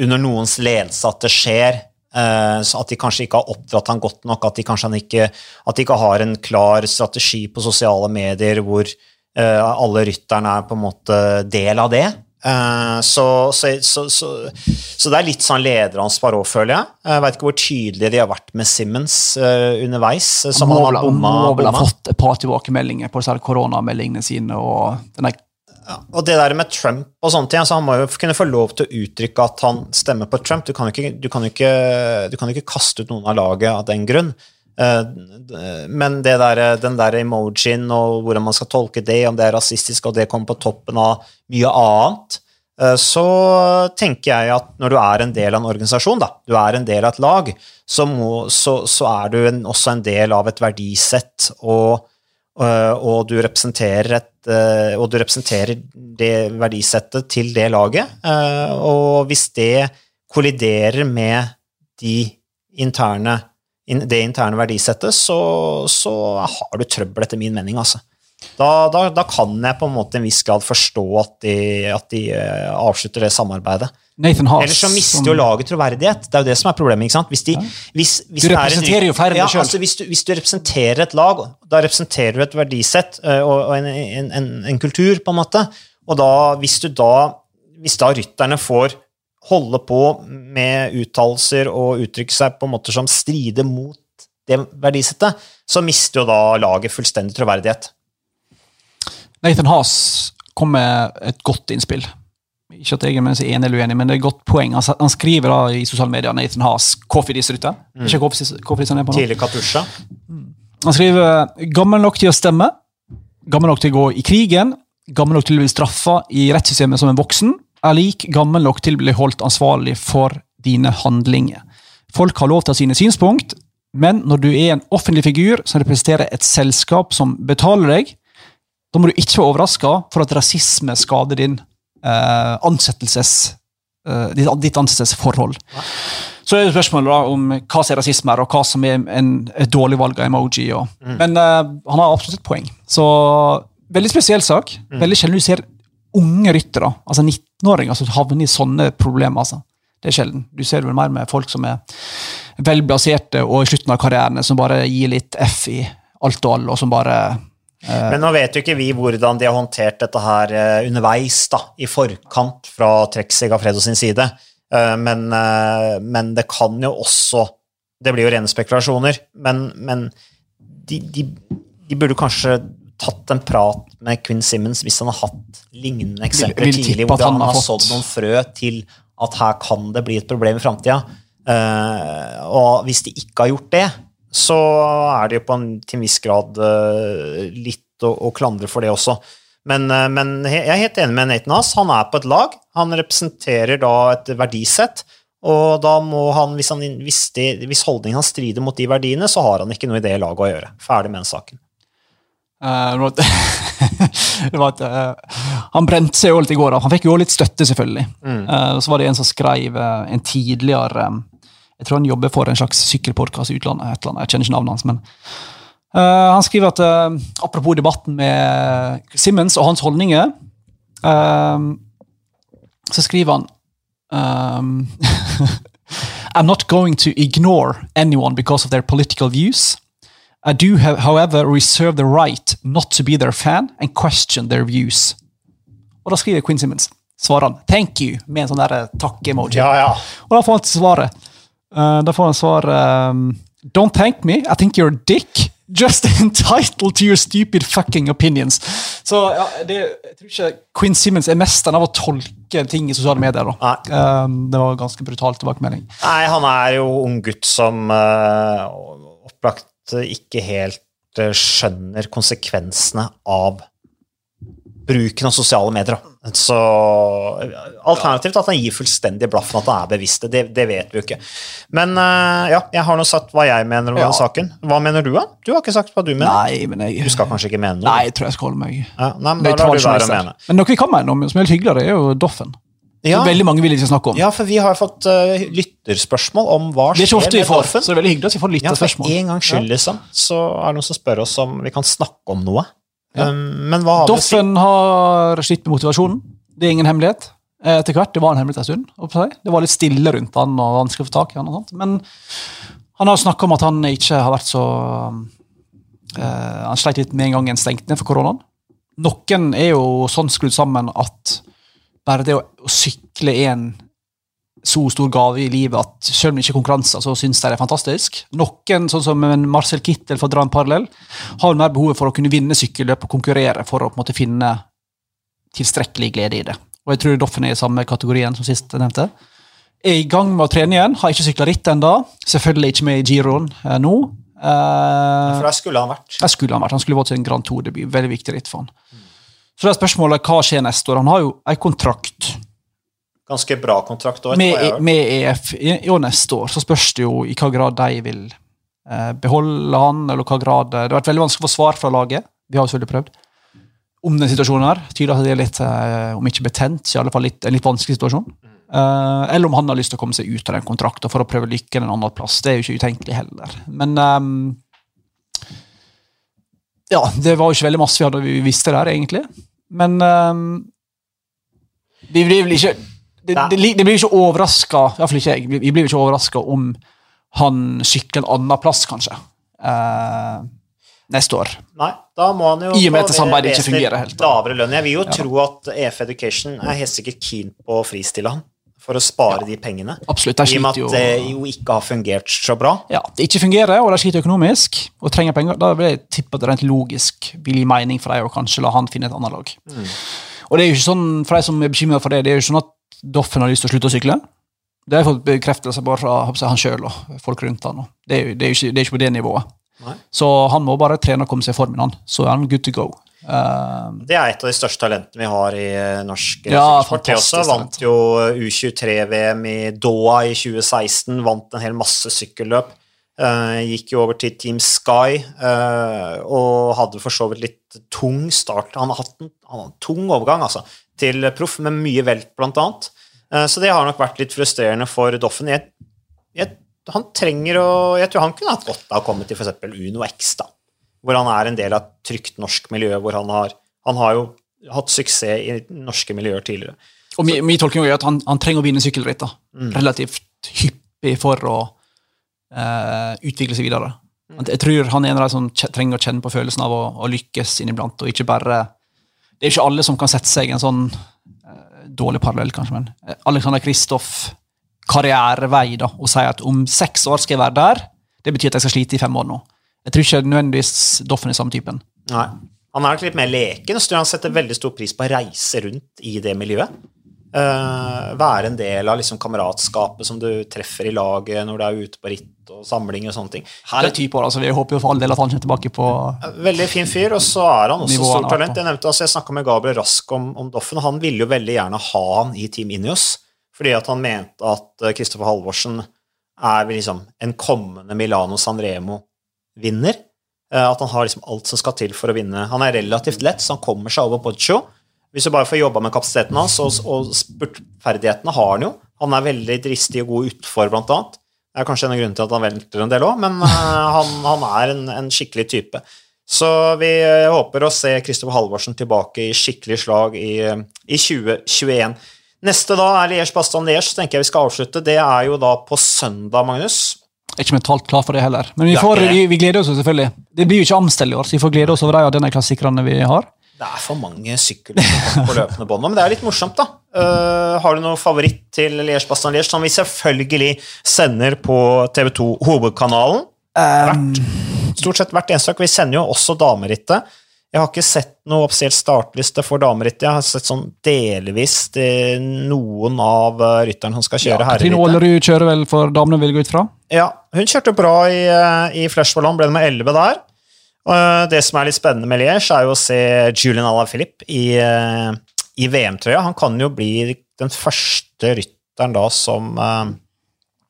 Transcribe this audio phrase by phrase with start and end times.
[0.00, 1.82] under noens ledelse, at det skjer.
[2.14, 4.98] Eh, så at de kanskje ikke har oppdratt han godt nok, at de kanskje han
[4.98, 10.58] ikke, at de ikke har en klar strategi på sosiale medier hvor eh, alle rytterne
[10.58, 12.06] er på en måte del av det.
[12.42, 16.90] Eh, så, så, så, så, det er litt sånn lederansvar òg, føler jeg.
[17.12, 20.34] Jeg veit ikke hvor tydelig de har vært med Simmons underveis.
[20.50, 21.38] Som må, han har bomma.
[21.48, 24.58] må vel ha fått et par tilbakemeldinger på koronameldingene sine.
[24.58, 25.30] og den
[26.12, 28.74] Og det der med Trump og sånne ting, altså han må jo kunne få lov
[28.78, 30.66] til å uttrykke at han stemmer på Trump.
[30.66, 31.14] Du kan jo ikke,
[31.50, 34.30] ikke, ikke kaste ut noen av laget av den grunn.
[34.80, 35.02] Eh,
[35.88, 39.58] Men det der, den der emojien og hvordan man skal tolke det, om det er
[39.58, 42.38] rasistisk og det kommer på toppen av mye annet,
[42.80, 43.26] eh, så
[43.98, 46.88] tenker jeg at når du er en del av en organisasjon, da, du er en
[46.88, 47.52] del av et lag,
[47.84, 52.08] så, må, så, så er du en, også en del av et verdisett, og,
[52.56, 58.04] og du representerer et øh, og du representerer det verdisettet til det laget.
[58.26, 59.88] øh, Og hvis det
[60.32, 61.44] kolliderer med
[62.00, 62.30] de
[62.78, 63.40] interne,
[63.86, 66.12] det interne verdisettet, så, så
[66.44, 67.78] har du trøbbel, etter min mening.
[67.78, 67.98] altså.
[68.58, 71.54] Da, da, da kan jeg på en måte en viss grad forstå at de,
[71.94, 73.88] at de avslutter det samarbeidet.
[74.22, 76.26] Nathan Haas Ellers så mister jo laget troverdighet.
[76.28, 77.08] Det er jo det som er problemet.
[77.08, 77.30] ikke sant?
[77.32, 77.56] Hvis de,
[77.96, 79.62] hvis, hvis Du er en- representerer jo færre ja, sjøl.
[79.64, 83.56] Altså, hvis, du, hvis du representerer et lag, da representerer du et verdisett øh, og,
[83.72, 85.64] og en, en, en, en kultur, på en måte.
[86.06, 86.28] Og da,
[86.62, 87.14] hvis du da
[87.82, 88.92] Hvis da rytterne får
[89.50, 89.98] holde på
[90.30, 93.98] med uttalelser og uttrykke seg på måter som strider mot
[94.46, 95.34] det verdisettet,
[95.66, 97.88] så mister jo da laget fullstendig troverdighet.
[99.42, 99.92] Nathan Haas
[100.54, 102.06] kom med et godt innspill.
[102.78, 104.74] Ikke at jeg er enig eller uenig, men det er et godt poeng.
[104.76, 107.74] Han, han skriver da i sosiale medier Nathan Haas, Kofidis-rytter.
[107.96, 108.06] Mm.
[108.08, 108.20] Ikke
[108.64, 109.20] Kofidis han er på nå.
[109.20, 109.84] Tidlig Katusha.
[110.82, 112.70] Han skriver gammel nok til å stemme,
[113.50, 114.74] gammel nok til å gå i krigen,
[115.14, 117.52] gammel nok til å bli straffa i rettssystemet som en voksen,
[117.82, 121.62] er lik gammel nok til å bli holdt ansvarlig for dine handlinger.
[122.14, 123.54] Folk har lov til å ha sine synspunkt,
[123.92, 128.14] men når du er en offentlig figur som representerer et selskap som betaler deg,
[128.92, 131.58] da må du ikke være overraska for at rasisme skader din
[132.04, 133.32] eh, ansettelses,
[134.08, 135.56] eh, ditt, ansettelsesforhold.
[135.56, 136.32] ansettelsesforhold.
[136.44, 138.98] Så er det spørsmålet da om hva som er rasisme her, og hva som er
[139.14, 140.66] en, et dårlig valg av emoji.
[140.76, 140.88] Og,
[141.20, 142.66] Men eh, han har absolutt et poeng.
[142.88, 143.04] Så
[143.92, 144.74] veldig spesiell sak.
[144.90, 145.64] Veldig sjelden du ser
[146.18, 149.44] unge ryttere, altså 19-åringer, som havner i sånne problemer.
[149.44, 149.62] altså.
[150.02, 150.44] Det er sjelden.
[150.52, 151.78] Du ser vel mer med folk som er
[152.58, 155.78] velblaserte og i slutten av karrieren, som bare gir litt F i
[156.22, 157.16] alt og alle, og som bare
[157.88, 161.58] Men nå vet jo ikke vi hvordan de har håndtert dette her eh, underveis, da,
[161.82, 164.22] i forkant fra Trek Segafredo sin side.
[164.72, 167.42] Eh, Men, eh, men det kan jo også
[168.02, 170.04] Det blir jo rene spekulasjoner, men, men
[170.58, 171.22] de, de,
[171.88, 172.56] de burde kanskje
[173.02, 177.06] tatt en prat med Quinn Simmons hvis han har hatt lignende eksempler vil vil tidlig,
[177.10, 178.80] hvor han han har har fått- sådd noen frø til
[179.22, 181.00] at her kan det bli et problem i framtida.
[182.50, 183.84] og hvis de ikke har gjort det,
[184.32, 184.56] så
[185.20, 188.84] er det jo på en, til en viss grad eh, litt å, å klandre for
[188.84, 189.18] det også.
[189.68, 191.74] Men, eh, men jeg er helt enig med Nathan Haas.
[191.78, 192.54] Han er på et lag.
[192.78, 195.04] Han representerer da et verdisett.
[195.42, 199.26] Og da må han, hvis, han, hvis, de, hvis holdningen hans strider mot de verdiene,
[199.28, 200.72] så har han ikke noe i det laget å gjøre.
[200.82, 201.58] Ferdig med den saken.
[202.62, 203.10] Uh,
[204.52, 205.38] det var at- eh,
[205.74, 206.70] han brente seg jo litt i går.
[206.76, 206.78] da.
[206.84, 208.04] Han fikk jo litt støtte, selvfølgelig.
[208.22, 211.18] Eh, så var det en som skrev en tidligere eh,
[211.82, 213.88] Jeg tror han jobber for en slags sykkelpodkast i utlandet.
[213.90, 214.84] et eller annet, Jeg kjenner ikke navnet hans.
[214.84, 215.00] men
[215.98, 220.30] uh, Han skriver at uh, apropos debatten med Simmons og hans holdninger,
[221.02, 221.58] uh,
[222.92, 223.48] så skriver han
[224.60, 224.88] um,
[226.36, 229.76] I'm not going to ignore anyone because of their political views.
[230.46, 234.64] I do, have, however, reserve the right not to be their fan and question their
[234.64, 235.16] views.
[236.04, 236.90] Og da skriver Quinn Simmons.
[237.20, 239.56] Svarer han 'thank you' med en sånn der takk-emoji.
[239.56, 239.96] Ja, ja.
[240.30, 241.10] Og da får han svaret.
[241.72, 243.24] Uh, da får han svar um,
[243.74, 245.50] Don't thank me, I think you're a dick.
[245.72, 248.60] Just entitled to your stupid fucking opinions.
[249.04, 252.96] Så ja, det, jeg tror ikke Quinn Simmons er mesteren av å tolke ting i
[252.96, 253.48] sosiale medier.
[253.48, 253.72] da.
[253.88, 255.86] Um, det var ganske brutal tilbakemelding.
[256.02, 258.66] Nei, han er jo ung gutt som uh,
[259.30, 263.62] opplagt ikke helt uh, skjønner konsekvensene av
[264.82, 266.02] bruken av sosiale medier.
[266.30, 266.54] Så
[267.82, 270.28] Alternativt at han gir fullstendig blaffen at han er bevisst.
[270.30, 271.18] Det, det vet vi jo ikke.
[271.74, 274.06] Men uh, ja, jeg har nå sagt hva jeg mener om Ja.
[274.06, 274.52] denne saken.
[274.62, 275.26] Hva mener du, da?
[275.42, 276.30] Du har ikke sagt hva du mener.
[276.30, 277.88] Nei, men jeg, Du skal kanskje ikke mene noe?
[277.90, 280.36] Nei, jeg tror jeg skal holde meg Ja, nei, men da mene.
[280.46, 282.54] Men noe vi kan mene om, som er litt hyggeligere, er jo Doffen.
[283.02, 284.18] Ja, Veldig mange vil ikke snakke om.
[284.20, 287.82] ja, for vi har fått uh, lytterspørsmål om hva det er skjer med Doffen.
[287.82, 289.08] så det er veldig hyggelig at vi får lytterspørsmål.
[289.08, 291.72] Ja, for en gangs skyld, liksom, så er det noen som spør oss om vi
[291.74, 292.62] kan snakke om noe.
[293.18, 294.14] Um, men hva har vi?
[294.14, 296.20] Doffen har slitt med motivasjonen.
[296.56, 297.28] Det er ingen hemmelighet.
[297.64, 299.34] Eh, Etter hvert, Det var en hemmelighet en stund.
[299.44, 301.48] Det var litt stille rundt han og vanskelig å få tak i han.
[301.48, 301.72] og sånt.
[301.78, 302.00] Men
[302.98, 304.64] han har snakka om at han ikke har vært så
[306.18, 308.40] uh, Han sleit litt med en gang en stengte ned for koronaen.
[309.02, 311.38] Noen er jo sånn skrudd sammen at
[312.04, 313.70] bare det å, å sykle en
[314.62, 317.48] så stor gave i livet at selv om det ikke er konkurranser, så syns de
[317.50, 318.20] det er fantastisk.
[318.38, 320.86] Noen, sånn som Marcel Kittel, for å dra en parallell,
[321.42, 324.14] har mer behovet for å kunne vinne sykkelløp og konkurrere for å på en måte
[324.16, 324.52] finne
[325.56, 326.54] tilstrekkelig glede i det.
[326.86, 329.08] Og jeg tror Doffen er i samme kategorien som sist jeg nevnte.
[329.82, 331.92] Er i gang med å trene igjen, har ikke sykla ritt ennå.
[332.26, 333.92] Selvfølgelig ikke med i giroen eh, nå.
[334.38, 336.16] Eh, For der skulle han vært.
[336.22, 336.74] der skulle han vært.
[336.78, 337.90] Han skulle vært en Grand Tour-debut.
[337.90, 338.70] Veldig viktig ritt for han.
[339.58, 341.02] Så det er spørsmålet hva skjer neste år.
[341.02, 342.32] Han har jo en kontrakt
[343.28, 344.36] Ganske bra kontrakt òg.
[344.40, 346.50] med, med EF i, år neste år.
[346.50, 350.72] Så spørs det jo i hva grad de vil eh, beholde han, eller hva grad
[350.74, 352.26] Det har vært veldig vanskelig å få svar fra laget.
[352.50, 353.12] Vi har jo selvfølgelig prøvd.
[354.02, 354.82] Om den situasjonen her.
[354.98, 357.54] Tyder at det er litt, eh, om ikke betent, så i alle fall litt, en
[357.54, 358.26] litt vanskelig situasjon.
[358.72, 361.22] Eh, eller om han har lyst til å komme seg ut av den kontrakten for
[361.22, 362.40] å prøve lykken en annen plass.
[362.42, 363.56] Det er jo ikke utenkelig heller.
[363.68, 364.36] Men ehm,
[366.92, 369.22] Ja, det var jo ikke veldig masse vi hadde vi visste der, egentlig.
[369.72, 370.46] Men ehm,
[372.12, 372.74] vi blir vel ikke
[373.26, 375.48] det, det, det blir ikke overraska Iallfall ikke jeg.
[375.62, 376.72] Vi blir ikke overraska om
[377.40, 379.14] han sykler en annen plass, kanskje.
[379.62, 380.42] eh,
[381.12, 381.50] neste år.
[381.80, 384.16] Nei, da må han jo I og med at samarbeidet ikke fungerer helt.
[384.20, 384.72] Lavere lønn.
[384.78, 388.42] Jeg vil jo tro at EF Education er helt sikkert keen på å fristille han
[388.82, 389.94] for å spare de pengene.
[390.10, 390.40] Absolutt.
[390.40, 392.72] De I og med at det jo ikke har fungert så bra.
[392.90, 395.58] ja, det ikke fungerer, og de sliter økonomisk og trenger penger.
[395.60, 398.64] Da vil jeg tippe at det rent logisk vil gi mening for dem å kanskje
[398.64, 399.52] la han finne et annet lag.
[399.70, 399.86] Mm.
[400.50, 402.40] Og det er jo ikke sånn, for de som er bekymret for det, det er
[402.40, 402.72] jo ikke sånn at
[403.02, 404.18] Doffen har lyst til å slutte å sykle.
[404.86, 407.84] Det har jeg fått bekreftelse bare fra han sjøl og folk rundt han.
[408.06, 409.54] Det er jo det er jo ikke, det er ikke på det nivået.
[409.82, 409.94] Nei.
[410.14, 411.94] Så han må bare trene og komme seg i formen, han.
[412.06, 412.90] Så er han good to go.
[413.22, 417.04] Uh, Det er et av de største talentene vi har i eh, norsk Ja, sport.
[417.06, 417.92] Det også vant jo
[418.34, 422.72] U23-VM i Doha i 2016, vant en hel masse sykkelløp.
[423.22, 428.24] Uh, gikk jo over til Team Sky uh, og hadde for så vidt litt tung
[428.34, 428.74] start.
[428.80, 430.64] Han har hatt en, han har en tung overgang altså,
[431.02, 432.90] til proff, med mye velt, blant annet.
[433.34, 435.50] Eh, så det har nok vært litt frustrerende for Doffen.
[435.52, 435.68] Jeg,
[436.38, 436.56] jeg,
[436.94, 437.68] han trenger å
[438.00, 439.58] Jeg tror han kunne hatt godt av å komme til f.eks.
[439.68, 440.48] Uno X, da
[441.02, 443.54] hvor han er en del av et trygt norsk miljø, hvor han har,
[443.88, 444.26] han har jo
[444.72, 446.76] hatt suksess i norske miljøer tidligere.
[447.18, 449.24] og min, min tolkning er at han, han trenger å vinne sykkelritt.
[449.52, 449.72] Mm.
[449.74, 451.56] relativt hyppig for å
[452.54, 453.90] uh, utvikle seg videre.
[454.30, 454.44] Mm.
[454.46, 456.82] Jeg tror han er en av de som trenger å kjenne på følelsen av å,
[457.02, 458.62] å lykkes inniblant, og ikke bare
[459.42, 462.84] Det er ikke alle som kan sette seg en sånn uh, dårlig parallell, kanskje, men
[463.10, 464.12] eh, Alexander Kristoff
[464.86, 467.82] karrierevei da, og si at om seks år skal jeg være der,
[468.22, 469.40] det betyr at jeg skal slite i fem år nå.
[469.82, 470.72] Jeg tror ikke nødvendigvis
[471.10, 471.82] Doffen er samme typen.
[472.12, 472.28] Nei.
[472.72, 475.60] Han er nok litt mer leken, så han setter veldig stor pris på å reise
[475.66, 476.70] rundt i det miljøet.
[477.32, 481.78] Eh, være en del av liksom kameratskapet som du treffer i laget når du er
[481.86, 483.46] ute på ritt og samling og sånne ting.
[483.70, 484.42] Her er typer, altså.
[484.42, 485.86] Vi håper jo for all del at han kommer tilbake på
[486.44, 488.60] Veldig fin fyr, og så er han også stort talent.
[488.60, 491.30] Jeg nevnte, altså jeg snakka med Gabriel Rask om, om Doffen, og han ville jo
[491.30, 493.06] veldig gjerne ha han i Team Ineos,
[493.56, 500.04] fordi at han mente at eh, Kristoffer Halvorsen er liksom en kommende Milano Sanremo-vinner.
[500.52, 502.44] Uh, At han har liksom alt som skal til for å vinne.
[502.50, 504.58] Han er relativt lett, så han kommer seg over Poggio.
[505.12, 508.70] Hvis du bare får jobba med kapasiteten hans, og, og spurtferdighetene har han jo.
[509.02, 511.18] Han er veldig dristig og god utfor, blant annet.
[511.52, 513.90] Det er kanskje en av grunnene til at han velter en del òg, men eh,
[513.98, 515.82] han, han er en, en skikkelig type.
[516.32, 516.48] Så
[516.80, 521.98] vi eh, håper å se Kristoffer Halvorsen tilbake i skikkelig slag i, eh, i 2021.
[522.48, 524.82] Neste da er Liège Bastan Liège, så tenker jeg vi skal avslutte.
[524.86, 526.80] Det er jo da på søndag, Magnus.
[527.32, 528.48] Jeg er ikke mentalt klar for det heller.
[528.56, 530.08] Men vi, får, vi, vi gleder oss selvfølgelig.
[530.40, 532.16] Det blir jo ikke Amstel i år, så vi får glede oss over de av
[532.16, 533.28] denne klassikerne vi har.
[533.58, 534.80] Det er for mange sykler
[535.26, 536.68] på løpende bånd men det er litt morsomt, da.
[536.92, 541.56] Uh, har du noe favoritt til Liège Bastan Liège, som vi selvfølgelig sender på
[541.94, 543.28] TV2 Hovedkanalen?
[543.52, 544.12] Um.
[544.76, 545.60] stort sett hvert eneste dag.
[545.60, 547.18] Vi sender jo også damerittet.
[547.52, 550.06] Jeg har ikke sett noe offisiell startliste for damerittet.
[550.06, 554.78] Jeg har sett sånn delvis til noen av eh, rytterne som skal kjøre Trine herrerittet.
[554.80, 556.62] Aalerud kjører vel for damene, vil jeg gå ut fra.
[556.92, 560.22] Ja, hun kjørte bra i, eh, i Flash Ballon, ble nummer 11 der.
[560.88, 562.96] Eh, det som er litt spennende med Liège, er jo å se
[563.38, 565.12] Julian Alaphilippe i, eh,
[565.62, 566.22] i VM-trøya.
[566.26, 569.92] Han kan jo bli den første rytteren da som eh,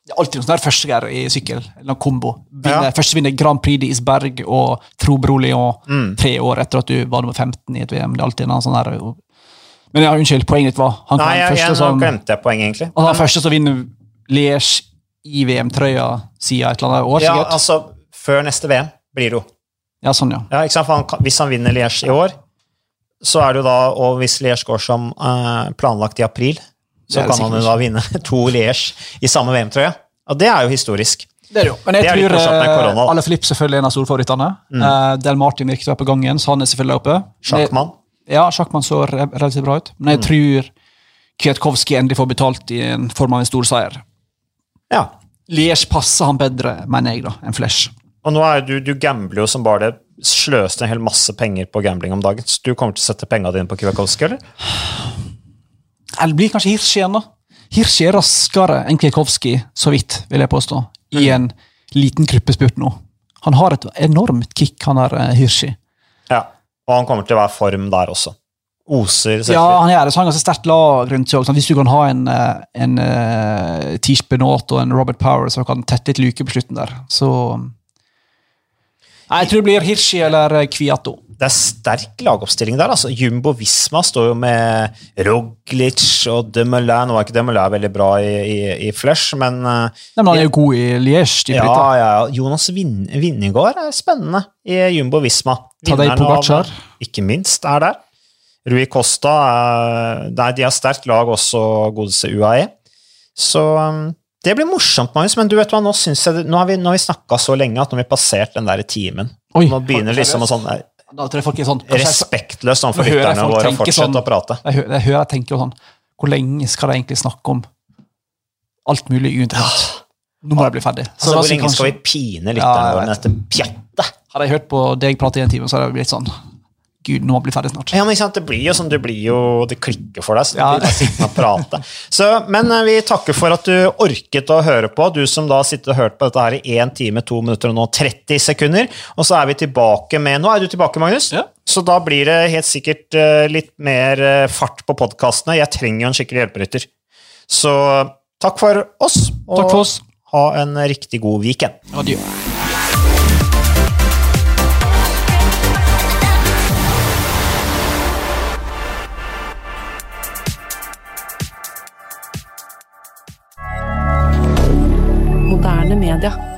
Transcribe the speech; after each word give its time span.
Det 0.02 0.10
er 0.12 0.18
alltid 0.18 0.40
noe 0.40 0.42
sånn 0.44 0.50
der 0.56 0.62
førstegeir 0.64 1.04
i 1.14 1.20
sykkel. 1.30 1.60
Eller 1.80 1.94
kombo. 1.94 2.32
Vinner, 2.50 2.88
Ja. 2.88 2.90
Første 2.90 3.14
vinner 3.14 3.30
Grand 3.38 3.62
Prix 3.62 3.78
de 3.80 3.86
Isberg 3.94 4.42
og 4.46 4.82
Tro 4.98 5.16
Lyon 5.16 5.76
Mm. 5.88 6.16
tre 6.18 6.38
år 6.42 6.58
etter 6.58 6.78
at 6.82 6.86
du 6.86 7.04
var 7.06 7.22
nummer 7.22 7.32
15 7.34 7.76
i 7.76 7.82
et 7.82 7.88
VM. 7.92 8.12
Det 8.12 8.20
er 8.20 8.24
alltid 8.26 8.50
en 8.50 8.60
sånn 8.60 8.74
her 8.76 9.14
Men 9.94 10.02
ja, 10.02 10.10
unnskyld, 10.16 10.44
poenget 10.46 10.72
ditt 10.72 10.78
var 10.78 11.04
Han 11.08 11.18
Nei, 11.18 11.36
jeg, 11.36 11.48
første 11.52 11.66
jeg, 11.68 11.76
som, 11.76 11.98
glemte 12.00 12.26
jeg 12.32 12.42
poenget, 12.42 12.64
egentlig. 12.66 12.92
han 12.96 13.06
er 13.06 13.14
første 13.14 13.40
som 13.42 13.50
vinner 13.52 13.84
Liège 14.30 14.82
i 15.24 15.44
VM-trøya 15.44 16.22
siden 16.40 16.70
et 16.70 16.82
eller 16.82 16.94
annet 16.94 17.06
år. 17.06 17.20
Ja, 17.22 17.34
sikkert. 17.34 17.52
altså, 17.52 17.94
før 18.12 18.42
neste 18.42 18.68
VM 18.68 18.88
blir 19.14 19.30
det 19.30 19.38
jo. 19.38 19.44
Ja, 20.02 20.12
sånn, 20.16 20.32
ja. 20.34 20.40
Ja, 20.50 20.62
ikke 20.66 20.74
sant? 20.76 20.86
For 20.88 20.98
han, 20.98 21.22
hvis 21.22 21.38
han 21.38 21.50
vinner 21.52 21.74
Liège 21.76 22.08
i 22.08 22.10
år, 22.10 22.32
så 23.22 23.42
er 23.44 23.52
det 23.54 23.60
jo 23.62 23.66
da, 23.68 23.76
og 23.94 24.16
hvis 24.18 24.40
Liège 24.42 24.66
går 24.66 24.80
som 24.82 25.10
eh, 25.14 25.70
planlagt 25.78 26.18
i 26.18 26.24
april, 26.26 26.58
så 27.12 27.22
kan 27.28 27.38
han 27.44 27.52
jo 27.54 27.60
da 27.66 27.76
vinne 27.78 28.02
to 28.28 28.46
Liège 28.50 28.96
i 29.22 29.30
samme 29.30 29.52
VM-trøye. 29.54 29.92
Og 30.32 30.38
det 30.40 30.48
er 30.50 30.64
jo 30.66 30.72
historisk. 30.72 31.26
Det 31.52 31.60
er 31.60 31.66
det 31.68 31.70
jo. 31.72 31.76
Men 31.84 31.98
jeg 31.98 32.04
Det 32.06 32.10
er 32.10 32.28
tror 32.32 32.64
korona, 32.72 33.02
uh, 33.04 33.10
Alle 33.12 33.22
Flipp 33.26 33.44
selvfølgelig 33.44 33.76
er 33.76 33.82
en 33.82 33.88
av 33.90 33.92
storfavorittene. 33.92 34.46
Uh, 34.72 35.16
Del 35.20 35.36
Martin 35.36 35.68
virker 35.68 35.90
å 35.90 35.92
være 35.92 36.00
på 36.00 36.06
gang 36.08 36.22
igjen, 36.24 36.38
så 36.40 36.54
han 36.54 36.64
er 36.64 36.70
selvfølgelig 36.70 36.96
oppe. 37.02 37.16
Sjakkmann. 37.44 37.90
Ja, 38.32 38.46
Sjakkmann 38.54 38.86
så 38.86 39.02
relativt 39.10 39.66
bra 39.66 39.76
ut. 39.82 39.90
Men 39.98 40.14
jeg 40.16 40.22
Mm. 40.22 40.26
tror 40.28 40.70
Kwiatkowski 41.42 41.96
endelig 41.98 42.16
får 42.16 42.28
betalt 42.30 42.70
i 42.70 42.80
en 42.86 43.08
form 43.10 43.34
av 43.34 43.40
en 43.42 43.46
stor 43.50 43.66
seier. 43.68 44.00
Ja. 44.92 45.04
Liège 45.50 45.88
passer 45.90 46.24
han 46.30 46.38
bedre, 46.40 46.86
mener 46.88 47.12
jeg, 47.16 47.24
da, 47.26 47.34
enn 47.44 47.52
Flesh. 47.56 47.90
Og 48.24 48.32
nå 48.36 48.42
er 48.46 48.60
du, 48.62 48.76
du 48.80 48.92
gambler 49.02 49.42
jo 49.42 49.48
som 49.50 49.64
bare 49.66 49.82
det. 49.84 49.92
Sløste 50.22 50.84
en 50.86 50.92
hel 50.92 51.00
masse 51.02 51.32
penger 51.34 51.66
på 51.72 51.82
gambling 51.82 52.12
om 52.14 52.20
dagen. 52.22 52.44
Så 52.46 52.60
du 52.62 52.74
kommer 52.78 52.94
til 52.94 53.02
å 53.02 53.08
sette 53.10 53.26
penga 53.26 53.50
dine 53.54 53.66
på 53.66 53.78
Kwiatkowski, 53.80 54.28
eller? 54.28 54.38
Eller 56.20 56.36
blir 56.38 56.52
kanskje 56.52 56.74
Hirsch 56.74 56.96
igjen, 57.00 57.16
da. 57.16 57.22
Hirsch 57.72 58.00
er 58.04 58.12
raskere 58.14 58.82
enn 58.90 58.98
Kwiatkowski, 59.00 59.56
så 59.74 59.90
vidt, 59.94 60.20
vil 60.30 60.44
jeg 60.44 60.52
påstå, 60.52 60.82
i 61.16 61.24
Mm. 61.28 61.32
en 61.34 61.52
liten 61.96 62.26
gruppespurt 62.28 62.76
nå. 62.78 62.92
Han 63.42 63.54
har 63.54 63.72
et 63.72 63.86
enormt 63.96 64.54
kick, 64.54 64.76
han 64.84 64.96
der 64.96 65.14
eh, 65.18 65.34
Hirschi. 65.34 65.74
Ja. 66.30 66.44
Og 66.86 66.94
han 66.96 67.06
kommer 67.06 67.26
til 67.26 67.36
å 67.36 67.40
være 67.40 67.50
form 67.56 67.90
der 67.90 68.06
også. 68.12 68.34
Oser 68.92 69.42
Ja, 69.52 69.80
han 69.80 69.90
gjør 69.90 70.04
det, 70.04 70.12
så 70.12 70.18
han 70.20 70.26
har 70.26 70.32
ganske 70.32 70.44
sterkt 70.44 70.66
lag 70.66 71.10
rundt 71.10 71.28
seg. 71.30 71.40
også. 71.40 71.54
Hvis 71.54 71.68
du 71.68 71.74
kan 71.74 71.86
ha 71.86 72.00
en, 72.10 72.28
eh, 72.28 72.62
en 72.74 72.98
uh, 72.98 73.96
Tish 73.98 74.22
Benot 74.28 74.70
og 74.72 74.80
en 74.80 74.92
Robert 74.92 75.18
Power 75.18 75.48
som 75.48 75.64
kan 75.64 75.82
tette 75.82 76.08
litt 76.08 76.18
luke 76.18 76.44
på 76.44 76.52
slutten 76.52 76.76
der, 76.76 76.90
så 77.08 77.28
Nei, 79.32 79.42
Jeg 79.44 79.48
tror 79.50 79.62
det 79.62 79.68
blir 79.70 79.86
Hirschi 79.88 80.20
eller 80.28 80.58
eh, 80.60 80.66
Kviato. 80.68 81.16
Det 81.42 81.48
er 81.48 81.54
sterk 81.56 82.20
lagoppstilling 82.22 82.76
der. 82.78 82.92
altså. 82.94 83.08
Jumbo 83.10 83.50
Visma 83.58 83.98
står 84.06 84.28
jo 84.28 84.34
med 84.38 84.92
Roglic 85.26 86.02
og 86.30 86.52
Demoulin. 86.54 87.08
Nå 87.10 87.16
er 87.18 87.24
ikke 87.24 87.34
Demoulin 87.34 87.72
veldig 87.74 87.90
bra 87.94 88.10
i, 88.22 88.28
i, 88.46 88.58
i 88.86 88.92
flush, 88.94 89.32
men 89.40 89.58
eh, 89.66 89.88
Nei, 90.14 90.22
men 90.22 90.30
han 90.30 90.38
er 90.42 90.46
jo 90.46 90.52
god 90.60 90.76
i 90.78 90.84
Liège. 91.02 91.56
ja, 91.56 91.64
ja, 91.66 91.96
ja. 91.98 92.28
Jonas 92.36 92.68
Vin 92.76 92.92
Vinnegård 93.10 93.80
er 93.82 93.90
spennende 93.96 94.44
i 94.68 94.78
Jumbo 94.98 95.18
Visma. 95.24 95.56
Vinneren 95.82 96.12
av- 96.14 96.22
Pogacar. 96.22 96.70
Ikke 97.02 97.24
minst 97.26 97.66
er 97.66 97.82
der. 97.88 97.98
Rui 98.70 98.84
Costa 98.86 99.32
er, 99.48 100.28
nei, 100.38 100.52
De 100.54 100.62
har 100.62 100.70
sterkt 100.76 101.08
lag 101.10 101.26
også, 101.26 101.64
godeste 101.96 102.30
UAE. 102.30 102.68
Så 103.34 103.64
um, 103.80 104.04
det 104.44 104.54
blir 104.58 104.66
morsomt, 104.66 105.14
Magnus. 105.14 105.36
Men 105.38 105.50
du 105.50 105.56
vet 105.58 105.70
hva, 105.72 105.80
nå, 105.84 105.92
jeg, 105.94 106.44
nå 106.48 106.58
har 106.58 106.66
vi, 106.70 106.76
nå 106.80 106.90
har 106.90 106.96
vi 106.96 107.02
snakka 107.04 107.38
så 107.38 107.54
lenge 107.58 107.78
at 107.82 107.92
nå 107.92 107.98
har 107.98 108.04
vi 108.04 108.10
passert 108.10 108.56
den 108.56 108.66
der 108.68 108.82
timen. 108.82 109.30
Oi, 109.58 109.68
nå 109.70 109.78
begynner 109.86 110.16
liksom 110.16 110.42
å 110.42 110.48
sånn 110.50 110.64
nei, 110.66 110.80
Da 111.12 111.26
tror 111.28 111.42
jeg 111.42 111.46
folk 111.46 111.60
er 111.60 111.68
sånn 111.68 111.82
respektløst 111.92 112.86
overfor 112.88 113.10
lytterne 113.10 113.48
våre 113.50 113.70
å 113.70 113.76
fortsette 113.76 113.98
sånn- 114.00 114.18
å 114.18 114.24
prate. 114.26 114.58
Jeg, 114.64 114.78
hører, 114.80 114.94
jeg 114.96 115.06
hører 115.08 115.18
jeg 115.20 115.30
tenker 115.36 115.60
sånn 115.60 115.74
Hvor 116.18 116.32
lenge 116.32 116.68
skal 116.72 116.88
de 116.90 116.96
egentlig 116.98 117.18
snakke 117.20 117.54
om 117.54 117.60
alt 118.90 119.12
mulig 119.12 119.34
uinteressant? 119.38 120.00
Nå 120.42 120.56
må 120.58 120.64
jeg 120.66 120.74
bli 120.74 120.82
ferdig. 120.82 121.04
Så 121.06 121.12
Altså, 121.12 121.34
hvor 121.36 121.46
lenge 121.46 121.60
lenge 121.62 121.74
skal 121.76 121.86
vi 121.86 121.98
pine 122.02 122.54
lytterne 122.56 122.86
ja, 122.88 122.94
våre 122.96 123.04
med 123.06 123.12
dette 123.14 123.30
pjattet? 123.52 124.16
Hadde 124.32 124.46
jeg 124.48 124.54
hørt 124.56 124.66
på 124.72 124.80
deg 124.98 125.20
prate 125.20 125.38
i 125.38 125.44
en 125.44 125.52
time, 125.52 125.68
så 125.68 125.76
hadde 125.78 125.90
jeg 125.92 125.98
blitt 126.00 126.10
sånn 126.10 126.26
Gud, 127.02 127.24
nå 127.26 127.40
blir 127.42 127.54
ferdig 127.54 127.72
snart. 127.72 127.90
Ja, 127.96 128.04
men 128.06 128.14
Det 128.14 128.42
blir 128.46 128.62
jo 128.62 128.72
sånn, 128.78 128.88
det 128.88 129.00
blir 129.02 129.18
jo, 129.18 129.38
det 129.66 129.80
klikker 129.82 130.22
for 130.22 130.38
deg, 130.38 130.46
så 130.46 130.54
du 130.54 130.60
Ja. 130.60 130.68
blir 130.76 130.84
bare 130.86 130.98
sittende 130.98 131.28
og 131.28 131.34
prate. 131.34 131.80
Så, 132.10 132.28
men 132.48 132.70
eh, 132.70 132.82
vi 132.86 132.94
takker 133.02 133.34
for 133.34 133.50
at 133.56 133.64
du 133.64 133.90
orket 133.98 134.52
å 134.54 134.60
høre 134.62 134.88
på, 134.88 135.08
du 135.14 135.26
som 135.26 135.48
da 135.50 135.62
sitter 135.66 135.90
og 135.94 135.96
hørt 135.98 136.18
på 136.20 136.28
dette 136.30 136.44
her 136.44 136.58
i 136.62 136.76
1 136.78 136.94
time, 136.94 137.22
2 137.26 137.40
minutter 137.42 137.72
og 137.72 137.74
nå 137.80 137.88
30 137.90 138.38
sekunder. 138.38 138.88
Og 139.16 139.26
så 139.26 139.40
er 139.40 139.50
vi 139.50 139.58
tilbake 139.66 140.20
med 140.22 140.40
Nå 140.42 140.50
er 140.54 140.60
du 140.60 140.68
tilbake, 140.68 141.00
Magnus. 141.02 141.32
Ja. 141.34 141.44
Så 141.66 141.82
da 141.86 141.98
blir 142.02 142.24
det 142.26 142.50
helt 142.54 142.66
sikkert 142.68 143.14
eh, 143.18 143.48
litt 143.50 143.72
mer 143.78 144.20
eh, 144.22 144.46
fart 144.50 144.84
på 144.86 144.94
podkastene. 144.98 145.58
Jeg 145.58 145.70
trenger 145.74 146.06
jo 146.06 146.12
en 146.12 146.18
skikkelig 146.20 146.44
hjelperytter. 146.46 146.86
Så 147.50 147.74
takk 148.42 148.58
for 148.62 148.86
oss, 149.02 149.30
og 149.48 149.66
for 149.70 149.82
oss. 149.82 150.00
ha 150.32 150.46
en 150.62 150.74
riktig 150.88 151.20
god 151.22 151.42
weekend. 151.44 151.78
Adjø. 151.94 152.18
Moderne 165.62 165.94
media. 165.94 166.51